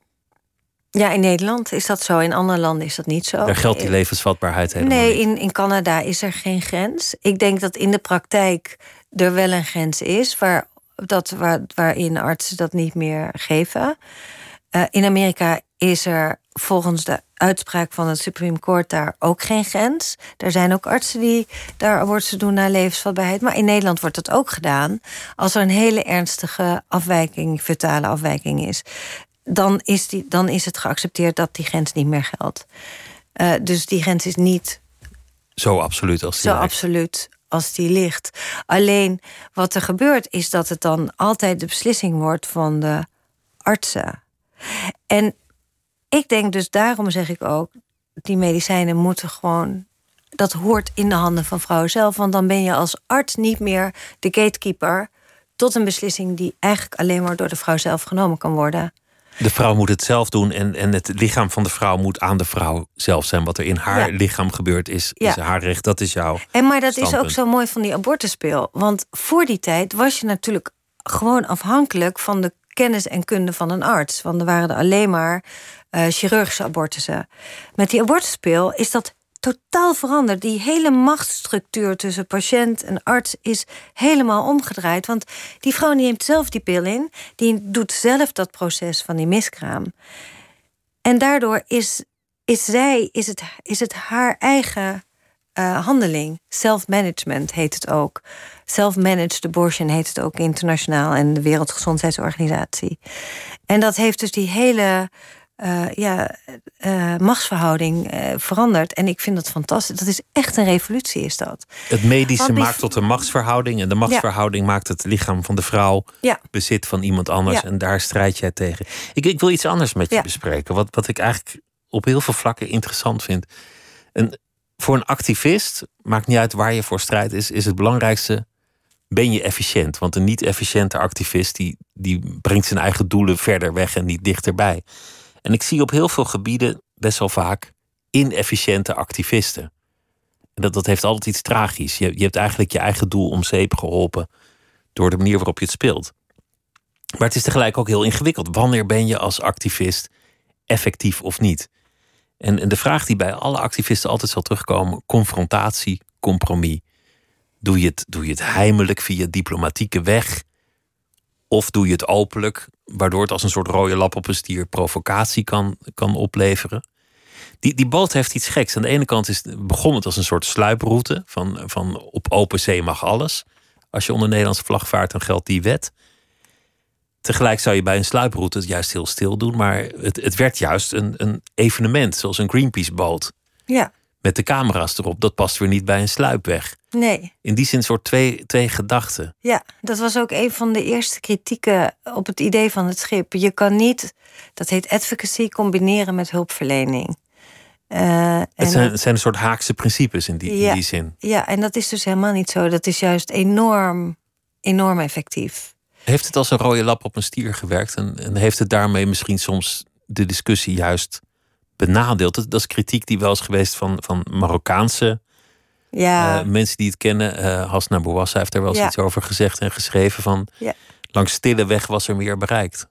Ja, 0.91 1.11
in 1.11 1.21
Nederland 1.21 1.73
is 1.73 1.87
dat 1.87 2.03
zo. 2.03 2.19
In 2.19 2.33
andere 2.33 2.59
landen 2.59 2.87
is 2.87 2.95
dat 2.95 3.07
niet 3.07 3.27
zo. 3.27 3.45
Daar 3.45 3.57
geldt 3.57 3.81
die 3.81 3.91
levensvatbaarheid 3.91 4.73
helemaal 4.73 4.99
nee, 4.99 5.17
niet. 5.17 5.27
in, 5.27 5.39
in 5.39 5.53
Canada 5.53 6.01
is 6.01 6.23
er 6.23 6.33
geen 6.33 6.63
grens. 6.63 7.15
Ik 7.21 7.39
denk 7.39 7.61
dat 7.61 7.77
in 7.77 7.91
de 7.91 7.99
praktijk 7.99 8.79
er 9.11 9.33
wel 9.35 9.53
een 9.53 9.65
grens 9.65 10.03
is... 10.03 10.39
Waar, 10.39 10.67
dat, 10.95 11.31
waar, 11.31 11.61
waarin 11.75 12.17
artsen 12.17 12.57
dat 12.57 12.73
niet 12.73 12.95
meer 12.95 13.29
geven. 13.33 13.97
Uh, 14.71 14.83
in 14.91 15.05
Amerika 15.05 15.61
is 15.91 16.07
er 16.07 16.41
volgens 16.53 17.05
de 17.05 17.22
uitspraak 17.35 17.93
van 17.93 18.07
het 18.07 18.18
Supreme 18.18 18.59
Court 18.59 18.91
daar 18.91 19.16
ook 19.18 19.43
geen 19.43 19.64
grens. 19.64 20.16
Er 20.37 20.51
zijn 20.51 20.72
ook 20.72 20.87
artsen 20.87 21.20
die 21.20 21.47
daar 21.76 22.01
abortus 22.01 22.28
doen 22.28 22.55
naar 22.55 22.70
levensvatbaarheid. 22.70 23.41
Maar 23.41 23.57
in 23.57 23.64
Nederland 23.64 24.01
wordt 24.01 24.14
dat 24.14 24.30
ook 24.30 24.51
gedaan. 24.51 25.01
Als 25.35 25.55
er 25.55 25.62
een 25.62 25.68
hele 25.68 26.03
ernstige 26.03 26.82
afwijking, 26.89 27.61
fetale 27.61 28.07
afwijking 28.07 28.66
is, 28.66 28.82
dan 29.45 29.80
is, 29.82 30.09
die, 30.09 30.26
dan 30.28 30.49
is 30.49 30.64
het 30.64 30.78
geaccepteerd 30.78 31.37
dat 31.37 31.55
die 31.55 31.64
grens 31.64 31.93
niet 31.93 32.07
meer 32.07 32.30
geldt. 32.39 32.66
Uh, 33.35 33.53
dus 33.62 33.87
die 33.87 34.03
grens 34.03 34.26
is 34.26 34.35
niet. 34.35 34.80
Zo 35.55 35.78
absoluut 35.78 36.22
als 36.22 36.41
die 36.41 36.51
Zo 36.51 36.57
absoluut 36.57 37.28
als 37.49 37.72
die 37.72 37.91
ligt. 37.91 38.30
Alleen 38.66 39.20
wat 39.53 39.74
er 39.74 39.82
gebeurt 39.82 40.26
is 40.30 40.51
dat 40.51 40.68
het 40.68 40.80
dan 40.80 41.16
altijd 41.16 41.61
de 41.61 41.66
beslissing 41.66 42.18
wordt 42.18 42.47
van 42.47 42.80
de 42.80 43.05
artsen. 43.59 44.22
En 45.07 45.35
ik 46.15 46.29
denk 46.29 46.53
dus, 46.53 46.71
daarom 46.71 47.11
zeg 47.11 47.29
ik 47.29 47.45
ook, 47.45 47.71
die 48.15 48.37
medicijnen 48.37 48.97
moeten 48.97 49.29
gewoon. 49.29 49.85
Dat 50.29 50.53
hoort 50.53 50.91
in 50.95 51.09
de 51.09 51.15
handen 51.15 51.45
van 51.45 51.61
vrouwen 51.61 51.91
zelf. 51.91 52.17
Want 52.17 52.33
dan 52.33 52.47
ben 52.47 52.62
je 52.62 52.75
als 52.75 52.97
arts 53.07 53.35
niet 53.35 53.59
meer 53.59 53.95
de 54.19 54.29
gatekeeper 54.31 55.09
tot 55.57 55.75
een 55.75 55.85
beslissing 55.85 56.37
die 56.37 56.57
eigenlijk 56.59 56.95
alleen 56.95 57.23
maar 57.23 57.37
door 57.37 57.49
de 57.49 57.57
vrouw 57.57 57.77
zelf 57.77 58.03
genomen 58.03 58.39
kan 58.39 58.53
worden. 58.53 58.93
De 59.39 59.51
vrouw 59.51 59.75
moet 59.75 59.89
het 59.89 60.03
zelf 60.03 60.29
doen 60.29 60.51
en, 60.51 60.75
en 60.75 60.93
het 60.93 61.11
lichaam 61.15 61.51
van 61.51 61.62
de 61.62 61.69
vrouw 61.69 61.97
moet 61.97 62.21
aan 62.21 62.37
de 62.37 62.45
vrouw 62.45 62.87
zelf 62.95 63.25
zijn. 63.25 63.45
Wat 63.45 63.59
er 63.59 63.65
in 63.65 63.77
haar 63.77 64.11
ja. 64.11 64.17
lichaam 64.17 64.53
gebeurt 64.53 64.89
is, 64.89 65.11
ja. 65.15 65.29
is 65.29 65.37
haar 65.37 65.62
recht, 65.62 65.85
dat 65.85 66.01
is 66.01 66.12
jouw. 66.12 66.39
En 66.51 66.67
maar 66.67 66.81
dat 66.81 66.93
standpunt. 66.93 67.23
is 67.23 67.27
ook 67.27 67.31
zo 67.31 67.47
mooi 67.47 67.67
van 67.67 67.83
die 67.83 67.95
abortuspeel. 67.95 68.69
Want 68.73 69.07
voor 69.11 69.45
die 69.45 69.59
tijd 69.59 69.93
was 69.93 70.21
je 70.21 70.27
natuurlijk 70.27 70.71
gewoon 70.97 71.47
afhankelijk 71.47 72.19
van 72.19 72.41
de 72.41 72.53
kennis 72.69 73.09
en 73.09 73.25
kunde 73.25 73.53
van 73.53 73.71
een 73.71 73.83
arts. 73.83 74.23
Want 74.23 74.41
er 74.41 74.47
waren 74.47 74.71
er 74.71 74.77
alleen 74.77 75.11
maar 75.11 75.45
uh, 75.95 76.07
chirurgische 76.09 76.62
abortussen. 76.62 77.28
Met 77.74 77.90
die 77.90 78.01
abortuspeel 78.01 78.72
is 78.72 78.90
dat 78.90 79.14
totaal 79.40 79.95
veranderd. 79.95 80.40
Die 80.40 80.61
hele 80.61 80.90
machtsstructuur 80.90 81.97
tussen 81.97 82.26
patiënt 82.26 82.82
en 82.82 83.03
arts 83.03 83.36
is 83.40 83.64
helemaal 83.92 84.49
omgedraaid. 84.49 85.07
Want 85.07 85.24
die 85.61 85.74
vrouw 85.74 85.92
neemt 85.92 86.22
zelf 86.22 86.49
die 86.49 86.61
pil 86.61 86.84
in, 86.84 87.12
die 87.34 87.59
doet 87.62 87.92
zelf 87.92 88.32
dat 88.32 88.51
proces 88.51 89.03
van 89.03 89.16
die 89.16 89.26
miskraam. 89.26 89.84
En 91.03 91.18
daardoor 91.18 91.62
is, 91.66 92.05
is 92.45 92.64
zij, 92.64 93.09
is 93.12 93.26
het, 93.26 93.42
is 93.62 93.80
het 93.80 93.92
haar 93.92 94.36
eigen 94.38 95.05
uh, 95.59 95.86
handeling. 95.86 96.40
Self-management 96.49 97.53
heet 97.53 97.74
het 97.74 97.90
ook. 97.90 98.20
Self-managed 98.64 99.45
abortion 99.45 99.88
heet 99.88 100.09
het 100.09 100.20
ook 100.20 100.38
internationaal 100.38 101.14
en 101.14 101.34
de 101.34 101.42
Wereldgezondheidsorganisatie. 101.42 102.99
En 103.66 103.80
dat 103.80 103.97
heeft 103.97 104.20
dus 104.20 104.30
die 104.30 104.49
hele 104.49 105.11
uh, 105.57 105.93
ja, 105.93 106.37
uh, 106.87 107.17
machtsverhouding 107.17 108.15
uh, 108.15 108.33
veranderd. 108.37 108.93
En 108.93 109.09
ik 109.09 109.21
vind 109.21 109.37
dat 109.37 109.51
fantastisch. 109.51 109.97
Dat 109.97 110.09
is 110.09 110.21
echt 110.33 110.57
een 110.57 110.65
revolutie, 110.65 111.23
is 111.23 111.37
dat. 111.37 111.67
Het 111.89 112.05
medische 112.05 112.53
maakt 112.53 112.79
tot 112.79 112.95
een 112.95 113.05
machtsverhouding. 113.05 113.81
En 113.81 113.89
de 113.89 113.95
machtsverhouding 113.95 114.67
ja. 114.67 114.73
maakt 114.73 114.89
het 114.89 115.05
lichaam 115.05 115.45
van 115.45 115.55
de 115.55 115.63
vrouw 115.63 116.05
ja. 116.21 116.41
bezit 116.51 116.87
van 116.87 117.03
iemand 117.03 117.29
anders. 117.29 117.61
Ja. 117.61 117.65
En 117.65 117.79
daar 117.79 118.01
strijd 118.01 118.39
jij 118.39 118.51
tegen. 118.51 118.87
Ik, 119.13 119.27
ik 119.27 119.41
wil 119.41 119.51
iets 119.51 119.65
anders 119.65 119.93
met 119.93 120.11
je 120.11 120.23
bespreken. 120.23 120.75
Wat, 120.75 120.89
wat 120.91 121.09
ik 121.09 121.19
eigenlijk 121.19 121.61
op 121.89 122.05
heel 122.05 122.21
veel 122.21 122.35
vlakken 122.35 122.69
interessant 122.69 123.23
vind. 123.23 123.47
En 124.13 124.39
voor 124.77 124.95
een 124.95 125.05
activist, 125.05 125.87
maakt 126.03 126.27
niet 126.27 126.39
uit 126.39 126.53
waar 126.53 126.73
je 126.73 126.83
voor 126.83 127.01
strijdt, 127.01 127.33
is, 127.33 127.51
is 127.51 127.65
het 127.65 127.75
belangrijkste. 127.75 128.47
Ben 129.09 129.33
je 129.33 129.43
efficiënt? 129.43 129.99
Want 129.99 130.17
een 130.17 130.25
niet-efficiënte 130.25 130.99
activist 130.99 131.57
die, 131.57 131.77
die 131.93 132.39
brengt 132.41 132.67
zijn 132.67 132.81
eigen 132.81 133.09
doelen 133.09 133.39
verder 133.39 133.73
weg 133.73 133.97
en 133.97 134.05
niet 134.05 134.25
dichterbij. 134.25 134.83
En 135.45 135.53
ik 135.53 135.62
zie 135.62 135.80
op 135.80 135.90
heel 135.90 136.09
veel 136.09 136.24
gebieden 136.24 136.82
best 136.95 137.18
wel 137.18 137.28
vaak 137.28 137.72
inefficiënte 138.11 138.95
activisten. 138.95 139.72
En 140.55 140.62
dat, 140.62 140.72
dat 140.72 140.86
heeft 140.86 141.05
altijd 141.05 141.26
iets 141.26 141.42
tragisch. 141.42 141.99
Je, 141.99 142.12
je 142.16 142.22
hebt 142.22 142.36
eigenlijk 142.36 142.72
je 142.72 142.78
eigen 142.78 143.09
doel 143.09 143.28
om 143.28 143.42
zeep 143.42 143.76
geholpen 143.76 144.28
door 144.92 145.11
de 145.11 145.16
manier 145.16 145.36
waarop 145.36 145.59
je 145.59 145.64
het 145.64 145.74
speelt. 145.74 146.12
Maar 147.18 147.28
het 147.28 147.36
is 147.36 147.42
tegelijk 147.42 147.78
ook 147.78 147.88
heel 147.88 148.03
ingewikkeld. 148.03 148.49
Wanneer 148.57 148.86
ben 148.86 149.07
je 149.07 149.18
als 149.18 149.40
activist 149.40 150.09
effectief 150.66 151.22
of 151.22 151.40
niet? 151.40 151.68
En, 152.36 152.59
en 152.59 152.68
de 152.68 152.76
vraag 152.76 153.07
die 153.07 153.16
bij 153.16 153.34
alle 153.34 153.59
activisten 153.59 154.11
altijd 154.11 154.30
zal 154.30 154.42
terugkomen: 154.42 155.03
confrontatie, 155.07 156.01
compromis. 156.20 156.80
Doe 157.61 157.80
je 157.80 157.86
het, 157.86 158.05
doe 158.09 158.24
je 158.24 158.30
het 158.30 158.53
heimelijk 158.53 159.01
via 159.01 159.26
diplomatieke 159.30 160.03
weg? 160.03 160.42
Of 161.49 161.70
doe 161.70 161.86
je 161.86 161.92
het 161.92 162.09
openlijk, 162.09 162.68
waardoor 162.84 163.22
het 163.22 163.32
als 163.32 163.42
een 163.42 163.51
soort 163.51 163.68
rode 163.68 163.97
lap 163.97 164.16
op 164.16 164.28
een 164.28 164.34
stier 164.34 164.66
provocatie 164.66 165.45
kan, 165.45 165.76
kan 165.95 166.16
opleveren? 166.16 166.88
Die, 167.59 167.74
die 167.74 167.86
boot 167.86 168.12
heeft 168.12 168.34
iets 168.34 168.49
geks. 168.49 168.76
Aan 168.76 168.82
de 168.82 168.88
ene 168.88 169.05
kant 169.05 169.28
is, 169.28 169.42
begon 169.59 169.95
het 169.95 170.07
als 170.07 170.16
een 170.16 170.24
soort 170.24 170.45
sluiproute 170.45 171.22
van, 171.26 171.62
van 171.66 172.01
op 172.01 172.32
open 172.32 172.61
zee 172.61 172.82
mag 172.82 173.05
alles. 173.05 173.45
Als 173.90 174.07
je 174.07 174.12
onder 174.12 174.28
Nederlandse 174.28 174.64
vlag 174.64 174.88
vaart, 174.88 175.11
dan 175.11 175.20
geldt 175.20 175.47
die 175.47 175.62
wet. 175.62 175.92
Tegelijk 177.20 177.61
zou 177.61 177.76
je 177.76 177.82
bij 177.82 177.97
een 177.97 178.05
sluiproute 178.05 178.59
het 178.59 178.66
juist 178.66 178.92
heel 178.92 179.07
stil 179.07 179.36
doen. 179.36 179.57
Maar 179.57 179.76
het, 179.76 180.16
het 180.16 180.34
werd 180.34 180.59
juist 180.59 180.92
een, 180.92 181.14
een 181.16 181.42
evenement, 181.55 182.16
zoals 182.16 182.38
een 182.38 182.49
Greenpeace-boot. 182.49 183.32
Ja, 183.64 183.92
Met 184.25 184.37
de 184.37 184.43
camera's 184.43 184.99
erop. 184.99 185.20
Dat 185.20 185.35
past 185.35 185.59
weer 185.59 185.68
niet 185.68 185.85
bij 185.85 186.01
een 186.01 186.09
sluipweg. 186.09 186.77
nee. 186.91 187.33
In 187.41 187.55
die 187.55 187.66
zin 187.66 187.83
soort 187.83 188.05
twee, 188.05 188.47
twee 188.47 188.68
gedachten. 188.68 189.35
Ja, 189.39 189.62
dat 189.81 189.99
was 189.99 190.18
ook 190.18 190.31
een 190.31 190.51
van 190.51 190.72
de 190.72 190.85
eerste 190.85 191.20
kritieken 191.20 191.95
op 192.14 192.27
het 192.27 192.41
idee 192.41 192.70
van 192.70 192.87
het 192.87 192.99
schip. 192.99 193.33
Je 193.33 193.51
kan 193.51 193.77
niet, 193.77 194.14
dat 194.55 194.68
heet 194.68 194.89
advocacy, 194.89 195.49
combineren 195.49 196.14
met 196.14 196.31
hulpverlening. 196.31 197.16
Eh, 197.87 198.43
Het 198.55 198.70
zijn, 198.70 198.91
het 198.91 199.01
zijn 199.01 199.14
een 199.14 199.20
soort 199.20 199.37
haakse 199.37 199.75
principes 199.75 200.29
in 200.29 200.37
die, 200.39 200.51
in 200.51 200.72
die 200.75 200.83
zin. 200.83 201.14
Ja, 201.18 201.47
en 201.47 201.61
dat 201.61 201.77
is 201.77 201.89
dus 201.89 202.05
helemaal 202.05 202.33
niet 202.33 202.51
zo. 202.51 202.68
Dat 202.68 202.87
is 202.87 203.01
juist 203.01 203.31
enorm, 203.31 204.16
enorm 204.61 205.01
effectief. 205.01 205.75
Heeft 206.05 206.27
het 206.27 206.37
als 206.37 206.51
een 206.51 206.59
rode 206.59 206.85
lap 206.85 207.05
op 207.05 207.16
een 207.16 207.22
stier 207.22 207.55
gewerkt? 207.55 207.95
En, 207.95 208.14
en 208.18 208.37
heeft 208.37 208.59
het 208.59 208.68
daarmee 208.68 209.07
misschien 209.07 209.39
soms 209.39 209.85
de 210.07 210.27
discussie 210.27 210.75
juist 210.75 211.20
benadeeld? 211.87 212.35
Dat, 212.35 212.51
dat 212.51 212.61
is 212.61 212.66
kritiek 212.66 213.07
die 213.07 213.18
wel 213.18 213.32
is 213.32 213.41
geweest 213.41 213.74
van, 213.76 213.97
van 214.03 214.26
Marokkaanse 214.30 215.20
Ja, 215.91 216.39
eh, 216.41 216.47
mensen 216.47 216.76
die 216.76 216.87
het 216.87 216.97
kennen. 216.97 217.37
eh 217.37 217.70
Hasna 217.70 218.01
Bouassa 218.01 218.39
heeft 218.39 218.55
er 218.55 218.61
wel 218.61 218.70
eens 218.70 218.78
Ja. 218.78 218.87
iets 218.87 218.99
over 218.99 219.22
gezegd 219.22 219.59
en 219.59 219.70
geschreven. 219.70 220.22
Van, 220.22 220.47
Ja. 220.59 220.72
Langs 221.11 221.32
stille 221.32 221.66
weg 221.66 221.87
was 221.87 222.09
er 222.09 222.16
meer 222.16 222.37
bereikt. 222.39 222.89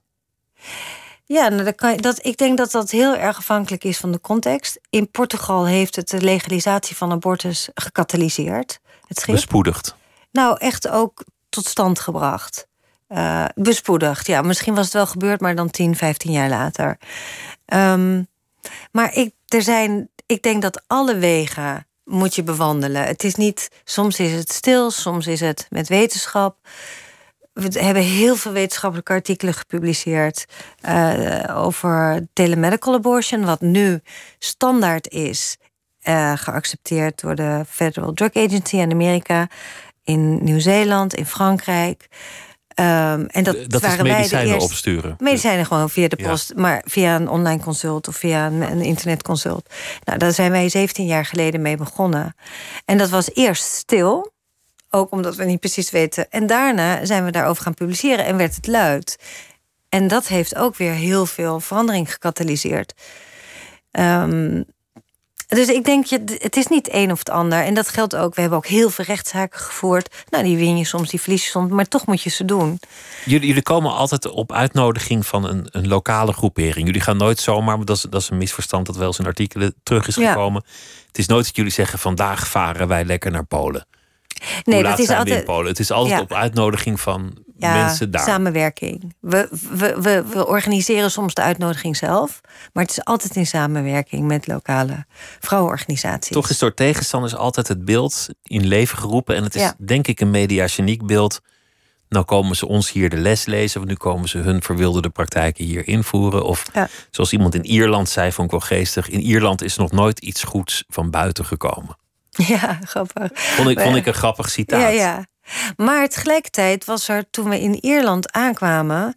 ja 1.24 1.48
nou, 1.48 1.64
dat 1.64 1.74
kan, 1.74 1.96
dat, 1.96 2.26
ik 2.26 2.36
denk 2.36 2.58
dat 2.58 2.70
dat 2.70 2.90
heel 2.90 3.16
erg 3.16 3.36
afhankelijk 3.36 3.84
is 3.84 3.98
van 3.98 4.12
de 4.12 4.20
context. 4.20 4.80
In 4.90 5.10
Portugal 5.10 5.66
heeft 5.66 5.96
het 5.96 6.08
de 6.08 6.20
legalisatie 6.20 6.96
van 6.96 7.12
abortus 7.12 7.68
gecatalyseerd. 7.74 8.78
Het 9.06 9.18
schip. 9.18 9.34
Bespoedigd. 9.34 9.94
Nou, 10.32 10.56
echt 10.58 10.88
ook 10.88 11.24
tot 11.48 11.66
stand 11.66 12.00
gebracht. 12.00 12.66
Eh, 13.06 13.44
bespoedigd, 13.54 14.26
ja. 14.26 14.42
Misschien 14.42 14.74
was 14.74 14.84
het 14.84 14.94
wel 14.94 15.06
gebeurd, 15.06 15.40
maar 15.40 15.54
dan 15.54 15.70
10, 15.70 15.96
15 15.96 16.32
jaar 16.32 16.48
later. 16.48 16.98
Ehm, 17.64 18.22
maar 18.92 19.14
ik, 19.14 19.34
er 19.48 19.62
zijn, 19.62 20.10
ik 20.26 20.42
denk 20.42 20.62
dat 20.62 20.82
alle 20.86 21.16
wegen 21.16 21.86
moet 22.04 22.34
je 22.34 22.42
bewandelen. 22.42 23.04
Het 23.04 23.24
is 23.24 23.34
niet, 23.34 23.68
soms 23.84 24.18
is 24.18 24.32
het 24.32 24.52
stil, 24.52 24.90
soms 24.90 25.26
is 25.26 25.40
het 25.40 25.66
met 25.70 25.88
wetenschap. 25.88 26.58
We 27.52 27.80
hebben 27.80 28.02
heel 28.02 28.36
veel 28.36 28.52
wetenschappelijke 28.52 29.12
artikelen 29.12 29.54
gepubliceerd 29.54 30.44
eh, 30.80 31.56
over 31.56 32.26
telemedical 32.32 32.94
abortion, 32.94 33.44
wat 33.44 33.60
nu 33.60 34.00
standaard 34.38 35.08
is, 35.08 35.56
eh, 36.00 36.32
geaccepteerd 36.36 37.20
door 37.20 37.34
de 37.34 37.64
Federal 37.68 38.12
Drug 38.12 38.34
Agency 38.34 38.76
in 38.76 38.92
Amerika, 38.92 39.48
in 40.02 40.44
Nieuw-Zeeland, 40.44 41.14
in 41.14 41.26
Frankrijk. 41.26 42.08
Ehm, 42.74 43.24
en 43.26 43.44
dat, 43.44 43.56
Dat 43.66 43.82
is 43.82 43.88
waren 43.88 43.96
wij 43.96 43.96
de 43.96 44.02
medicijnen 44.16 44.52
eerste. 44.54 44.68
opsturen. 44.68 45.14
Medicijnen 45.18 45.66
gewoon 45.66 45.90
via 45.90 46.08
de 46.08 46.16
Ja. 46.20 46.28
post, 46.28 46.52
maar 46.56 46.82
via 46.86 47.16
een 47.16 47.28
online 47.28 47.62
consult 47.62 48.08
of 48.08 48.16
via 48.16 48.46
een, 48.46 48.62
een 48.62 48.80
internetconsult. 48.80 49.74
Nou, 50.04 50.18
daar 50.18 50.32
zijn 50.32 50.50
wij 50.50 50.68
17 50.68 51.06
jaar 51.06 51.24
geleden 51.24 51.62
mee 51.62 51.76
begonnen. 51.76 52.36
En 52.84 52.98
dat 52.98 53.08
was 53.10 53.30
eerst 53.34 53.64
stil, 53.64 54.32
ook 54.90 55.10
omdat 55.12 55.36
we 55.36 55.44
niet 55.44 55.60
precies 55.60 55.90
weten. 55.90 56.30
En 56.30 56.46
daarna 56.46 57.04
zijn 57.04 57.24
we 57.24 57.30
daarover 57.30 57.62
gaan 57.62 57.74
publiceren 57.74 58.24
en 58.24 58.36
werd 58.36 58.54
het 58.54 58.66
luid. 58.66 59.16
En 59.88 60.08
dat 60.08 60.26
heeft 60.28 60.56
ook 60.56 60.76
weer 60.76 60.92
heel 60.92 61.26
veel 61.26 61.60
verandering 61.60 62.12
gecatalyseerd. 62.12 62.92
Ehm, 63.90 64.62
dus 65.54 65.68
ik 65.68 65.84
denk, 65.84 66.04
je, 66.06 66.22
het 66.38 66.56
is 66.56 66.66
niet 66.66 66.88
een 66.92 67.12
of 67.12 67.18
het 67.18 67.30
ander. 67.30 67.58
En 67.64 67.74
dat 67.74 67.88
geldt 67.88 68.16
ook. 68.16 68.34
We 68.34 68.40
hebben 68.40 68.58
ook 68.58 68.66
heel 68.66 68.90
veel 68.90 69.04
rechtszaken 69.04 69.60
gevoerd. 69.60 70.14
Nou, 70.30 70.44
die 70.44 70.56
win 70.56 70.76
je 70.76 70.84
soms, 70.84 71.10
die 71.10 71.20
verlies 71.20 71.44
je 71.44 71.50
soms. 71.50 71.70
Maar 71.72 71.88
toch 71.88 72.06
moet 72.06 72.22
je 72.22 72.30
ze 72.30 72.44
doen. 72.44 72.80
Jullie, 73.24 73.46
jullie 73.46 73.62
komen 73.62 73.92
altijd 73.94 74.28
op 74.30 74.52
uitnodiging 74.52 75.26
van 75.26 75.44
een, 75.48 75.68
een 75.70 75.88
lokale 75.88 76.32
groepering. 76.32 76.86
Jullie 76.86 77.00
gaan 77.00 77.16
nooit 77.16 77.38
zomaar, 77.40 77.76
maar 77.76 77.86
dat 77.86 77.96
is, 77.96 78.02
dat 78.02 78.20
is 78.20 78.30
een 78.30 78.38
misverstand 78.38 78.86
dat 78.86 78.96
wel 78.96 79.06
eens 79.06 79.18
in 79.18 79.26
artikelen 79.26 79.74
terug 79.82 80.06
is 80.06 80.14
Ja. 80.14 80.32
gekomen. 80.32 80.64
Het 81.06 81.18
is 81.18 81.26
nooit 81.26 81.44
dat 81.44 81.56
jullie 81.56 81.72
zeggen: 81.72 81.98
vandaag 81.98 82.48
varen 82.48 82.88
wij 82.88 83.04
lekker 83.04 83.30
naar 83.30 83.44
Polen. 83.44 83.86
Nee, 84.64 84.74
Hoe 84.80 84.88
dat 84.90 84.98
is 84.98 85.08
altijd. 85.08 85.44
Polen? 85.44 85.66
Het 85.66 85.78
is 85.78 85.90
altijd 85.90 86.14
Ja. 86.14 86.20
op 86.20 86.32
uitnodiging 86.32 87.00
van 87.00 87.43
Ja, 87.56 87.74
mensen 87.84 88.10
daar. 88.10 88.24
samenwerking. 88.24 89.14
We, 89.20 89.48
we, 89.70 89.96
we, 90.00 90.24
we 90.32 90.46
organiseren 90.46 91.10
soms 91.10 91.34
de 91.34 91.42
uitnodiging 91.42 91.96
zelf, 91.96 92.40
maar 92.72 92.82
het 92.82 92.92
is 92.92 93.04
altijd 93.04 93.36
in 93.36 93.46
samenwerking 93.46 94.26
met 94.26 94.46
lokale 94.46 95.06
vrouwenorganisaties. 95.40 96.32
Toch 96.32 96.50
is 96.50 96.58
door 96.58 96.74
tegenstanders 96.74 97.34
altijd 97.34 97.68
het 97.68 97.84
beeld 97.84 98.28
in 98.42 98.66
leven 98.66 98.98
geroepen. 98.98 99.36
En 99.36 99.42
het 99.42 99.54
is 99.54 99.62
Ja. 99.62 99.74
denk 99.78 100.06
ik 100.06 100.20
een 100.20 100.30
mediageniek 100.30 101.06
beeld. 101.06 101.40
Nou 102.08 102.24
komen 102.24 102.56
ze 102.56 102.66
ons 102.68 102.92
hier 102.92 103.10
de 103.10 103.16
les 103.16 103.44
lezen, 103.46 103.78
want 103.78 103.90
nu 103.90 103.96
komen 103.96 104.28
ze 104.28 104.38
hun 104.38 104.62
verwilderde 104.62 105.08
praktijken 105.10 105.64
hier 105.64 105.88
invoeren. 105.88 106.44
Of 106.44 106.64
Ja. 106.72 106.88
zoals 107.10 107.32
iemand 107.32 107.54
in 107.54 107.64
Ierland 107.64 108.08
zei, 108.08 108.32
vond 108.32 108.52
ik 108.52 108.58
wel 108.58 108.68
geestig. 108.68 109.08
In 109.08 109.20
Ierland 109.20 109.62
is 109.62 109.76
nog 109.76 109.90
nooit 109.92 110.18
iets 110.18 110.42
goeds 110.42 110.84
van 110.88 111.10
buiten 111.10 111.44
gekomen. 111.44 111.96
Ja, 112.30 112.78
grappig. 112.84 113.30
Vond 113.34 113.68
ik, 113.68 113.80
vond 113.80 113.96
ik 113.96 114.06
een 114.06 114.14
grappig 114.14 114.50
citaat. 114.50 114.80
Ja, 114.80 114.88
ja. 114.88 115.24
Maar 115.76 116.08
tegelijkertijd 116.08 116.84
was 116.84 117.08
er 117.08 117.30
toen 117.30 117.48
we 117.48 117.60
in 117.60 117.84
Ierland 117.84 118.32
aankwamen, 118.32 119.16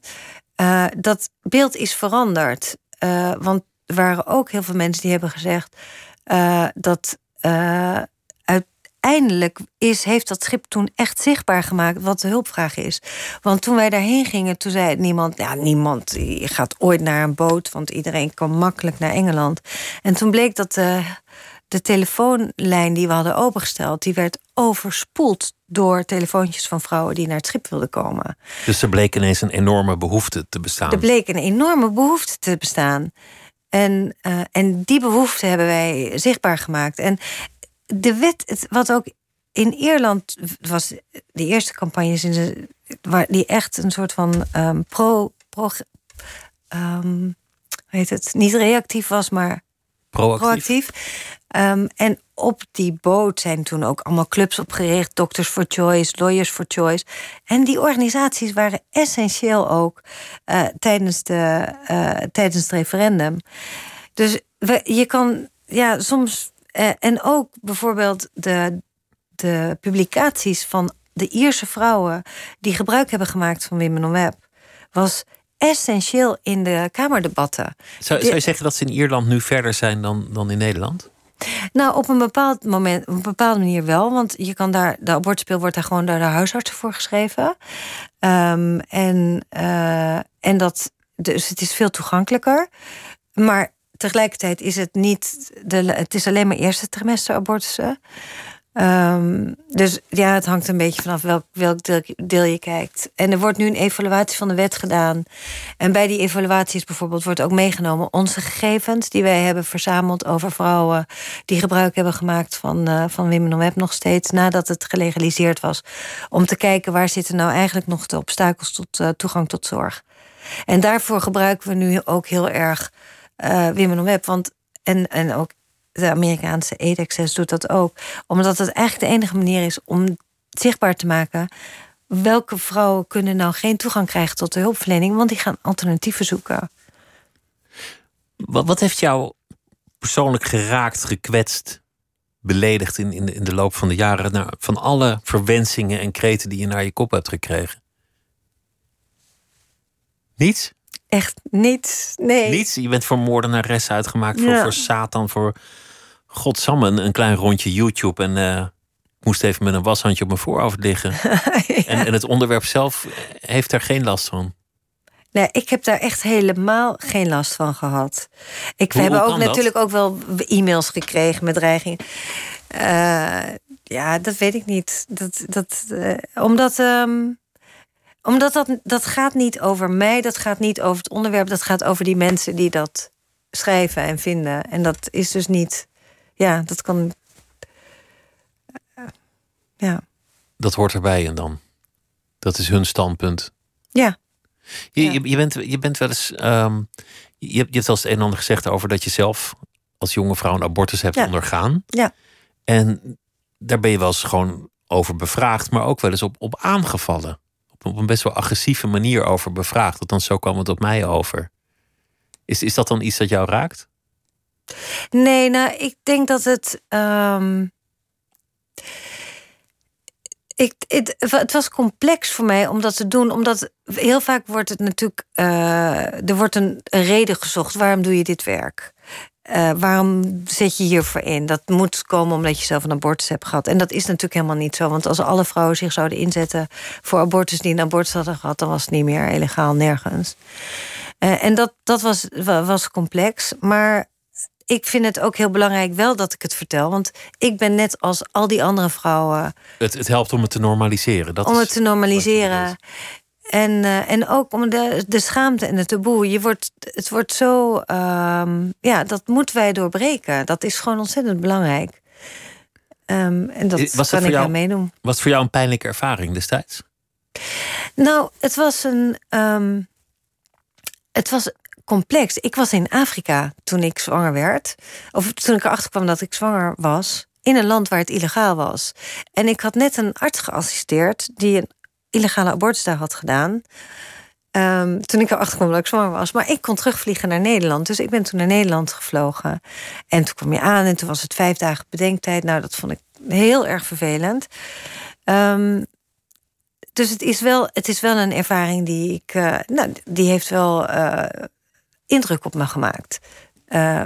eh, 0.55 0.85
dat 0.97 1.29
beeld 1.41 1.75
is 1.75 1.93
veranderd. 1.93 2.77
Eh, 2.89 3.33
want 3.39 3.63
er 3.85 3.95
waren 3.95 4.25
ook 4.25 4.51
heel 4.51 4.63
veel 4.63 4.75
mensen 4.75 5.01
die 5.01 5.11
hebben 5.11 5.29
gezegd 5.29 5.75
eh, 6.23 6.65
dat 6.73 7.17
uiteindelijk 8.43 9.59
is, 9.77 10.03
heeft 10.03 10.27
dat 10.27 10.43
schip 10.43 10.65
toen 10.65 10.89
echt 10.95 11.21
zichtbaar 11.21 11.63
gemaakt 11.63 12.01
wat 12.01 12.19
de 12.19 12.27
hulpvraag 12.27 12.77
is. 12.77 13.01
Want 13.41 13.61
toen 13.61 13.75
wij 13.75 13.89
daarheen 13.89 14.25
gingen, 14.25 14.57
toen 14.57 14.71
zei 14.71 14.95
niemand, 14.95 15.37
ja, 15.37 15.53
niemand 15.53 16.17
gaat 16.41 16.75
ooit 16.79 17.01
naar 17.01 17.23
een 17.23 17.35
boot, 17.35 17.71
want 17.71 17.89
iedereen 17.89 18.33
kan 18.33 18.57
makkelijk 18.57 18.99
naar 18.99 19.11
Engeland. 19.11 19.61
En 20.01 20.13
toen 20.13 20.31
bleek 20.31 20.55
dat 20.55 20.73
de 21.67 21.81
telefoonlijn 21.81 22.93
die 22.93 23.07
we 23.07 23.13
hadden 23.13 23.35
opengesteld, 23.35 24.01
die 24.01 24.13
werd 24.13 24.37
overspoeld 24.57 25.53
door 25.65 26.03
telefoontjes 26.03 26.67
van 26.67 26.81
vrouwen 26.81 27.15
die 27.15 27.27
naar 27.27 27.37
het 27.37 27.47
schip 27.47 27.67
wilden 27.67 27.89
komen. 27.89 28.37
Dus 28.65 28.81
er 28.81 28.89
bleek 28.89 29.15
ineens 29.15 29.41
een 29.41 29.49
enorme 29.49 29.97
behoefte 29.97 30.45
te 30.49 30.59
bestaan. 30.59 30.91
Er 30.91 30.97
bleek 30.97 31.27
een 31.27 31.35
enorme 31.35 31.91
behoefte 31.91 32.37
te 32.39 32.57
bestaan. 32.57 33.11
En, 33.69 34.15
eh, 34.21 34.41
en 34.51 34.81
die 34.83 34.99
behoefte 34.99 35.45
hebben 35.45 35.67
wij 35.67 36.11
zichtbaar 36.15 36.57
gemaakt. 36.57 36.99
En 36.99 37.17
de 37.85 38.13
wet, 38.13 38.43
het, 38.45 38.65
wat 38.69 38.91
ook 38.91 39.05
in 39.51 39.73
Ierland 39.73 40.35
was, 40.61 40.93
de 41.31 41.45
eerste 41.45 41.73
campagnes 41.73 42.23
in 42.23 42.31
de, 42.31 42.67
waar 43.01 43.25
die 43.29 43.45
echt 43.45 43.77
een 43.77 43.91
soort 43.91 44.13
van 44.13 44.45
ehm, 44.51 44.81
pro, 44.87 45.31
pro 45.49 45.69
ehm, 46.67 47.31
hoe 47.87 47.99
heet 47.99 48.09
het, 48.09 48.33
niet 48.33 48.53
reactief 48.53 49.07
was, 49.07 49.29
maar 49.29 49.63
Proactief. 50.09 50.47
proactief. 50.47 50.89
Ehm, 51.47 51.87
en 51.95 52.19
op 52.37 52.61
die 52.71 52.97
boot 53.01 53.39
zijn 53.39 53.63
toen 53.63 53.83
ook 53.83 54.01
allemaal 54.01 54.27
clubs 54.27 54.59
opgericht. 54.59 55.15
Doctors 55.15 55.47
for 55.47 55.65
Choice, 55.67 56.13
Lawyers 56.15 56.49
for 56.49 56.65
Choice. 56.67 57.05
En 57.45 57.63
die 57.63 57.81
organisaties 57.81 58.53
waren 58.53 58.79
essentieel 58.91 59.69
ook 59.69 60.01
eh, 60.45 60.65
tijdens, 60.79 61.23
de, 61.23 61.73
eh, 61.85 62.09
tijdens 62.31 62.61
het 62.61 62.71
referendum. 62.71 63.37
Dus 64.13 64.39
we, 64.57 64.81
je 64.83 65.05
kan 65.05 65.49
ja, 65.65 65.99
soms. 65.99 66.51
eh, 66.71 66.89
en 66.99 67.21
ook 67.21 67.49
bijvoorbeeld 67.61 68.29
de, 68.33 68.81
de 69.35 69.77
publicaties 69.81 70.65
van 70.65 70.91
de 71.13 71.29
Ierse 71.29 71.65
vrouwen 71.65 72.21
die 72.59 72.73
gebruik 72.73 73.09
hebben 73.09 73.27
gemaakt 73.27 73.65
van 73.65 73.79
Women 73.79 74.03
on 74.03 74.11
Web. 74.11 74.35
was 74.91 75.23
essentieel 75.57 76.37
in 76.43 76.63
de 76.63 76.89
Kamerdebatten. 76.91 77.75
Zou, 77.99 78.21
zou 78.21 78.35
je 78.35 78.41
zeggen 78.41 78.63
dat 78.63 78.75
ze 78.75 78.85
in 78.85 78.91
Ierland 78.91 79.27
nu 79.27 79.41
verder 79.41 79.73
zijn 79.73 80.01
dan, 80.01 80.27
dan 80.31 80.51
in 80.51 80.57
Nederland? 80.57 81.09
Nou, 81.73 81.95
op 81.95 82.09
een 82.09 82.17
bepaald 82.17 82.63
moment, 82.63 83.07
op 83.07 83.13
een 83.13 83.21
bepaalde 83.21 83.59
manier 83.59 83.85
wel. 83.85 84.11
Want 84.11 84.33
je 84.37 84.53
kan 84.53 84.71
daar, 84.71 84.97
de 84.99 85.11
abortuspil 85.11 85.59
wordt 85.59 85.75
daar 85.75 85.83
gewoon 85.83 86.05
door 86.05 86.17
de 86.17 86.23
huisartsen 86.23 86.75
voor 86.75 86.93
geschreven. 86.93 87.55
Ehm, 88.19 88.79
en, 88.79 89.45
eh, 89.49 90.15
en 90.39 90.57
dat, 90.57 90.91
dus 91.15 91.49
het 91.49 91.61
is 91.61 91.73
veel 91.73 91.89
toegankelijker. 91.89 92.67
Maar 93.33 93.73
tegelijkertijd 93.97 94.61
is 94.61 94.75
het 94.75 94.95
niet, 94.95 95.51
de, 95.65 95.77
het 95.77 96.13
is 96.13 96.27
alleen 96.27 96.47
maar 96.47 96.57
eerste 96.57 96.89
trimester 96.89 97.35
abortussen. 97.35 97.99
Ehm, 98.77 99.53
dus 99.67 99.99
ja, 100.09 100.33
het 100.33 100.45
hangt 100.45 100.67
een 100.67 100.77
beetje 100.77 101.01
vanaf 101.01 101.21
welk, 101.21 101.43
welk 101.51 101.77
deel, 102.15 102.43
je 102.43 102.59
kijkt. 102.59 103.09
En 103.15 103.31
er 103.31 103.39
wordt 103.39 103.57
nu 103.57 103.67
een 103.67 103.75
evaluatie 103.75 104.37
van 104.37 104.47
de 104.47 104.55
wet 104.55 104.77
gedaan. 104.77 105.23
En 105.77 105.91
bij 105.91 106.07
die 106.07 106.19
evaluaties 106.19 106.83
bijvoorbeeld 106.83 107.23
wordt 107.23 107.41
ook 107.41 107.51
meegenomen 107.51 108.13
onze 108.13 108.41
gegevens 108.41 109.09
die 109.09 109.23
wij 109.23 109.41
hebben 109.41 109.63
verzameld 109.63 110.25
over 110.25 110.51
vrouwen 110.51 111.05
die 111.45 111.59
gebruik 111.59 111.95
hebben 111.95 112.13
gemaakt 112.13 112.55
van, 112.55 112.87
eh 112.87 113.03
van 113.07 113.29
Women 113.29 113.53
on 113.53 113.59
Web 113.59 113.75
nog 113.75 113.93
steeds 113.93 114.31
nadat 114.31 114.67
het 114.67 114.85
gelegaliseerd 114.85 115.59
was. 115.59 115.83
Om 116.29 116.45
te 116.45 116.55
kijken 116.55 116.93
waar 116.93 117.09
zitten 117.09 117.35
nou 117.35 117.51
eigenlijk 117.51 117.87
nog 117.87 118.05
de 118.05 118.17
obstakels 118.17 118.71
tot 118.71 118.99
eh, 118.99 119.09
toegang 119.09 119.47
tot 119.49 119.65
zorg. 119.65 120.03
En 120.65 120.79
daarvoor 120.79 121.21
gebruiken 121.21 121.69
we 121.69 121.75
nu 121.75 122.01
ook 122.03 122.27
heel 122.27 122.49
erg 122.49 122.91
eh 123.35 123.67
Women 123.67 123.99
on 123.99 124.03
Web. 124.03 124.25
Want, 124.25 124.51
en, 124.83 125.07
en 125.07 125.33
ook 125.33 125.51
de 126.01 126.09
Amerikaanse 126.09 126.95
Access 126.97 127.33
doet 127.33 127.49
dat 127.49 127.69
ook. 127.69 127.97
Omdat 128.27 128.57
het 128.57 128.71
eigenlijk 128.71 129.07
de 129.07 129.15
enige 129.15 129.37
manier 129.37 129.65
is 129.65 129.79
om 129.85 130.17
zichtbaar 130.49 130.95
te 130.95 131.05
maken 131.05 131.47
welke 132.07 132.57
vrouwen 132.57 133.07
kunnen 133.07 133.35
nou 133.35 133.53
geen 133.53 133.77
toegang 133.77 134.07
krijgen 134.07 134.35
tot 134.35 134.53
de 134.53 134.59
hulpverlening? 134.59 135.15
Want 135.15 135.29
die 135.29 135.37
gaan 135.37 135.57
alternatieven 135.61 136.25
zoeken. 136.25 136.69
Wat, 138.35 138.65
wat 138.65 138.79
heeft 138.79 138.99
jou 138.99 139.31
persoonlijk 139.99 140.43
geraakt, 140.43 141.03
gekwetst, 141.03 141.81
beledigd 142.39 142.97
in, 142.97 143.13
in, 143.13 143.25
de, 143.25 143.33
in 143.33 143.43
de 143.43 143.53
loop 143.53 143.75
van 143.75 143.87
de 143.87 143.95
jaren? 143.95 144.31
Nou, 144.31 144.49
van 144.59 144.77
alle 144.77 145.19
verwensingen 145.23 145.99
en 145.99 146.11
kreten 146.11 146.49
die 146.49 146.59
je 146.59 146.67
naar 146.67 146.83
je 146.83 146.91
kop 146.91 147.11
hebt 147.11 147.29
gekregen? 147.29 147.81
Niets? 150.35 150.73
Echt 151.07 151.41
niets. 151.43 152.13
Nee. 152.15 152.49
Niets? 152.49 152.75
Je 152.75 152.89
bent 152.89 153.05
voor 153.05 153.17
moordenares 153.17 153.91
uitgemaakt, 153.91 154.39
voor, 154.41 154.49
Ja. 154.49 154.61
voor 154.61 154.73
Satan, 154.73 155.29
voor 155.29 155.53
godsamme, 156.27 156.87
een, 156.87 156.97
een 156.97 157.11
klein 157.11 157.35
rondje 157.35 157.73
YouTube. 157.73 158.23
En 158.23 158.37
eh, 158.37 158.65
ik 159.19 159.25
moest 159.25 159.43
even 159.43 159.63
met 159.63 159.73
een 159.73 159.83
washandje 159.83 160.23
op 160.23 160.29
mijn 160.29 160.41
voorhoofd 160.41 160.79
liggen. 160.79 161.13
en, 161.85 162.05
en 162.05 162.13
het 162.13 162.25
onderwerp 162.25 162.63
zelf 162.63 163.07
heeft 163.39 163.69
daar 163.69 163.81
geen 163.81 164.03
last 164.03 164.29
van. 164.29 164.55
Nee, 165.31 165.49
ik 165.51 165.69
heb 165.69 165.83
daar 165.83 165.99
echt 165.99 166.21
helemaal 166.21 166.95
geen 166.97 167.29
last 167.29 167.55
van 167.55 167.73
gehad. 167.73 168.29
Ik, 168.75 168.93
we 168.93 169.01
hebben 169.01 169.23
ook 169.23 169.29
dat? 169.29 169.47
natuurlijk 169.47 169.75
ook 169.75 169.89
wel 169.89 170.17
e-mails 170.37 170.89
gekregen 170.89 171.45
met 171.45 171.55
dreiging. 171.55 171.99
Eh, 172.67 173.43
ja, 173.83 174.19
dat 174.19 174.37
weet 174.37 174.55
ik 174.55 174.65
niet. 174.65 175.05
Dat, 175.09 175.43
dat, 175.47 175.85
eh, 175.89 176.17
omdat 176.33 176.79
ehm, 176.79 177.25
omdat 178.27 178.53
dat, 178.53 178.69
dat 178.83 179.05
gaat 179.05 179.33
niet 179.33 179.59
over 179.59 179.89
mij, 179.89 180.21
dat 180.21 180.37
gaat 180.37 180.59
niet 180.59 180.81
over 180.81 180.97
het 180.97 181.09
onderwerp, 181.09 181.47
dat 181.47 181.61
gaat 181.61 181.83
over 181.83 182.03
die 182.03 182.15
mensen 182.15 182.55
die 182.55 182.69
dat 182.69 183.11
schrijven 183.51 184.03
en 184.03 184.19
vinden. 184.19 184.63
En 184.63 184.83
dat 184.83 185.07
is 185.11 185.31
dus 185.31 185.47
niet. 185.47 185.87
Ja, 186.37 186.61
dat 186.61 186.81
kan. 186.81 187.13
eh, 188.95 189.03
ja. 189.77 190.01
Dat 190.57 190.73
hoort 190.73 190.93
erbij 190.93 191.27
en 191.27 191.35
dan. 191.35 191.59
Dat 192.39 192.57
is 192.57 192.67
hun 192.67 192.85
standpunt. 192.85 193.51
Ja. 193.91 194.17
Je, 194.91 195.03
Ja. 195.03 195.11
je, 195.11 195.29
je, 195.29 195.35
bent, 195.35 195.53
je 195.53 195.77
bent 195.79 195.97
wel 195.97 196.07
eens. 196.07 196.31
ehm, 196.31 196.81
je, 197.37 197.57
hebt- 197.57 197.69
je 197.69 197.75
hebt 197.75 197.87
wel 197.87 197.95
eens 197.95 198.03
het 198.03 198.05
een 198.05 198.17
en 198.17 198.21
ander 198.23 198.37
gezegd 198.39 198.67
over 198.67 198.89
dat 198.89 199.03
je 199.03 199.09
zelf 199.09 199.55
als 199.97 200.13
jonge 200.13 200.35
vrouw 200.35 200.53
een 200.55 200.63
abortus 200.63 201.01
hebt 201.01 201.15
Ja. 201.15 201.25
ondergaan. 201.25 201.83
Ja. 201.87 202.13
En 202.63 203.17
daar 203.57 203.79
ben 203.79 203.91
je 203.91 203.97
wel 203.97 204.07
eens 204.07 204.23
gewoon 204.23 204.69
over 204.87 205.15
bevraagd, 205.15 205.71
maar 205.71 205.83
ook 205.83 205.99
wel 206.01 206.11
eens 206.11 206.21
op, 206.23 206.35
op 206.39 206.57
aangevallen. 206.61 207.39
Op, 207.71 207.85
op 207.85 207.97
een 207.97 208.05
best 208.05 208.23
wel 208.23 208.33
agressieve 208.33 208.87
manier 208.87 209.23
over 209.23 209.51
bevraagd. 209.53 209.99
Althans, 209.99 210.25
zo 210.25 210.37
kwam 210.37 210.57
het 210.57 210.69
op 210.69 210.79
mij 210.79 211.05
over. 211.05 211.51
Is, 212.45 212.63
is 212.63 212.73
dat 212.73 212.87
dan 212.87 213.01
iets 213.01 213.17
dat 213.17 213.29
jou 213.29 213.49
raakt? 213.49 213.87
Nee, 215.09 215.49
nou, 215.49 215.71
ik 215.75 215.95
denk 216.03 216.27
dat 216.27 216.43
het. 216.43 216.81
ehm, 216.87 217.65
ik, 220.55 220.73
het, 220.87 221.15
het 221.29 221.51
was 221.51 221.69
complex 221.69 222.31
voor 222.31 222.45
mij 222.45 222.67
om 222.67 222.81
dat 222.81 222.95
te 222.95 223.07
doen, 223.07 223.31
omdat 223.31 223.69
heel 223.83 224.21
vaak 224.21 224.47
wordt 224.47 224.69
het 224.69 224.79
natuurlijk. 224.79 225.23
eh, 225.33 226.29
er 226.29 226.35
wordt 226.35 226.55
een, 226.55 226.79
reden 226.83 227.35
gezocht. 227.35 227.75
Waarom 227.75 228.01
doe 228.01 228.17
je 228.17 228.23
dit 228.23 228.43
werk? 228.43 228.93
Eh, 229.41 229.71
waarom 229.77 230.41
zet 230.45 230.77
je 230.77 230.83
hiervoor 230.83 231.21
in? 231.21 231.45
Dat 231.45 231.61
moet 231.65 232.01
komen 232.03 232.35
omdat 232.35 232.59
je 232.59 232.65
zelf 232.65 232.83
een 232.83 232.91
abortus 232.91 233.29
hebt 233.29 233.45
gehad. 233.45 233.67
En 233.67 233.77
dat 233.77 233.91
is 233.91 234.05
natuurlijk 234.05 234.33
helemaal 234.33 234.55
niet 234.55 234.75
zo. 234.75 234.89
Want 234.89 235.05
als 235.05 235.19
alle 235.19 235.45
vrouwen 235.45 235.77
zich 235.77 235.91
zouden 235.93 236.17
inzetten 236.17 236.67
voor 237.01 237.19
abortus 237.19 237.59
die 237.59 237.71
een 237.73 237.79
abortus 237.79 238.13
hadden 238.13 238.35
gehad, 238.35 238.59
dan 238.59 238.69
was 238.69 238.81
het 238.81 238.91
niet 238.91 239.03
meer 239.05 239.27
illegaal 239.29 239.73
nergens. 239.73 240.35
Eh, 241.17 241.43
en 241.43 241.55
dat, 241.55 241.73
dat 241.83 242.01
was, 242.01 242.25
wa- 242.43 242.63
was 242.63 242.89
complex. 242.91 243.53
Maar 243.59 244.09
ik 244.67 244.85
vind 244.85 245.05
het 245.05 245.19
ook 245.19 245.35
heel 245.37 245.49
belangrijk 245.49 245.93
wel 245.93 246.15
dat 246.15 246.33
ik 246.33 246.41
het 246.41 246.53
vertel. 246.55 246.89
Want 246.89 247.11
ik 247.37 247.57
ben 247.57 247.75
net 247.75 247.99
als 247.99 248.21
al 248.31 248.47
die 248.47 248.63
andere 248.63 248.89
vrouwen 248.89 249.53
Het, 249.77 249.93
het 249.93 250.07
helpt 250.07 250.33
om 250.33 250.41
het 250.41 250.49
te 250.51 250.59
normaliseren. 250.59 251.35
Dat 251.35 251.45
om 251.45 251.57
het 251.57 251.73
te 251.73 251.79
normaliseren. 251.81 252.75
En, 253.49 253.83
eh, 253.83 254.11
en 254.11 254.27
ook 254.27 254.53
om 254.53 254.69
de, 254.69 255.03
de 255.07 255.19
schaamte 255.19 255.65
en 255.65 255.75
het 255.77 255.87
taboe. 255.87 256.29
Je 256.29 256.39
wordt, 256.41 256.71
het 256.79 257.09
wordt 257.09 257.33
zo. 257.33 257.77
ehm, 257.79 258.71
ja, 258.81 259.03
dat 259.03 259.27
moeten 259.27 259.55
wij 259.55 259.73
doorbreken. 259.73 260.45
Dat 260.45 260.63
is 260.63 260.79
gewoon 260.79 260.99
ontzettend 260.99 261.39
belangrijk. 261.39 262.01
Ehm, 263.05 263.49
en 263.49 263.67
dat 263.67 263.79
Was 263.79 264.09
dat 264.09 264.09
kan 264.09 264.23
ik 264.23 264.29
jou- 264.31 264.45
aan 264.45 264.51
meedoen. 264.51 264.91
Was 265.01 265.13
het 265.13 265.21
voor 265.21 265.31
jou 265.31 265.43
een 265.43 265.49
pijnlijke 265.49 265.87
ervaring 265.87 266.33
destijds? 266.33 266.81
Nou, 267.95 268.29
het 268.39 268.55
was 268.55 268.83
een. 268.83 269.17
ehm, 269.29 269.81
het 271.11 271.29
was 271.29 271.51
complex. 271.87 272.37
Ik 272.37 272.55
was 272.55 272.73
in 272.73 272.89
Afrika 272.89 273.53
toen 273.63 273.83
ik 273.83 273.99
zwanger 273.99 274.33
werd. 274.33 274.75
Of 275.11 275.33
toen 275.33 275.55
ik 275.55 275.63
erachter 275.63 275.89
kwam 275.89 276.05
dat 276.05 276.21
ik 276.21 276.33
zwanger 276.33 276.73
was. 276.77 277.27
In 277.41 277.55
een 277.55 277.65
land 277.65 277.87
waar 277.87 277.99
het 277.99 278.09
illegaal 278.09 278.55
was. 278.55 278.91
En 279.33 279.47
ik 279.47 279.61
had 279.61 279.75
net 279.75 279.97
een 279.97 280.13
arts 280.13 280.39
geassisteerd 280.39 281.29
die 281.33 281.57
een 281.57 281.69
illegale 282.09 282.49
abortus 282.51 282.83
daar 282.83 282.95
had 282.95 283.13
gedaan. 283.13 283.61
Ehm, 284.51 284.99
toen 284.99 285.21
ik 285.21 285.31
erachter 285.31 285.57
kwam 285.57 285.69
dat 285.69 285.79
ik 285.79 285.87
zwanger 285.87 286.11
was. 286.11 286.31
Maar 286.31 286.49
ik 286.49 286.61
kon 286.61 286.75
terugvliegen 286.75 287.29
naar 287.29 287.39
Nederland. 287.39 287.87
Dus 287.87 287.99
ik 287.99 288.09
ben 288.09 288.23
toen 288.23 288.39
naar 288.39 288.47
Nederland 288.47 288.93
gevlogen. 288.93 289.61
En 290.07 290.23
toen 290.23 290.35
kwam 290.35 290.53
je 290.53 290.59
aan 290.59 290.85
en 290.85 290.95
toen 290.95 291.07
was 291.07 291.21
het 291.21 291.33
vijf 291.33 291.57
dagen 291.57 291.85
bedenktijd. 291.89 292.43
Nou, 292.43 292.61
dat 292.61 292.75
vond 292.75 292.91
ik 292.91 292.99
heel 293.27 293.67
erg 293.67 293.85
vervelend. 293.85 294.47
Ehm, 295.23 295.83
dus 296.93 297.09
het 297.09 297.21
is 297.21 297.41
wel, 297.41 297.69
het 297.73 297.87
is 297.87 297.99
wel 297.99 298.17
een 298.17 298.33
ervaring 298.33 298.85
die 298.85 299.13
ik. 299.13 299.33
eh, 299.33 299.59
nou, 299.65 299.93
die 300.03 300.29
heeft 300.29 300.49
wel 300.49 300.87
eh, 300.87 301.43
indruk 302.07 302.45
op 302.45 302.53
me 302.53 302.65
gemaakt. 302.67 303.19
Eh, 303.65 304.05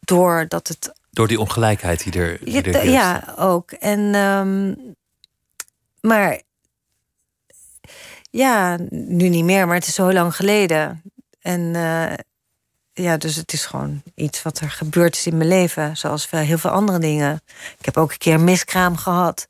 doordat 0.00 0.68
het. 0.68 0.92
Door 1.10 1.28
die 1.28 1.40
ongelijkheid 1.40 2.02
die 2.02 2.20
er, 2.20 2.38
die 2.44 2.90
Ja, 2.90 3.28
er 3.28 3.38
ook. 3.38 3.72
En, 3.72 4.14
ehm, 4.14 4.74
maar. 6.00 6.42
Ja, 8.30 8.76
nu 8.90 9.28
niet 9.28 9.44
meer, 9.44 9.66
maar 9.66 9.74
het 9.74 9.86
is 9.86 9.94
zo 9.94 10.12
lang 10.12 10.36
geleden. 10.36 11.02
En 11.40 11.74
eh, 11.74 12.14
ja, 12.92 13.16
dus 13.16 13.36
het 13.36 13.52
is 13.52 13.66
gewoon 13.66 14.02
iets 14.14 14.42
wat 14.42 14.58
er 14.58 14.70
gebeurd 14.70 15.14
is 15.14 15.26
in 15.26 15.36
mijn 15.36 15.48
leven. 15.48 15.96
Zoals 15.96 16.30
heel 16.30 16.58
veel 16.58 16.70
andere 16.70 16.98
dingen. 16.98 17.40
Ik 17.78 17.84
heb 17.84 17.96
ook 17.96 18.10
een 18.10 18.18
keer 18.18 18.34
een 18.34 18.44
miskraam 18.44 18.96
gehad. 18.96 19.48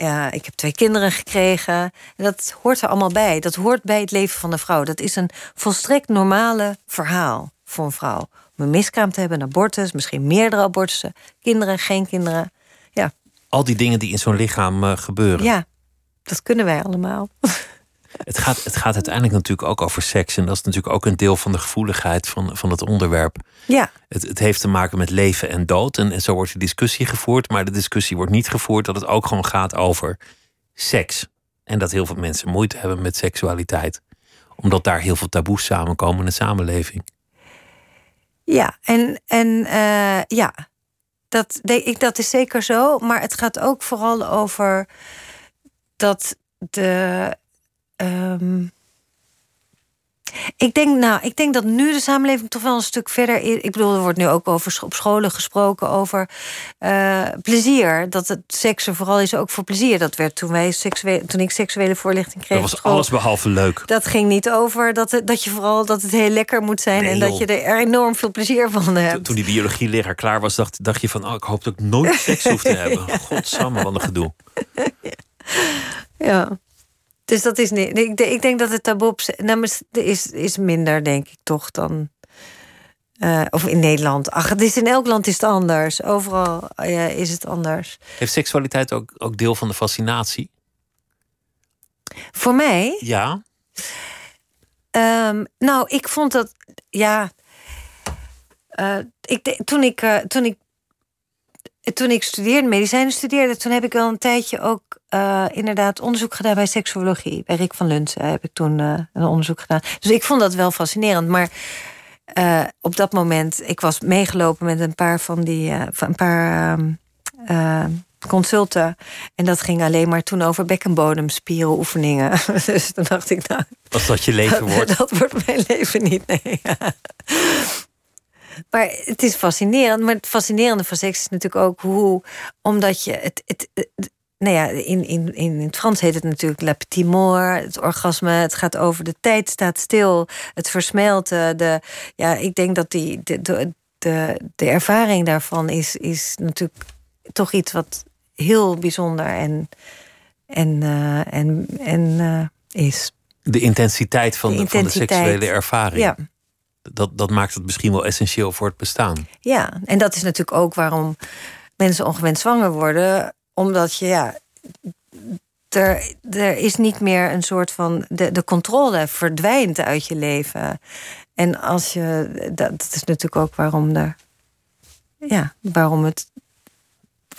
Ja, 0.00 0.30
ik 0.30 0.44
heb 0.44 0.54
twee 0.54 0.72
kinderen 0.72 1.12
gekregen. 1.12 1.74
En 2.16 2.24
dat 2.24 2.54
hoort 2.62 2.80
er 2.82 2.88
allemaal 2.88 3.12
bij. 3.12 3.40
Dat 3.40 3.54
hoort 3.54 3.82
bij 3.82 4.00
het 4.00 4.10
leven 4.10 4.40
van 4.40 4.50
de 4.50 4.58
vrouw. 4.58 4.84
Dat 4.84 5.00
is 5.00 5.16
een 5.16 5.30
volstrekt 5.54 6.08
normale 6.08 6.76
verhaal 6.86 7.52
voor 7.64 7.84
een 7.84 7.92
vrouw. 7.92 8.18
Om 8.56 8.64
een 8.64 8.70
miskraam 8.70 9.12
te 9.12 9.20
hebben, 9.20 9.40
een 9.40 9.46
abortus, 9.46 9.92
misschien 9.92 10.26
meerdere 10.26 10.62
abortussen, 10.62 11.12
kinderen, 11.40 11.78
geen 11.78 12.06
kinderen. 12.06 12.52
Ja, 12.90 13.12
Al 13.48 13.64
die 13.64 13.76
dingen 13.76 13.98
die 13.98 14.10
in 14.10 14.18
zo'n 14.18 14.36
lichaam 14.36 14.84
eh, 14.84 14.96
gebeuren. 14.96 15.44
ja 15.44 15.64
dat 16.22 16.42
kunnen 16.42 16.64
wij 16.64 16.82
allemaal. 16.82 17.28
Het, 18.18 18.38
gaat, 18.38 18.64
het 18.64 18.76
gaat 18.76 18.94
uiteindelijk 18.94 19.34
natuurlijk 19.34 19.68
ook 19.68 19.82
over 19.82 20.02
seks. 20.02 20.36
En 20.36 20.46
dat 20.46 20.56
is 20.56 20.62
natuurlijk 20.62 20.94
ook 20.94 21.06
een 21.06 21.16
deel 21.16 21.36
van 21.36 21.52
de 21.52 21.58
gevoeligheid 21.58 22.28
van, 22.28 22.56
van 22.56 22.70
het 22.70 22.82
onderwerp. 22.82 23.36
Ja, 23.66 23.90
Het, 24.08 24.22
het 24.22 24.38
heeft 24.38 24.60
te 24.60 24.68
maken 24.68 24.98
met 24.98 25.10
leven 25.10 25.48
en 25.50 25.66
dood. 25.66 25.98
En, 25.98 26.12
en 26.12 26.20
zo 26.22 26.34
wordt 26.34 26.52
de 26.52 26.58
discussie 26.58 27.06
gevoerd. 27.06 27.50
Maar 27.50 27.64
de 27.64 27.70
discussie 27.70 28.16
wordt 28.16 28.32
niet 28.32 28.48
gevoerd 28.48 28.84
dat 28.84 28.94
het 28.94 29.06
ook 29.06 29.26
gewoon 29.26 29.44
gaat 29.44 29.74
over 29.74 30.18
seks. 30.74 31.26
En 31.64 31.78
dat 31.78 31.90
heel 31.90 32.06
veel 32.06 32.16
mensen 32.16 32.48
moeite 32.48 32.76
hebben 32.76 33.02
met 33.02 33.16
seksualiteit. 33.16 34.00
Omdat 34.56 34.84
daar 34.84 35.00
heel 35.00 35.16
veel 35.16 35.28
taboes 35.28 35.64
samenkomen 35.64 36.18
in 36.18 36.24
de 36.24 36.30
samenleving. 36.30 37.04
ja. 38.44 38.76
En, 38.82 39.20
en 39.26 39.64
eh, 39.64 40.22
ja, 40.26 40.54
dat, 41.28 41.60
ik, 41.62 42.00
dat 42.00 42.18
is 42.18 42.30
zeker 42.30 42.62
zo. 42.62 42.98
Maar 42.98 43.20
het 43.20 43.34
gaat 43.34 43.58
ook 43.58 43.82
vooral 43.82 44.26
over 44.26 44.88
dat 45.96 46.36
de. 46.58 47.36
Ehm, 47.98 48.66
ik 50.56 50.74
denk, 50.74 50.98
nou, 50.98 51.20
ik 51.22 51.36
denk 51.36 51.54
dat 51.54 51.64
nu 51.64 51.92
de 51.92 52.00
samenleving 52.00 52.50
toch 52.50 52.62
wel 52.62 52.74
een 52.74 52.82
stuk 52.82 53.08
verder 53.08 53.40
is. 53.40 53.54
Ik 53.54 53.72
bedoel, 53.72 53.94
er 53.94 54.00
wordt 54.00 54.18
nu 54.18 54.28
ook 54.28 54.48
over 54.48 54.78
op 54.80 54.94
scholen 54.94 55.30
gesproken 55.30 55.88
over 55.88 56.28
eh, 56.78 57.22
plezier. 57.42 58.10
Dat 58.10 58.28
het 58.28 58.40
seks 58.46 58.86
er 58.86 58.94
vooral 58.94 59.20
is 59.20 59.34
ook 59.34 59.50
voor 59.50 59.64
plezier. 59.64 59.98
Dat 59.98 60.16
werd 60.16 60.34
toen, 60.34 60.50
wij 60.50 60.70
seksuele, 60.70 61.24
toen 61.24 61.40
ik 61.40 61.50
seksuele 61.50 61.96
voorlichting 61.96 62.44
kreeg. 62.44 62.60
Dat 62.60 62.70
was 62.70 62.78
school. 62.78 62.92
alles 62.92 63.08
behalve 63.08 63.48
leuk. 63.48 63.82
Dat 63.86 64.06
ging 64.06 64.28
niet 64.28 64.50
over 64.50 64.92
dat, 64.92 65.10
het, 65.10 65.26
dat 65.26 65.44
je 65.44 65.50
vooral 65.50 65.86
dat 65.86 66.02
het 66.02 66.10
heel 66.10 66.30
lekker 66.30 66.62
moet 66.62 66.80
zijn 66.80 67.02
Nee, 67.02 67.12
en 67.12 67.18
dat 67.18 67.38
je 67.38 67.46
er 67.46 67.78
enorm 67.78 68.14
veel 68.14 68.30
plezier 68.30 68.70
van 68.70 68.96
hebt. 68.96 69.24
Toen 69.24 69.34
die 69.34 69.44
biologieleraar 69.44 70.14
klaar 70.14 70.40
was, 70.40 70.54
dacht, 70.54 70.84
dacht 70.84 71.00
je 71.00 71.08
van... 71.08 71.26
Oh, 71.26 71.34
ik 71.34 71.42
hoop 71.42 71.64
dat 71.64 71.72
ik 71.72 71.80
nooit 71.80 72.14
seks 72.14 72.44
hoef 72.44 72.62
te 72.62 72.76
hebben. 72.82 73.20
Godsamme, 73.20 73.82
wat 73.82 73.94
een 73.94 74.00
gedoe. 74.00 74.32
Ja. 76.18 76.58
Dus 77.28 77.42
dat 77.42 77.58
is 77.58 77.70
niet. 77.70 77.88
Ik, 77.98 78.16
denk- 78.16 78.18
ik 78.30 78.42
denk 78.42 78.58
dat 78.58 78.70
het 78.70 78.82
taboe 78.82 79.08
op, 79.08 79.20
nou, 79.36 79.68
is, 79.92 80.26
is 80.30 80.56
minder, 80.56 81.04
denk 81.04 81.28
ik 81.28 81.36
toch, 81.42 81.70
dan. 81.70 82.08
eh, 83.18 83.44
of 83.50 83.66
in 83.66 83.78
Nederland. 83.78 84.30
Ach, 84.30 84.48
het 84.48 84.60
is 84.62 84.76
in 84.76 84.86
elk 84.86 85.06
land 85.06 85.26
is 85.26 85.32
het 85.32 85.42
anders. 85.42 86.02
Overal 86.02 86.68
eh, 86.68 87.18
is 87.18 87.30
het 87.30 87.46
anders. 87.46 87.98
Heeft 88.18 88.32
seksualiteit 88.32 88.92
ook, 88.92 89.12
ook 89.18 89.36
deel 89.36 89.54
van 89.54 89.68
de 89.68 89.74
fascinatie? 89.74 90.50
Voor 92.30 92.54
mij, 92.54 92.96
Ja. 93.00 93.42
Ehm, 94.90 95.44
nou, 95.58 95.88
ik 95.88 96.08
vond 96.08 96.32
dat, 96.32 96.52
ja. 96.90 97.30
eh, 98.68 98.98
ik, 99.20 99.60
toen 99.64 99.82
ik, 99.82 100.00
toen 100.28 100.44
ik 100.44 100.56
toen 101.94 102.10
ik 102.10 102.22
studeerde, 102.22 102.68
medicijnen 102.68 103.12
studeerde, 103.12 103.56
toen 103.56 103.72
heb 103.72 103.84
ik 103.84 103.92
wel 103.92 104.08
een 104.08 104.18
tijdje 104.18 104.60
ook 104.60 104.82
uh, 105.10 105.44
inderdaad 105.52 106.00
onderzoek 106.00 106.34
gedaan 106.34 106.54
bij 106.54 106.66
seksuologie. 106.66 107.42
Bij 107.46 107.56
Rick 107.56 107.74
van 107.74 107.86
Lunsen 107.86 108.24
heb 108.24 108.44
ik 108.44 108.50
toen 108.52 108.78
uh, 108.78 108.98
een 109.12 109.24
onderzoek 109.24 109.60
gedaan. 109.60 109.80
Dus 109.98 110.10
ik 110.10 110.22
vond 110.22 110.40
dat 110.40 110.54
wel 110.54 110.70
fascinerend. 110.70 111.28
Maar 111.28 111.48
uh, 112.38 112.64
op 112.80 112.96
dat 112.96 113.12
moment, 113.12 113.68
ik 113.68 113.80
was 113.80 114.00
meegelopen 114.00 114.66
met 114.66 114.80
een 114.80 114.94
paar 114.94 115.20
van 115.20 115.40
die, 115.40 115.72
van 115.92 116.08
een 116.08 116.14
paar 116.14 116.78
ehm, 117.46 117.90
consulten. 118.26 118.96
En 119.34 119.44
dat 119.44 119.62
ging 119.62 119.82
alleen 119.82 120.08
maar 120.08 120.22
toen 120.22 120.42
over 120.42 120.64
bekkenbodemspierenoefeningen. 120.64 122.30
dus 122.66 122.92
toen 122.92 123.04
dacht 123.08 123.30
ik, 123.30 123.48
nou. 123.48 123.62
Als 123.88 124.06
dat 124.06 124.24
je 124.24 124.32
leven 124.32 124.66
wordt. 124.66 124.88
Dat, 124.88 125.08
dat 125.08 125.18
wordt 125.18 125.46
mijn 125.46 125.64
leven 125.68 126.02
niet, 126.02 126.26
nee. 126.26 126.60
Maar 128.70 128.88
het 129.04 129.22
is 129.22 129.34
fascinerend. 129.34 130.02
Maar 130.02 130.14
het 130.14 130.26
fascinerende 130.26 130.84
van 130.84 130.96
seks 130.96 131.18
is 131.18 131.28
natuurlijk 131.28 131.64
ook 131.64 131.80
hoe, 131.80 132.22
omdat 132.62 133.04
je 133.04 133.12
het. 133.12 133.42
het, 133.46 133.68
nou 134.38 134.54
ja, 134.54 134.66
in, 134.66 135.06
in, 135.06 135.34
in 135.34 135.60
het 135.60 135.76
Frans 135.76 136.00
heet 136.00 136.14
het 136.14 136.24
natuurlijk 136.24 136.60
la 136.60 136.72
petit 136.72 137.04
mort, 137.04 137.64
het 137.64 137.80
orgasme. 137.80 138.30
Het 138.30 138.54
gaat 138.54 138.76
over 138.76 139.04
de 139.04 139.14
tijd 139.20 139.48
staat 139.48 139.78
stil, 139.78 140.28
het 140.54 140.70
versmelten. 140.70 141.56
De, 141.56 141.80
ja, 142.16 142.34
ik 142.34 142.54
denk 142.54 142.74
dat 142.74 142.90
die, 142.90 143.20
de, 143.22 143.42
de, 143.42 143.74
de, 143.98 144.40
de 144.56 144.68
ervaring 144.68 145.26
daarvan 145.26 145.68
is, 145.68 145.96
is 145.96 146.34
natuurlijk 146.40 146.84
toch 147.32 147.52
iets 147.52 147.72
wat 147.72 148.04
heel 148.34 148.76
bijzonder 148.76 149.26
en, 149.26 149.68
en, 150.46 150.80
uh, 150.82 151.34
en, 151.34 151.66
en 151.80 152.00
uh, 152.00 152.46
is. 152.84 153.12
De 153.42 153.60
intensiteit 153.60 154.36
van 154.36 154.50
de, 154.50 154.56
de, 154.56 154.62
intensiteit. 154.62 155.12
van 155.12 155.18
de 155.18 155.28
seksuele 155.28 155.54
ervaring. 155.54 156.02
Ja 156.02 156.16
dat, 156.92 157.18
dat 157.18 157.30
maakt 157.30 157.54
het 157.54 157.64
misschien 157.64 157.92
wel 157.92 158.06
essentieel 158.06 158.52
voor 158.52 158.66
het 158.66 158.76
bestaan. 158.76 159.28
Ja, 159.40 159.80
en 159.84 159.98
dat 159.98 160.14
is 160.14 160.22
natuurlijk 160.22 160.56
ook 160.56 160.74
waarom 160.74 161.16
mensen 161.76 162.06
ongewenst 162.06 162.40
zwanger 162.40 162.70
worden. 162.70 163.34
Omdat 163.54 163.96
je, 163.96 164.06
ja, 164.06 164.38
er, 165.68 166.14
er 166.30 166.56
is 166.56 166.76
niet 166.76 167.00
meer 167.00 167.32
een 167.32 167.42
soort 167.42 167.70
van. 167.70 168.04
De, 168.08 168.32
de 168.32 168.44
controle 168.44 169.06
verdwijnt 169.06 169.80
uit 169.80 170.06
je 170.06 170.16
leven. 170.16 170.78
En 171.34 171.60
als 171.60 171.92
je. 171.92 172.30
Dat, 172.54 172.88
is 172.92 173.04
natuurlijk 173.04 173.36
ook 173.36 173.54
waarom 173.54 173.96
er. 173.96 174.16
Ja, 175.18 175.54
waarom 175.60 176.04
het 176.04 176.30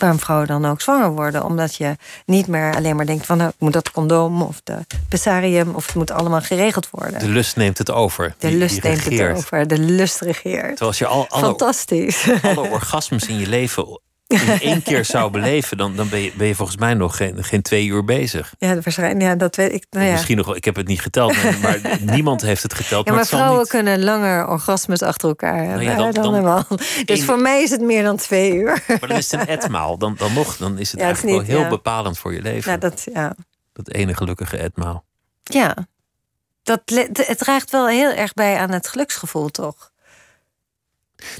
waarom 0.00 0.18
vrouwen 0.18 0.48
dan 0.48 0.66
ook 0.66 0.80
zwanger 0.80 1.10
worden. 1.10 1.44
Omdat 1.44 1.74
je 1.74 1.96
niet 2.26 2.46
meer 2.46 2.74
alleen 2.74 2.96
maar 2.96 3.06
denkt 3.06 3.26
van 3.26 3.36
nou, 3.36 3.52
moet 3.58 3.72
dat 3.72 3.90
condoom 3.90 4.42
of 4.42 4.60
de 4.64 4.78
pessarium 5.08 5.74
of 5.74 5.86
het 5.86 5.94
moet 5.94 6.10
allemaal 6.10 6.40
geregeld 6.40 6.90
worden. 6.90 7.18
De 7.18 7.28
lust 7.28 7.56
neemt 7.56 7.78
het 7.78 7.90
over. 7.90 8.34
De 8.38 8.50
lust 8.52 8.82
neemt 8.82 9.04
het 9.04 9.20
over. 9.36 9.66
De 9.66 9.78
lust 9.78 10.20
regeert. 10.20 10.76
Terwijl 10.76 10.98
je 10.98 11.06
al 11.06 11.26
alle, 11.28 11.44
Fantastisch. 11.44 12.28
alle 12.42 12.68
orgasmes 12.70 13.26
in 13.26 13.38
je 13.38 13.46
leven 13.46 14.00
in 14.30 14.60
één 14.60 14.82
keer 14.82 15.04
zou 15.04 15.30
beleven, 15.30 15.76
dan, 15.76 15.96
dan 15.96 16.08
ben, 16.08 16.20
je, 16.20 16.32
ben 16.34 16.46
je 16.46 16.54
volgens 16.54 16.78
mij 16.78 16.94
nog 16.94 17.16
geen, 17.16 17.44
geen 17.44 17.62
twee 17.62 17.86
uur 17.86 18.04
bezig. 18.04 18.54
Ja, 18.58 18.74
waarschijnlijk. 18.74 19.22
Ja, 19.22 19.34
dat 19.34 19.56
weet 19.56 19.72
ik. 19.72 19.86
Nou 19.90 20.06
ja. 20.06 20.12
Misschien 20.12 20.36
nog, 20.36 20.56
ik 20.56 20.64
heb 20.64 20.76
het 20.76 20.86
niet 20.86 21.00
geteld, 21.00 21.60
maar, 21.62 21.80
niemand 22.00 22.42
heeft 22.42 22.62
het 22.62 22.74
geteld. 22.74 23.06
Ja, 23.06 23.12
maar, 23.12 23.20
maar 23.20 23.30
vrouwen 23.30 23.58
niet... 23.58 23.68
kunnen 23.68 24.02
langer 24.02 24.48
orgasmes 24.48 25.02
achter 25.02 25.28
elkaar 25.28 25.56
hebben. 25.56 25.84
Nou 25.84 25.90
ja, 25.90 25.96
dan, 25.96 26.32
dan, 26.32 26.42
dan 26.42 26.78
Dus 27.04 27.24
voor 27.24 27.38
mij 27.38 27.62
is 27.62 27.70
het 27.70 27.80
meer 27.80 28.02
dan 28.02 28.16
twee 28.16 28.54
uur. 28.54 28.82
Maar 29.00 29.08
dan 29.08 29.18
is 29.18 29.30
het 29.30 29.40
een 29.40 29.46
etmaal. 29.46 29.98
Dan, 29.98 30.14
dan 30.18 30.32
nog, 30.32 30.56
dan 30.56 30.78
is 30.78 30.92
het 30.92 31.00
eigenlijk 31.00 31.38
niet, 31.38 31.46
wel 31.46 31.60
heel 31.60 31.68
bepalend 31.68 32.18
voor 32.18 32.34
je 32.34 32.42
leven. 32.42 32.72
Ja, 32.72 32.78
dat, 32.78 33.06
ja. 33.12 33.34
dat 33.72 33.90
ene 33.90 34.14
gelukkige 34.14 34.56
etmaal. 34.56 35.04
Ja, 35.42 35.74
dat, 36.62 36.80
het 37.12 37.38
draagt 37.38 37.70
wel 37.70 37.88
heel 37.88 38.10
erg 38.10 38.34
bij 38.34 38.58
aan 38.58 38.70
het 38.70 38.88
geluksgevoel, 38.88 39.48
toch? 39.48 39.89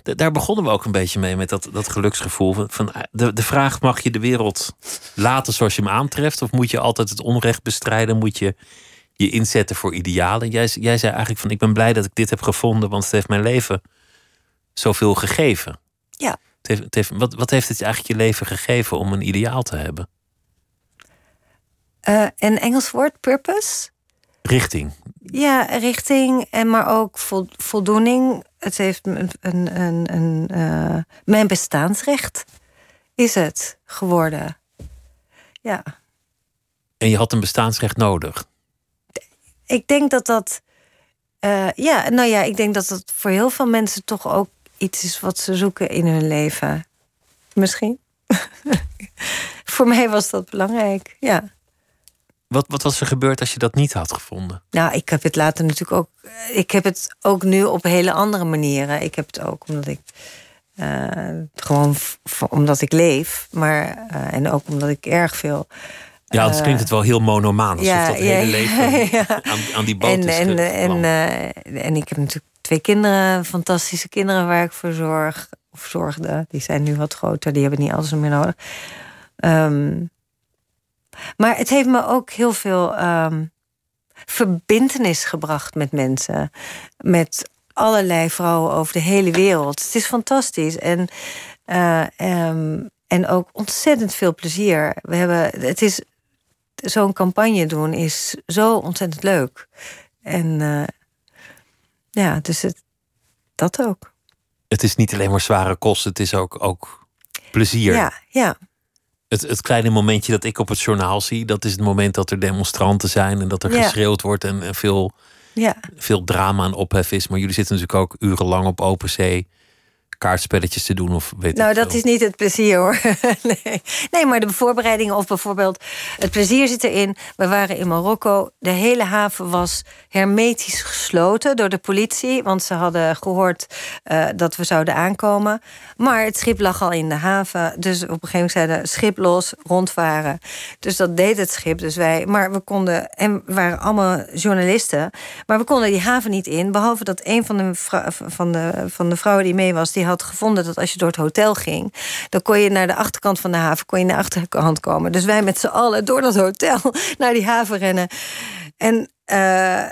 Daar 0.02 0.30
begonnen 0.32 0.64
we 0.64 0.70
ook 0.70 0.84
een 0.84 0.92
beetje 0.92 1.18
mee, 1.18 1.36
met 1.36 1.48
dat, 1.48 1.68
dat 1.72 1.88
geluksgevoel. 1.88 2.66
Van, 2.68 2.92
de, 3.10 3.32
de 3.32 3.42
vraag: 3.42 3.80
mag 3.80 4.00
je 4.00 4.10
de 4.10 4.20
wereld 4.20 4.74
laten 5.14 5.52
zoals 5.52 5.76
je 5.76 5.82
hem 5.82 5.90
aantreft? 5.90 6.42
Of 6.42 6.52
moet 6.52 6.70
je 6.70 6.78
altijd 6.78 7.08
het 7.08 7.20
onrecht 7.20 7.62
bestrijden? 7.62 8.16
Moet 8.16 8.38
je 8.38 8.54
je 9.12 9.30
inzetten 9.30 9.76
voor 9.76 9.94
idealen? 9.94 10.50
Jij, 10.50 10.66
jij 10.66 10.98
zei 10.98 11.12
eigenlijk: 11.12 11.40
van, 11.40 11.50
Ik 11.50 11.58
ben 11.58 11.72
blij 11.72 11.92
dat 11.92 12.04
ik 12.04 12.14
dit 12.14 12.30
heb 12.30 12.42
gevonden, 12.42 12.90
want 12.90 13.02
het 13.02 13.12
heeft 13.12 13.28
mijn 13.28 13.42
leven 13.42 13.82
zoveel 14.72 15.14
gegeven. 15.14 15.80
Ja. 16.10 16.38
Het 16.58 16.68
heeft, 16.68 16.82
het 16.82 16.94
heeft, 16.94 17.10
wat, 17.14 17.34
wat 17.34 17.50
heeft 17.50 17.68
het 17.68 17.82
eigenlijk 17.82 18.12
je 18.12 18.24
leven 18.24 18.46
gegeven 18.46 18.98
om 18.98 19.12
een 19.12 19.28
ideaal 19.28 19.62
te 19.62 19.76
hebben? 19.76 20.08
Uh, 22.08 22.26
een 22.38 22.58
Engels 22.58 22.90
woord, 22.90 23.20
purpose. 23.20 23.88
Richting. 24.42 24.92
Ja, 25.32 25.62
richting, 25.62 26.46
en 26.50 26.70
maar 26.70 26.86
ook 26.86 27.18
voldoening. 27.56 28.44
Het 28.58 28.76
heeft 28.76 29.06
een, 29.06 29.30
een, 29.40 29.80
een, 29.80 30.14
een 30.14 30.48
uh, 30.54 30.96
mijn 31.24 31.46
bestaansrecht 31.46 32.44
is 33.14 33.34
het 33.34 33.78
geworden. 33.84 34.56
Ja. 35.60 35.82
En 36.98 37.08
je 37.08 37.16
had 37.16 37.32
een 37.32 37.40
bestaansrecht 37.40 37.96
nodig? 37.96 38.44
Ik 39.66 39.86
denk 39.86 40.10
dat 40.10 40.26
dat. 40.26 40.62
Uh, 41.40 41.72
ja, 41.72 42.08
nou 42.08 42.28
ja, 42.28 42.42
ik 42.42 42.56
denk 42.56 42.74
dat 42.74 42.88
dat 42.88 43.12
voor 43.14 43.30
heel 43.30 43.50
veel 43.50 43.66
mensen 43.66 44.04
toch 44.04 44.28
ook 44.28 44.48
iets 44.76 45.04
is 45.04 45.20
wat 45.20 45.38
ze 45.38 45.56
zoeken 45.56 45.88
in 45.88 46.06
hun 46.06 46.28
leven. 46.28 46.84
Misschien. 47.52 47.98
voor 49.74 49.88
mij 49.88 50.08
was 50.08 50.30
dat 50.30 50.50
belangrijk, 50.50 51.16
ja. 51.20 51.44
Wat, 52.50 52.64
wat 52.68 52.82
was 52.82 53.00
er 53.00 53.06
gebeurd 53.06 53.40
als 53.40 53.52
je 53.52 53.58
dat 53.58 53.74
niet 53.74 53.92
had 53.92 54.12
gevonden? 54.12 54.62
Nou, 54.70 54.94
ik 54.94 55.08
heb 55.08 55.22
het 55.22 55.36
later 55.36 55.64
natuurlijk 55.64 55.92
ook. 55.92 56.08
Ik 56.52 56.70
heb 56.70 56.84
het 56.84 57.16
ook 57.20 57.42
nu 57.42 57.64
op 57.64 57.82
hele 57.82 58.12
andere 58.12 58.44
manieren. 58.44 59.02
Ik 59.02 59.14
heb 59.14 59.26
het 59.26 59.40
ook 59.40 59.64
omdat 59.68 59.86
ik. 59.86 60.00
Uh, 60.76 61.42
gewoon 61.54 61.94
omdat 62.48 62.80
ik 62.80 62.92
leef, 62.92 63.48
maar. 63.50 64.06
Uh, 64.12 64.32
en 64.32 64.50
ook 64.50 64.62
omdat 64.68 64.88
ik 64.88 65.06
erg 65.06 65.36
veel. 65.36 65.66
Ja, 66.26 66.48
het 66.48 66.60
klinkt 66.60 66.80
het 66.80 66.90
wel 66.90 67.00
heel 67.00 67.20
monomaan. 67.20 67.78
Alsof 67.78 67.92
ja, 67.92 68.06
dat 68.06 68.16
hele 68.16 68.46
ja, 68.46 68.50
leven 68.50 69.08
ja. 69.18 69.42
Aan, 69.42 69.58
aan, 69.74 69.84
die 69.84 69.96
boot 69.96 70.10
en, 70.10 70.28
is 70.28 70.38
en, 70.38 70.58
en, 70.58 70.96
uh, 70.96 71.84
en 71.84 71.96
ik 71.96 72.08
heb 72.08 72.18
natuurlijk 72.18 72.54
twee 72.60 72.80
kinderen, 72.80 73.44
fantastische 73.44 74.08
kinderen 74.08 74.46
waar 74.46 74.64
ik 74.64 74.72
voor 74.72 74.92
zorg. 74.92 75.48
Of 75.72 75.86
zorgde. 75.86 76.46
Die 76.48 76.60
zijn 76.60 76.82
nu 76.82 76.96
wat 76.96 77.14
groter, 77.14 77.52
die 77.52 77.62
hebben 77.62 77.80
niet 77.80 77.92
alles 77.92 78.10
meer 78.10 78.30
nodig. 78.30 78.54
Um, 79.36 80.10
maar 81.36 81.56
het 81.56 81.68
heeft 81.68 81.88
me 81.88 82.06
ook 82.06 82.30
heel 82.30 82.52
veel 82.52 82.98
um, 83.02 83.52
verbindenis 84.24 85.24
gebracht 85.24 85.74
met 85.74 85.92
mensen. 85.92 86.50
Met 86.96 87.50
allerlei 87.72 88.30
vrouwen 88.30 88.72
over 88.72 88.92
de 88.92 89.00
hele 89.00 89.30
wereld. 89.30 89.84
Het 89.84 89.94
is 89.94 90.06
fantastisch. 90.06 90.78
En, 90.78 91.08
uh, 91.66 92.06
um, 92.48 92.90
en 93.06 93.26
ook 93.26 93.48
ontzettend 93.52 94.14
veel 94.14 94.34
plezier. 94.34 94.96
We 95.02 95.16
hebben, 95.16 95.60
het 95.60 95.82
is 95.82 96.00
zo'n 96.74 97.12
campagne 97.12 97.66
doen 97.66 97.92
is 97.92 98.36
zo 98.46 98.76
ontzettend 98.76 99.22
leuk. 99.22 99.68
En 100.22 100.60
uh, 100.60 100.84
ja, 102.10 102.38
dus 102.42 102.62
het, 102.62 102.82
dat 103.54 103.82
ook. 103.82 104.12
Het 104.68 104.82
is 104.82 104.96
niet 104.96 105.14
alleen 105.14 105.30
maar 105.30 105.40
zware 105.40 105.76
kosten, 105.76 106.10
het 106.10 106.20
is 106.20 106.34
ook, 106.34 106.62
ook 106.62 107.06
plezier. 107.50 107.94
Ja, 107.94 108.12
ja. 108.28 108.56
Het, 109.30 109.40
het 109.40 109.60
kleine 109.60 109.90
momentje 109.90 110.32
dat 110.32 110.44
ik 110.44 110.58
op 110.58 110.68
het 110.68 110.80
journaal 110.80 111.20
zie, 111.20 111.44
dat 111.44 111.64
is 111.64 111.72
het 111.72 111.80
moment 111.80 112.14
dat 112.14 112.30
er 112.30 112.40
demonstranten 112.40 113.08
zijn 113.08 113.40
en 113.40 113.48
dat 113.48 113.64
er 113.64 113.70
geschreeuwd 113.70 114.22
wordt 114.22 114.44
en, 114.44 114.62
en 114.62 114.74
veel, 114.74 115.12
ja. 115.52 115.76
veel 115.96 116.24
drama 116.24 116.64
en 116.64 116.74
ophef 116.74 117.12
is. 117.12 117.28
Maar 117.28 117.38
jullie 117.38 117.54
zitten 117.54 117.76
natuurlijk 117.76 118.02
ook 118.02 118.16
urenlang 118.18 118.66
op 118.66 118.80
open 118.80 119.10
zee 119.10 119.46
kaartspelletjes 120.20 120.84
te 120.84 120.94
doen 120.94 121.14
of 121.14 121.32
weet 121.38 121.56
Nou, 121.56 121.74
dat 121.74 121.94
is 121.94 122.02
niet 122.02 122.20
het 122.20 122.36
plezier 122.36 122.76
hoor. 122.76 123.00
nee. 123.64 123.82
nee, 124.10 124.26
maar 124.26 124.40
de 124.40 124.48
voorbereidingen 124.48 125.16
of 125.16 125.26
bijvoorbeeld 125.26 125.84
het 126.18 126.30
plezier 126.30 126.68
zit 126.68 126.84
erin. 126.84 127.16
We 127.36 127.48
waren 127.48 127.76
in 127.76 127.88
Marokko. 127.88 128.50
De 128.58 128.70
hele 128.70 129.04
haven 129.04 129.50
was 129.50 129.82
hermetisch 130.08 130.82
gesloten 130.82 131.56
door 131.56 131.68
de 131.68 131.78
politie, 131.78 132.42
want 132.42 132.62
ze 132.62 132.74
hadden 132.74 133.16
gehoord 133.16 133.66
uh, 134.04 134.26
dat 134.36 134.56
we 134.56 134.64
zouden 134.64 134.94
aankomen. 134.94 135.60
Maar 135.96 136.24
het 136.24 136.38
schip 136.38 136.60
lag 136.60 136.82
al 136.82 136.92
in 136.92 137.08
de 137.08 137.14
haven, 137.14 137.74
dus 137.78 138.02
op 138.02 138.08
een 138.08 138.28
gegeven 138.28 138.32
moment 138.32 138.52
zeiden 138.52 138.88
schip 138.88 139.18
los, 139.18 139.52
rondvaren. 139.62 140.38
Dus 140.78 140.96
dat 140.96 141.16
deed 141.16 141.36
het 141.36 141.50
schip. 141.50 141.78
Dus 141.78 141.96
wij, 141.96 142.26
maar 142.26 142.52
we 142.52 142.60
konden 142.60 143.10
en 143.10 143.42
we 143.46 143.54
waren 143.54 143.80
allemaal 143.80 144.22
journalisten, 144.34 145.10
maar 145.46 145.58
we 145.58 145.64
konden 145.64 145.90
die 145.90 146.00
haven 146.00 146.30
niet 146.30 146.46
in, 146.46 146.72
behalve 146.72 147.04
dat 147.04 147.20
een 147.24 147.44
van 147.44 147.56
de, 147.56 147.70
van 148.26 148.52
de, 148.52 148.84
van 148.86 149.08
de 149.08 149.16
vrouwen 149.16 149.44
die 149.44 149.54
mee 149.54 149.74
was, 149.74 149.92
die 149.92 150.04
had 150.10 150.22
gevonden 150.22 150.64
dat 150.64 150.76
als 150.76 150.92
je 150.92 150.98
door 150.98 151.08
het 151.08 151.16
hotel 151.16 151.54
ging, 151.54 151.94
dan 152.28 152.42
kon 152.42 152.58
je 152.58 152.70
naar 152.70 152.86
de 152.86 152.94
achterkant 152.94 153.40
van 153.40 153.50
de 153.50 153.56
haven, 153.56 153.86
kon 153.86 153.98
je 153.98 154.04
naar 154.04 154.16
de 154.16 154.22
achterkant 154.22 154.80
komen. 154.80 155.12
Dus 155.12 155.24
wij 155.24 155.42
met 155.42 155.58
z'n 155.58 155.66
allen 155.66 156.04
door 156.04 156.20
dat 156.20 156.34
hotel 156.34 156.78
naar 157.18 157.32
die 157.32 157.46
haven 157.46 157.78
rennen. 157.78 158.08
En, 158.76 159.10
uh, 159.32 159.82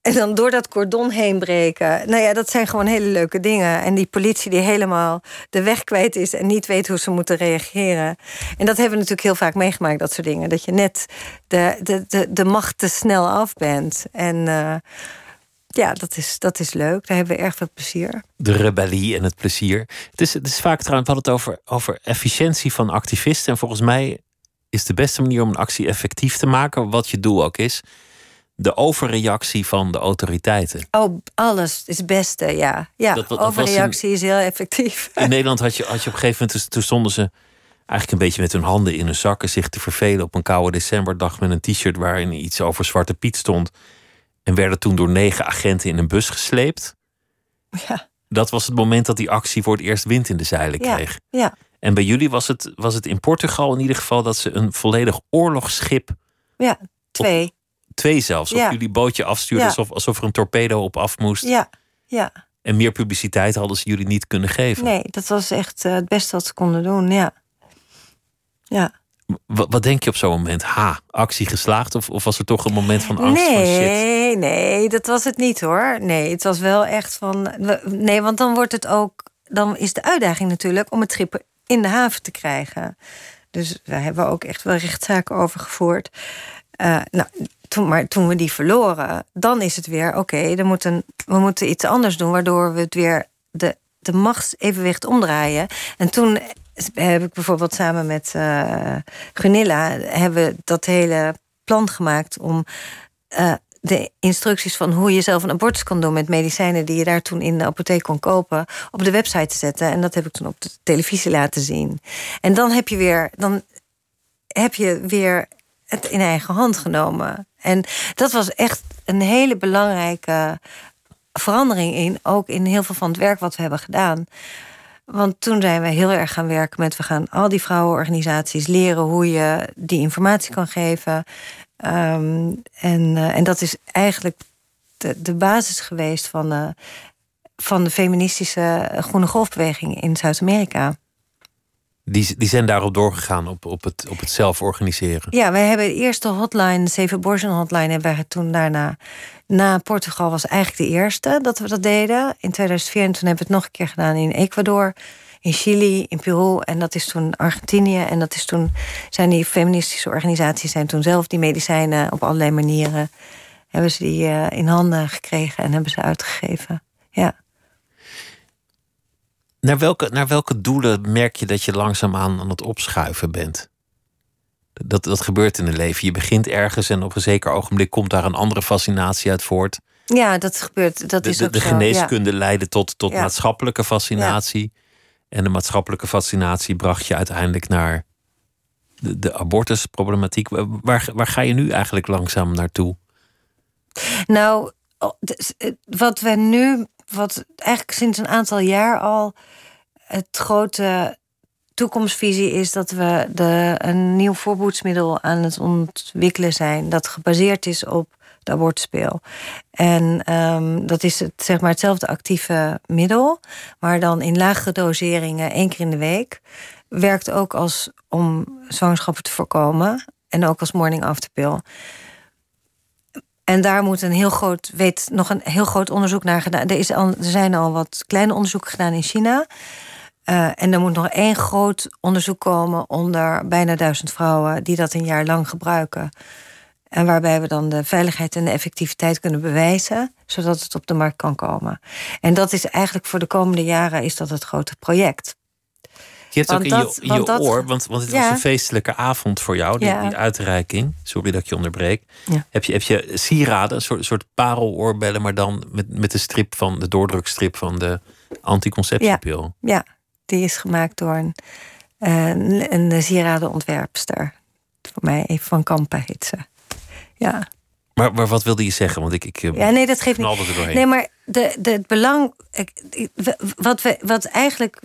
en 0.00 0.14
dan 0.14 0.34
door 0.34 0.50
dat 0.50 0.68
cordon 0.68 1.10
heen 1.10 1.38
breken. 1.38 2.02
Nou 2.10 2.22
ja, 2.22 2.32
dat 2.32 2.50
zijn 2.50 2.66
gewoon 2.66 2.86
hele 2.86 3.06
leuke 3.06 3.40
dingen. 3.40 3.82
En 3.82 3.94
die 3.94 4.06
politie 4.06 4.50
die 4.50 4.60
helemaal 4.60 5.22
de 5.50 5.62
weg 5.62 5.84
kwijt 5.84 6.16
is 6.16 6.34
en 6.34 6.46
niet 6.46 6.66
weet 6.66 6.88
hoe 6.88 6.98
ze 6.98 7.10
moeten 7.10 7.36
reageren. 7.36 8.16
En 8.58 8.66
dat 8.66 8.76
hebben 8.76 8.90
we 8.90 8.96
natuurlijk 8.96 9.22
heel 9.22 9.34
vaak 9.34 9.54
meegemaakt, 9.54 9.98
dat 9.98 10.12
soort 10.12 10.26
dingen. 10.26 10.48
Dat 10.48 10.64
je 10.64 10.72
net 10.72 11.06
de, 11.46 11.78
de, 11.82 12.26
de, 12.30 12.44
macht 12.44 12.78
te 12.78 12.88
snel 12.88 13.28
af 13.28 13.52
bent. 13.52 14.04
En. 14.12 14.36
Uh, 14.36 14.74
ja, 15.68 15.92
dat 15.92 16.16
is, 16.16 16.38
dat 16.38 16.60
is 16.60 16.72
leuk. 16.72 17.06
Daar 17.06 17.16
hebben 17.16 17.36
we 17.36 17.42
erg 17.42 17.54
veel 17.54 17.68
plezier. 17.74 18.22
De 18.36 18.52
rebellie 18.52 19.16
en 19.16 19.22
het 19.22 19.34
plezier. 19.34 19.78
Het 20.10 20.20
is, 20.20 20.34
het 20.34 20.46
is 20.46 20.60
vaak 20.60 20.80
trouwens, 20.82 21.08
we 21.08 21.14
hadden 21.14 21.32
het 21.32 21.42
over, 21.42 21.60
over 21.64 21.98
efficiëntie 22.02 22.72
van 22.72 22.90
activisten. 22.90 23.52
En 23.52 23.58
volgens 23.58 23.80
mij 23.80 24.18
is 24.68 24.84
de 24.84 24.94
beste 24.94 25.22
manier 25.22 25.42
om 25.42 25.48
een 25.48 25.54
actie 25.56 25.86
effectief 25.86 26.36
te 26.36 26.46
maken, 26.46 26.90
wat 26.90 27.08
je 27.08 27.20
doel 27.20 27.44
ook 27.44 27.56
is, 27.56 27.80
de 28.54 28.76
overreactie 28.76 29.66
van 29.66 29.92
de 29.92 29.98
autoriteiten. 29.98 30.86
Oh, 30.90 31.18
alles 31.34 31.82
is 31.86 31.96
het 31.96 32.06
beste, 32.06 32.46
ja. 32.56 32.90
Ja, 32.96 33.14
Dat- 33.14 33.38
overreactie 33.38 34.10
is 34.10 34.20
heel 34.20 34.36
effectief. 34.36 35.10
In 35.14 35.28
Nederland 35.28 35.58
had 35.60 35.76
je, 35.76 35.82
had 35.84 36.02
je 36.02 36.08
op 36.08 36.14
een 36.14 36.20
gegeven 36.20 36.36
moment, 36.40 36.52
dus- 36.52 36.68
toen 36.68 36.82
stonden 36.82 37.12
ze 37.12 37.30
eigenlijk 37.86 38.12
een 38.12 38.26
beetje 38.28 38.42
met 38.42 38.52
hun 38.52 38.62
handen 38.62 38.94
in 38.94 39.04
hun 39.04 39.14
zakken 39.14 39.48
zich 39.48 39.68
te 39.68 39.80
vervelen 39.80 40.24
op 40.24 40.34
een 40.34 40.42
koude 40.42 40.70
decemberdag 40.70 41.40
met 41.40 41.50
een 41.50 41.60
t-shirt 41.60 41.96
waarin 41.96 42.32
iets 42.32 42.60
over 42.60 42.84
Zwarte 42.84 43.14
Piet 43.14 43.36
stond. 43.36 43.70
En 44.48 44.54
werden 44.54 44.78
toen 44.78 44.94
door 44.96 45.08
negen 45.08 45.46
agenten 45.46 45.90
in 45.90 45.98
een 45.98 46.08
bus 46.08 46.28
gesleept. 46.28 46.96
Ja, 47.88 48.08
Dat 48.28 48.50
was 48.50 48.66
het 48.66 48.74
moment 48.74 49.06
dat 49.06 49.16
die 49.16 49.30
actie 49.30 49.62
voor 49.62 49.76
het 49.76 49.84
eerst 49.84 50.04
wind 50.04 50.28
in 50.28 50.36
de 50.36 50.44
zeilen 50.44 50.78
kreeg. 50.80 51.18
ja. 51.30 51.54
En 51.78 51.94
bij 51.94 52.04
jullie 52.04 52.30
was 52.30 52.48
het, 52.48 52.72
was 52.74 52.94
het 52.94 53.06
in 53.06 53.20
Portugal 53.20 53.74
in 53.74 53.80
ieder 53.80 53.96
geval 53.96 54.22
dat 54.22 54.36
ze 54.36 54.54
een 54.54 54.72
volledig 54.72 55.20
oorlogsschip, 55.30 56.10
ja. 56.56 56.78
Twee. 57.10 57.52
twee 57.94 58.20
zelfs, 58.20 58.52
op 58.52 58.58
Ja. 58.58 58.70
jullie 58.72 58.88
bootje 58.88 59.24
afstuurden. 59.24 59.66
Alsof, 59.66 59.92
alsof 59.92 60.18
er 60.18 60.24
een 60.24 60.30
torpedo 60.32 60.82
op 60.82 60.96
af 60.96 61.18
moest. 61.18 61.42
Ja, 61.44 61.70
ja. 62.06 62.32
En 62.62 62.76
meer 62.76 62.92
publiciteit 62.92 63.54
hadden 63.54 63.76
ze 63.76 63.88
jullie 63.88 64.06
niet 64.06 64.26
kunnen 64.26 64.48
geven. 64.48 64.84
Nee, 64.84 65.02
dat 65.04 65.26
was 65.26 65.50
echt 65.50 65.84
eh, 65.84 65.92
het 65.92 66.08
beste 66.08 66.32
wat 66.36 66.46
ze 66.46 66.52
konden 66.54 66.82
doen, 66.82 67.10
ja. 67.10 67.32
Ja. 68.64 68.92
Wat, 69.46 69.82
denk 69.82 70.02
je 70.02 70.10
op 70.10 70.16
zo'n 70.16 70.30
moment? 70.30 70.62
Ha, 70.62 71.00
actie 71.10 71.46
geslaagd? 71.46 71.94
Of, 71.94 72.24
was 72.24 72.38
er 72.38 72.44
toch 72.44 72.64
een 72.64 72.72
moment 72.72 73.02
van 73.04 73.18
angst 73.18 73.42
van 73.44 73.54
shit? 73.66 73.66
Nee, 73.66 74.36
nee, 74.36 74.88
dat 74.88 75.06
was 75.06 75.24
het 75.24 75.36
niet 75.36 75.60
hoor. 75.60 75.96
Nee, 76.00 76.30
het 76.30 76.42
was 76.42 76.58
wel 76.58 76.86
echt 76.86 77.16
van. 77.16 77.48
Nee, 77.84 78.22
want 78.22 78.38
dan 78.38 78.54
wordt 78.54 78.72
het 78.72 78.86
ook. 78.86 79.22
Dan 79.44 79.76
is 79.76 79.92
de 79.92 80.02
uitdaging 80.02 80.48
natuurlijk 80.50 80.92
om 80.92 81.00
het 81.00 81.12
schip 81.12 81.42
in 81.66 81.82
de 81.82 81.88
haven 81.88 82.22
te 82.22 82.30
krijgen. 82.30 82.96
Dus 83.50 83.78
daar 83.84 84.02
hebben 84.02 84.24
we 84.24 84.30
ook 84.30 84.44
echt 84.44 84.62
wel 84.62 84.74
rechtszaken 84.76 85.36
over 85.36 85.60
gevoerd. 85.60 86.08
Eh, 86.70 87.00
nou, 87.10 87.28
toen, 87.68 87.88
maar 87.88 88.08
toen 88.08 88.28
we 88.28 88.34
die 88.34 88.52
verloren, 88.52 89.24
dan 89.32 89.62
is 89.62 89.76
het 89.76 89.86
weer 89.86 90.16
oké. 90.16 90.54
dan 90.54 90.66
moet 90.66 90.84
een- 90.84 91.04
we 91.26 91.38
moeten 91.38 91.68
iets 91.70 91.84
anders 91.84 92.16
doen, 92.16 92.30
waardoor 92.30 92.74
we 92.74 92.80
het 92.80 92.94
weer 92.94 93.26
de, 93.50 93.76
de 93.98 94.12
machtsevenwicht 94.12 95.04
omdraaien. 95.04 95.66
En 95.96 96.10
toen 96.10 96.38
heb 96.94 97.22
ik 97.22 97.32
bijvoorbeeld 97.32 97.74
samen 97.74 98.06
met 98.06 98.32
eh 98.34 98.96
Gunilla 99.32 99.90
hebben 100.00 100.56
dat 100.64 100.84
hele 100.84 101.34
plan 101.64 101.88
gemaakt 101.88 102.38
om 102.38 102.64
eh, 103.28 103.52
de 103.80 104.10
instructies 104.18 104.76
van 104.76 104.92
hoe 104.92 105.12
je 105.12 105.20
zelf 105.20 105.42
een 105.42 105.50
abortus 105.50 105.82
kan 105.82 106.00
doen 106.00 106.12
met 106.12 106.28
medicijnen 106.28 106.84
die 106.84 106.96
je 106.96 107.04
daar 107.04 107.22
toen 107.22 107.40
in 107.40 107.58
de 107.58 107.64
apotheek 107.64 108.02
kon 108.02 108.18
kopen, 108.18 108.64
op 108.90 109.04
de 109.04 109.10
website 109.10 109.46
te 109.46 109.56
zetten. 109.56 109.90
En 109.90 110.00
dat 110.00 110.14
heb 110.14 110.26
ik 110.26 110.32
toen 110.32 110.46
op 110.46 110.60
de 110.60 110.70
televisie 110.82 111.30
laten 111.30 111.60
zien. 111.60 112.00
En 112.40 112.54
dan 112.54 112.70
heb 112.70 112.88
je 112.88 112.96
weer, 112.96 113.30
dan 113.36 113.62
heb 114.46 114.74
je 114.74 115.00
weer 115.06 115.48
het 115.84 116.04
in 116.04 116.20
eigen 116.20 116.54
hand 116.54 116.78
genomen. 116.78 117.48
En 117.56 117.84
dat 118.14 118.32
was 118.32 118.54
echt 118.54 118.82
een 119.04 119.20
hele 119.20 119.56
belangrijke 119.56 120.60
verandering 121.32 121.94
in, 121.94 122.18
ook 122.22 122.48
in 122.48 122.64
heel 122.64 122.82
veel 122.82 122.94
van 122.94 123.08
het 123.08 123.18
werk 123.18 123.40
wat 123.40 123.56
we 123.56 123.60
hebben 123.60 123.78
gedaan. 123.78 124.26
Want 125.10 125.40
toen 125.40 125.60
zijn 125.60 125.82
we 125.82 125.88
heel 125.88 126.10
erg 126.10 126.32
gaan 126.32 126.46
werken 126.46 126.80
met... 126.80 126.96
we 126.96 127.02
gaan 127.02 127.28
al 127.28 127.48
die 127.48 127.62
vrouwenorganisaties 127.62 128.66
leren 128.66 129.02
hoe 129.02 129.30
je 129.30 129.68
die 129.76 130.00
informatie 130.00 130.54
kan 130.54 130.66
geven. 130.66 131.24
Ehm, 131.76 132.52
en, 132.74 133.16
eh, 133.16 133.36
en 133.36 133.44
dat 133.44 133.60
is 133.60 133.76
eigenlijk 133.92 134.40
de, 134.96 135.22
de 135.22 135.34
basis 135.34 135.80
geweest 135.80 136.26
van, 136.26 136.52
eh, 136.52 136.68
van 137.56 137.84
de 137.84 137.90
feministische 137.90 138.90
groene 138.98 139.26
golfbeweging 139.26 140.00
in 140.00 140.16
Zuid-Amerika. 140.16 140.96
Die, 142.10 142.34
die 142.36 142.48
zijn 142.48 142.66
daarop 142.66 142.94
doorgegaan 142.94 143.48
op, 143.48 143.66
op, 143.66 143.84
het, 143.84 144.06
op 144.08 144.20
het 144.20 144.30
zelf 144.30 144.62
organiseren. 144.62 145.26
Ja, 145.30 145.52
wij 145.52 145.66
hebben 145.66 145.86
de 145.86 145.94
eerste 145.94 146.28
hotline, 146.28 146.88
Safe 146.88 147.14
Abortion 147.14 147.52
hotline, 147.52 147.90
hebben 147.90 148.14
wij 148.14 148.24
toen 148.28 148.52
daarna. 148.52 148.96
Na 149.46 149.78
Portugal 149.78 150.30
was 150.30 150.46
eigenlijk 150.46 150.90
de 150.90 150.96
eerste 150.96 151.38
dat 151.42 151.58
we 151.58 151.68
dat 151.68 151.82
deden. 151.82 152.34
In 152.40 152.50
2004 152.50 153.02
en 153.02 153.12
toen 153.12 153.28
hebben 153.28 153.46
we 153.46 153.52
het 153.52 153.62
nog 153.62 153.64
een 153.64 153.70
keer 153.70 153.88
gedaan 153.88 154.16
in 154.16 154.30
Ecuador, 154.30 154.92
in 155.40 155.52
Chili, 155.52 156.04
in 156.08 156.20
Peru 156.20 156.58
en 156.60 156.78
dat 156.78 156.94
is 156.94 157.06
toen 157.06 157.36
Argentinië. 157.36 158.02
En 158.02 158.18
dat 158.18 158.34
is 158.34 158.44
toen 158.44 158.70
zijn 159.10 159.30
die 159.30 159.44
feministische 159.44 160.08
organisaties 160.08 160.70
zijn 160.70 160.86
toen 160.86 161.02
zelf 161.02 161.26
die 161.26 161.38
medicijnen 161.38 162.12
op 162.12 162.22
allerlei 162.22 162.50
manieren 162.50 163.10
hebben 163.68 163.90
ze 163.90 164.02
die 164.02 164.26
eh, 164.26 164.58
in 164.58 164.66
handen 164.66 165.08
gekregen 165.08 165.64
en 165.64 165.72
hebben 165.72 165.90
ze 165.90 166.02
uitgegeven. 166.02 166.82
Ja. 167.10 167.36
Naar 169.60 169.78
welke, 169.78 170.08
naar 170.12 170.26
welke 170.26 170.60
doelen 170.60 171.12
merk 171.12 171.36
je 171.36 171.46
dat 171.46 171.62
je 171.62 171.72
langzaamaan 171.72 172.40
aan 172.40 172.48
het 172.48 172.62
opschuiven 172.62 173.30
bent? 173.30 173.68
Dat, 174.72 175.04
dat 175.04 175.20
gebeurt 175.20 175.58
in 175.58 175.66
een 175.66 175.76
leven. 175.76 176.04
Je 176.06 176.12
begint 176.12 176.46
ergens 176.46 176.90
en 176.90 177.02
op 177.02 177.16
een 177.16 177.22
zeker 177.22 177.50
ogenblik 177.52 177.90
komt 177.90 178.10
daar 178.10 178.24
een 178.24 178.34
andere 178.34 178.62
fascinatie 178.62 179.30
uit 179.30 179.42
voort. 179.42 179.78
ja, 180.06 180.38
dat 180.38 180.60
gebeurt. 180.62 181.08
Dat 181.10 181.22
De, 181.22 181.28
is 181.28 181.36
de, 181.36 181.44
ook 181.44 181.52
de 181.52 181.58
zo, 181.60 181.68
geneeskunde 181.68 182.32
leidde 182.32 182.68
tot, 182.68 182.98
tot 182.98 183.12
Ja. 183.12 183.20
maatschappelijke 183.20 183.84
fascinatie. 183.84 184.72
En 185.28 185.44
de 185.44 185.50
maatschappelijke 185.50 186.06
fascinatie 186.06 186.76
bracht 186.76 187.06
je 187.06 187.16
uiteindelijk 187.16 187.68
naar 187.68 188.04
de, 188.94 189.18
de 189.18 189.34
abortusproblematiek. 189.38 190.48
Waar, 190.82 191.08
waar 191.14 191.26
ga 191.26 191.40
je 191.40 191.52
nu 191.54 191.70
eigenlijk 191.70 192.06
langzaam 192.06 192.54
naartoe? 192.54 192.96
Nou, 194.26 194.70
eh, 194.98 195.70
wat 195.84 196.20
we 196.20 196.30
nu, 196.30 196.86
wat 197.08 197.44
eigenlijk 197.56 197.98
sinds 197.98 198.18
een 198.18 198.28
aantal 198.28 198.58
jaar 198.58 199.00
al 199.00 199.34
het 200.04 200.28
grote 200.30 201.16
toekomstvisie 201.74 202.52
is 202.52 202.72
dat 202.72 202.90
we 202.90 203.26
de, 203.32 203.74
een 203.78 204.16
nieuw 204.16 204.34
voorboedsmiddel 204.34 205.22
aan 205.22 205.38
het 205.38 205.58
ontwikkelen 205.58 206.52
zijn 206.52 206.88
dat 206.88 207.08
gebaseerd 207.08 207.66
is 207.66 207.84
op 207.84 208.16
de 208.42 208.52
abortuspil. 208.52 209.20
En 209.70 210.22
ehm, 210.24 210.86
dat 210.86 211.02
is 211.02 211.20
het, 211.20 211.32
zeg 211.36 211.60
maar 211.60 211.70
hetzelfde 211.70 212.06
actieve 212.06 212.80
middel, 212.86 213.40
maar 213.78 214.00
dan 214.00 214.22
in 214.22 214.36
lagere 214.36 214.72
doseringen 214.72 215.50
één 215.50 215.68
keer 215.68 215.80
in 215.80 215.90
de 215.90 215.96
week. 215.96 216.40
Werkt 216.88 217.30
ook 217.30 217.54
als 217.54 217.90
om 218.08 218.44
zwangerschappen 218.68 219.22
te 219.22 219.30
voorkomen 219.30 220.04
en 220.28 220.44
ook 220.44 220.60
als 220.60 220.72
morning 220.72 221.04
after 221.04 221.30
pill. 221.32 221.58
En 223.48 223.60
daar 223.60 223.82
moet 223.82 224.02
een 224.02 224.12
heel 224.12 224.30
groot, 224.30 224.70
weet 224.74 225.08
nog 225.12 225.30
een 225.30 225.40
heel 225.44 225.64
groot 225.64 225.90
onderzoek 225.90 226.24
naar 226.24 226.42
gedaan. 226.42 226.66
Er, 226.66 226.78
is 226.78 226.92
al, 226.92 227.06
er 227.08 227.14
zijn 227.18 227.54
al 227.54 227.72
wat 227.72 228.04
kleine 228.06 228.34
onderzoeken 228.34 228.70
gedaan 228.70 228.92
in 228.92 229.02
China. 229.02 229.46
Eh, 230.24 230.50
en 230.54 230.72
er 230.72 230.80
moet 230.80 230.94
nog 230.94 231.08
één 231.08 231.34
groot 231.34 231.96
onderzoek 232.00 232.40
komen 232.40 232.90
onder 232.90 233.48
bijna 233.48 233.76
duizend 233.76 234.12
vrouwen 234.12 234.64
die 234.64 234.76
dat 234.76 234.94
een 234.94 235.04
jaar 235.04 235.24
lang 235.24 235.48
gebruiken. 235.48 236.10
En 236.88 237.06
waarbij 237.06 237.40
we 237.40 237.46
dan 237.46 237.68
de 237.68 237.84
veiligheid 237.84 238.36
en 238.36 238.44
de 238.44 238.50
effectiviteit 238.50 239.20
kunnen 239.20 239.40
bewijzen, 239.40 240.14
zodat 240.26 240.60
het 240.60 240.74
op 240.74 240.86
de 240.86 240.94
markt 240.94 241.16
kan 241.16 241.34
komen. 241.34 241.80
En 242.20 242.34
dat 242.34 242.52
is 242.52 242.66
eigenlijk 242.66 243.06
voor 243.06 243.18
de 243.18 243.26
komende 243.26 243.64
jaren 243.64 244.02
is 244.02 244.16
dat 244.16 244.28
het 244.28 244.44
grote 244.44 244.76
project. 244.78 245.36
Je 246.30 246.38
hebt 246.44 246.50
Want 246.50 246.60
ook 246.60 246.66
in 246.66 246.78
je, 246.78 247.12
in 247.14 247.20
je 247.20 247.24
dat- 247.24 247.40
oor, 247.40 247.64
want, 247.64 247.86
want 247.86 248.02
het 248.02 248.10
was 248.10 248.26
een 248.30 248.38
feestelijke 248.38 248.94
avond 248.96 249.40
voor 249.40 249.56
jou, 249.56 249.78
die, 249.78 249.88
Ja. 249.88 250.02
die 250.08 250.16
uitreiking. 250.16 250.94
Sorry 251.02 251.30
dat 251.30 251.40
ik 251.40 251.48
je 251.48 251.56
onderbreek. 251.56 252.02
Ja. 252.26 252.46
Heb, 252.50 252.64
je, 252.64 252.72
heb 252.72 252.82
je 252.82 253.10
sieraden, 253.14 253.76
een 253.76 253.82
soort, 253.82 254.04
soort 254.04 254.24
pareloorbellen, 254.34 255.22
maar 255.22 255.34
dan 255.34 255.64
met, 255.72 255.98
met 255.98 256.10
de 256.10 256.18
strip 256.18 256.54
van 256.54 256.78
de 256.78 256.88
doordrukstrip 256.88 257.56
van 257.56 257.78
de 257.78 258.00
anticonceptiepil. 258.40 259.54
Ja, 259.60 259.84
die 260.26 260.44
is 260.44 260.56
gemaakt 260.56 260.98
door 260.98 261.14
een, 261.14 261.34
een, 261.98 262.92
een 262.94 263.02
sieradenontwerpster. 263.02 264.34
Voor 264.92 265.02
mij 265.04 265.24
even 265.26 265.46
van 265.46 265.62
Kampen 265.62 266.02
heet 266.06 266.24
ze. 266.24 266.36
Ja. 267.16 267.48
Maar, 267.94 268.12
maar 268.12 268.26
wat 268.26 268.42
wilde 268.42 268.64
je 268.64 268.70
zeggen? 268.70 269.00
Want 269.02 269.12
ik, 269.14 269.24
ik 269.24 269.42
eh, 269.42 269.52
ja, 269.54 269.70
nee, 269.70 269.86
dat 269.86 270.00
geeft 270.00 270.18
niet. 270.18 270.74
Nee, 270.74 270.86
maar 270.86 271.08
de, 271.24 271.56
de, 271.58 271.70
het 271.70 271.86
belang. 271.86 272.34
Wat, 273.56 273.82
we, 273.82 273.98
wat 274.00 274.24
eigenlijk. 274.24 274.80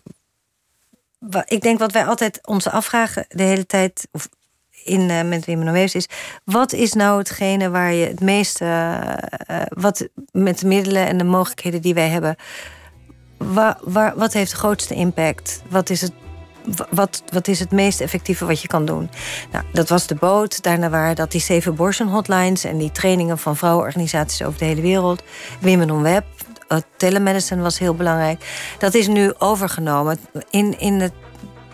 Wa- 1.29 1.43
Ik 1.47 1.61
denk 1.61 1.79
wat 1.79 1.91
wij 1.91 2.05
altijd 2.05 2.39
ons 2.47 2.67
afvragen 2.67 3.25
de 3.29 3.43
hele 3.43 3.65
tijd. 3.65 4.07
Of 4.11 4.29
in 4.83 5.09
eh, 5.09 5.21
met 5.23 5.45
Wim 5.45 5.61
en 5.67 5.73
Wees 5.73 5.95
is. 5.95 6.07
Wat 6.45 6.73
is 6.73 6.93
nou 6.93 7.17
hetgene 7.17 7.69
waar 7.69 7.93
je 7.93 8.07
het 8.07 8.19
meeste. 8.21 8.65
eh, 8.65 9.61
eh, 9.61 9.65
wat 9.69 10.07
met 10.31 10.59
de 10.59 10.67
middelen 10.67 11.07
en 11.07 11.17
de 11.17 11.23
mogelijkheden 11.23 11.81
die 11.81 11.93
wij 11.93 12.09
hebben. 12.09 12.35
Waar, 13.37 14.13
wat 14.15 14.33
heeft 14.33 14.51
de 14.51 14.57
grootste 14.57 14.93
impact? 14.93 15.61
Wat 15.69 15.89
is 15.89 16.01
het 16.01 16.11
wa- 16.77 16.87
wat, 16.89 17.23
wat 17.31 17.47
is 17.47 17.59
het 17.59 17.71
meest 17.71 18.01
effectieve 18.01 18.45
wat 18.45 18.61
je 18.61 18.67
kan 18.67 18.85
doen? 18.85 19.09
Nou, 19.51 19.65
dat 19.73 19.89
was 19.89 20.07
de 20.07 20.15
boot. 20.15 20.63
Daarna 20.63 20.89
waren 20.89 21.15
dat 21.15 21.31
die 21.31 21.41
Safe 21.41 21.69
Abortion 21.69 22.07
Hotlines... 22.07 22.63
en 22.63 22.77
die 22.77 22.91
trainingen 22.91 23.37
van 23.37 23.55
vrouwenorganisaties 23.55 24.43
over 24.43 24.59
de 24.59 24.65
hele 24.65 24.81
wereld. 24.81 25.23
Women 25.61 25.91
on 25.91 26.01
Web, 26.01 26.25
uh, 26.69 26.77
telemedicine 26.97 27.61
was 27.61 27.79
heel 27.79 27.95
belangrijk. 27.95 28.73
Dat 28.77 28.93
is 28.93 29.07
nu 29.07 29.33
overgenomen. 29.37 30.19
In, 30.49 30.79
in 30.79 30.99
het 30.99 31.13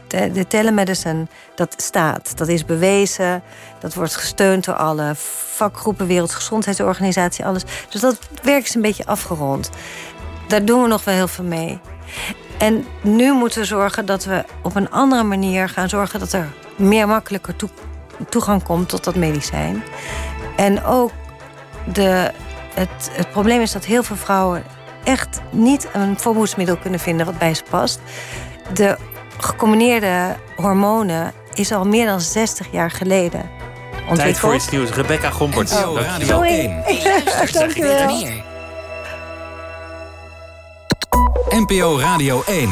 de 0.10 0.48
telemedicine, 0.48 1.28
dat 1.56 1.74
staat. 1.78 2.38
Dat 2.38 2.48
is 2.48 2.66
bewezen. 2.66 3.44
Dat 3.80 3.94
wordt 3.94 4.16
gesteund 4.16 4.66
door 4.66 4.76
alle 4.76 5.12
vakgroepen, 5.16 6.08
Wereldgezondheidsorganisatie, 6.08 7.46
alles. 7.46 7.64
Dus 7.90 8.02
dat 8.02 8.18
werk 8.42 8.64
is 8.64 8.76
een 8.76 8.82
beetje 8.82 9.06
afgerond. 9.06 9.70
Daar 10.48 10.66
doen 10.66 10.82
we 10.82 10.88
nog 10.88 11.04
wel 11.04 11.16
heel 11.16 11.28
veel 11.28 11.44
mee. 11.44 11.80
En 12.58 12.86
nu 13.04 13.34
moeten 13.34 13.60
we 13.60 13.66
zorgen 13.66 14.06
dat 14.06 14.24
we 14.24 14.44
op 14.64 14.76
een 14.76 14.92
andere 14.92 15.24
manier 15.24 15.70
gaan 15.70 15.90
zorgen 15.90 16.20
dat 16.20 16.34
er 16.34 16.48
meer 16.76 17.08
makkelijker 17.08 17.56
toegang 18.30 18.64
komt 18.64 18.90
tot 18.90 19.04
dat 19.04 19.16
medicijn. 19.16 19.84
En 20.56 20.84
ook 20.84 21.12
de, 21.94 22.32
het, 22.74 23.12
het 23.12 23.30
probleem 23.32 23.62
is 23.62 23.72
dat 23.72 23.86
heel 23.86 24.04
veel 24.04 24.16
vrouwen 24.16 24.64
echt 25.10 25.42
niet 25.50 25.88
een 25.94 26.20
voorbehoedsmiddel 26.20 26.78
kunnen 26.78 27.00
vinden 27.00 27.26
wat 27.26 27.38
bij 27.38 27.54
ze 27.54 27.64
past. 27.70 28.00
De 28.74 28.98
gecombineerde 29.40 30.36
hormonen 30.56 31.34
is 31.54 31.72
al 31.72 31.86
meer 31.86 32.06
dan 32.06 32.22
60 32.22 32.68
jaar 32.72 32.92
geleden 32.92 33.50
ontwikkeld. 33.92 34.18
Tijd 34.20 34.40
voor 34.40 34.56
iets 34.56 34.70
nieuws. 34.70 34.90
Rebecca 34.90 35.30
Gompert. 35.30 35.72
Oh, 35.86 36.02
Radio 36.02 36.42
1. 36.42 36.84
Dank 37.52 37.72
je 37.78 37.84
wel. 37.84 38.28
NPO 41.60 42.00
Radio 42.00 42.44
1. 42.46 42.70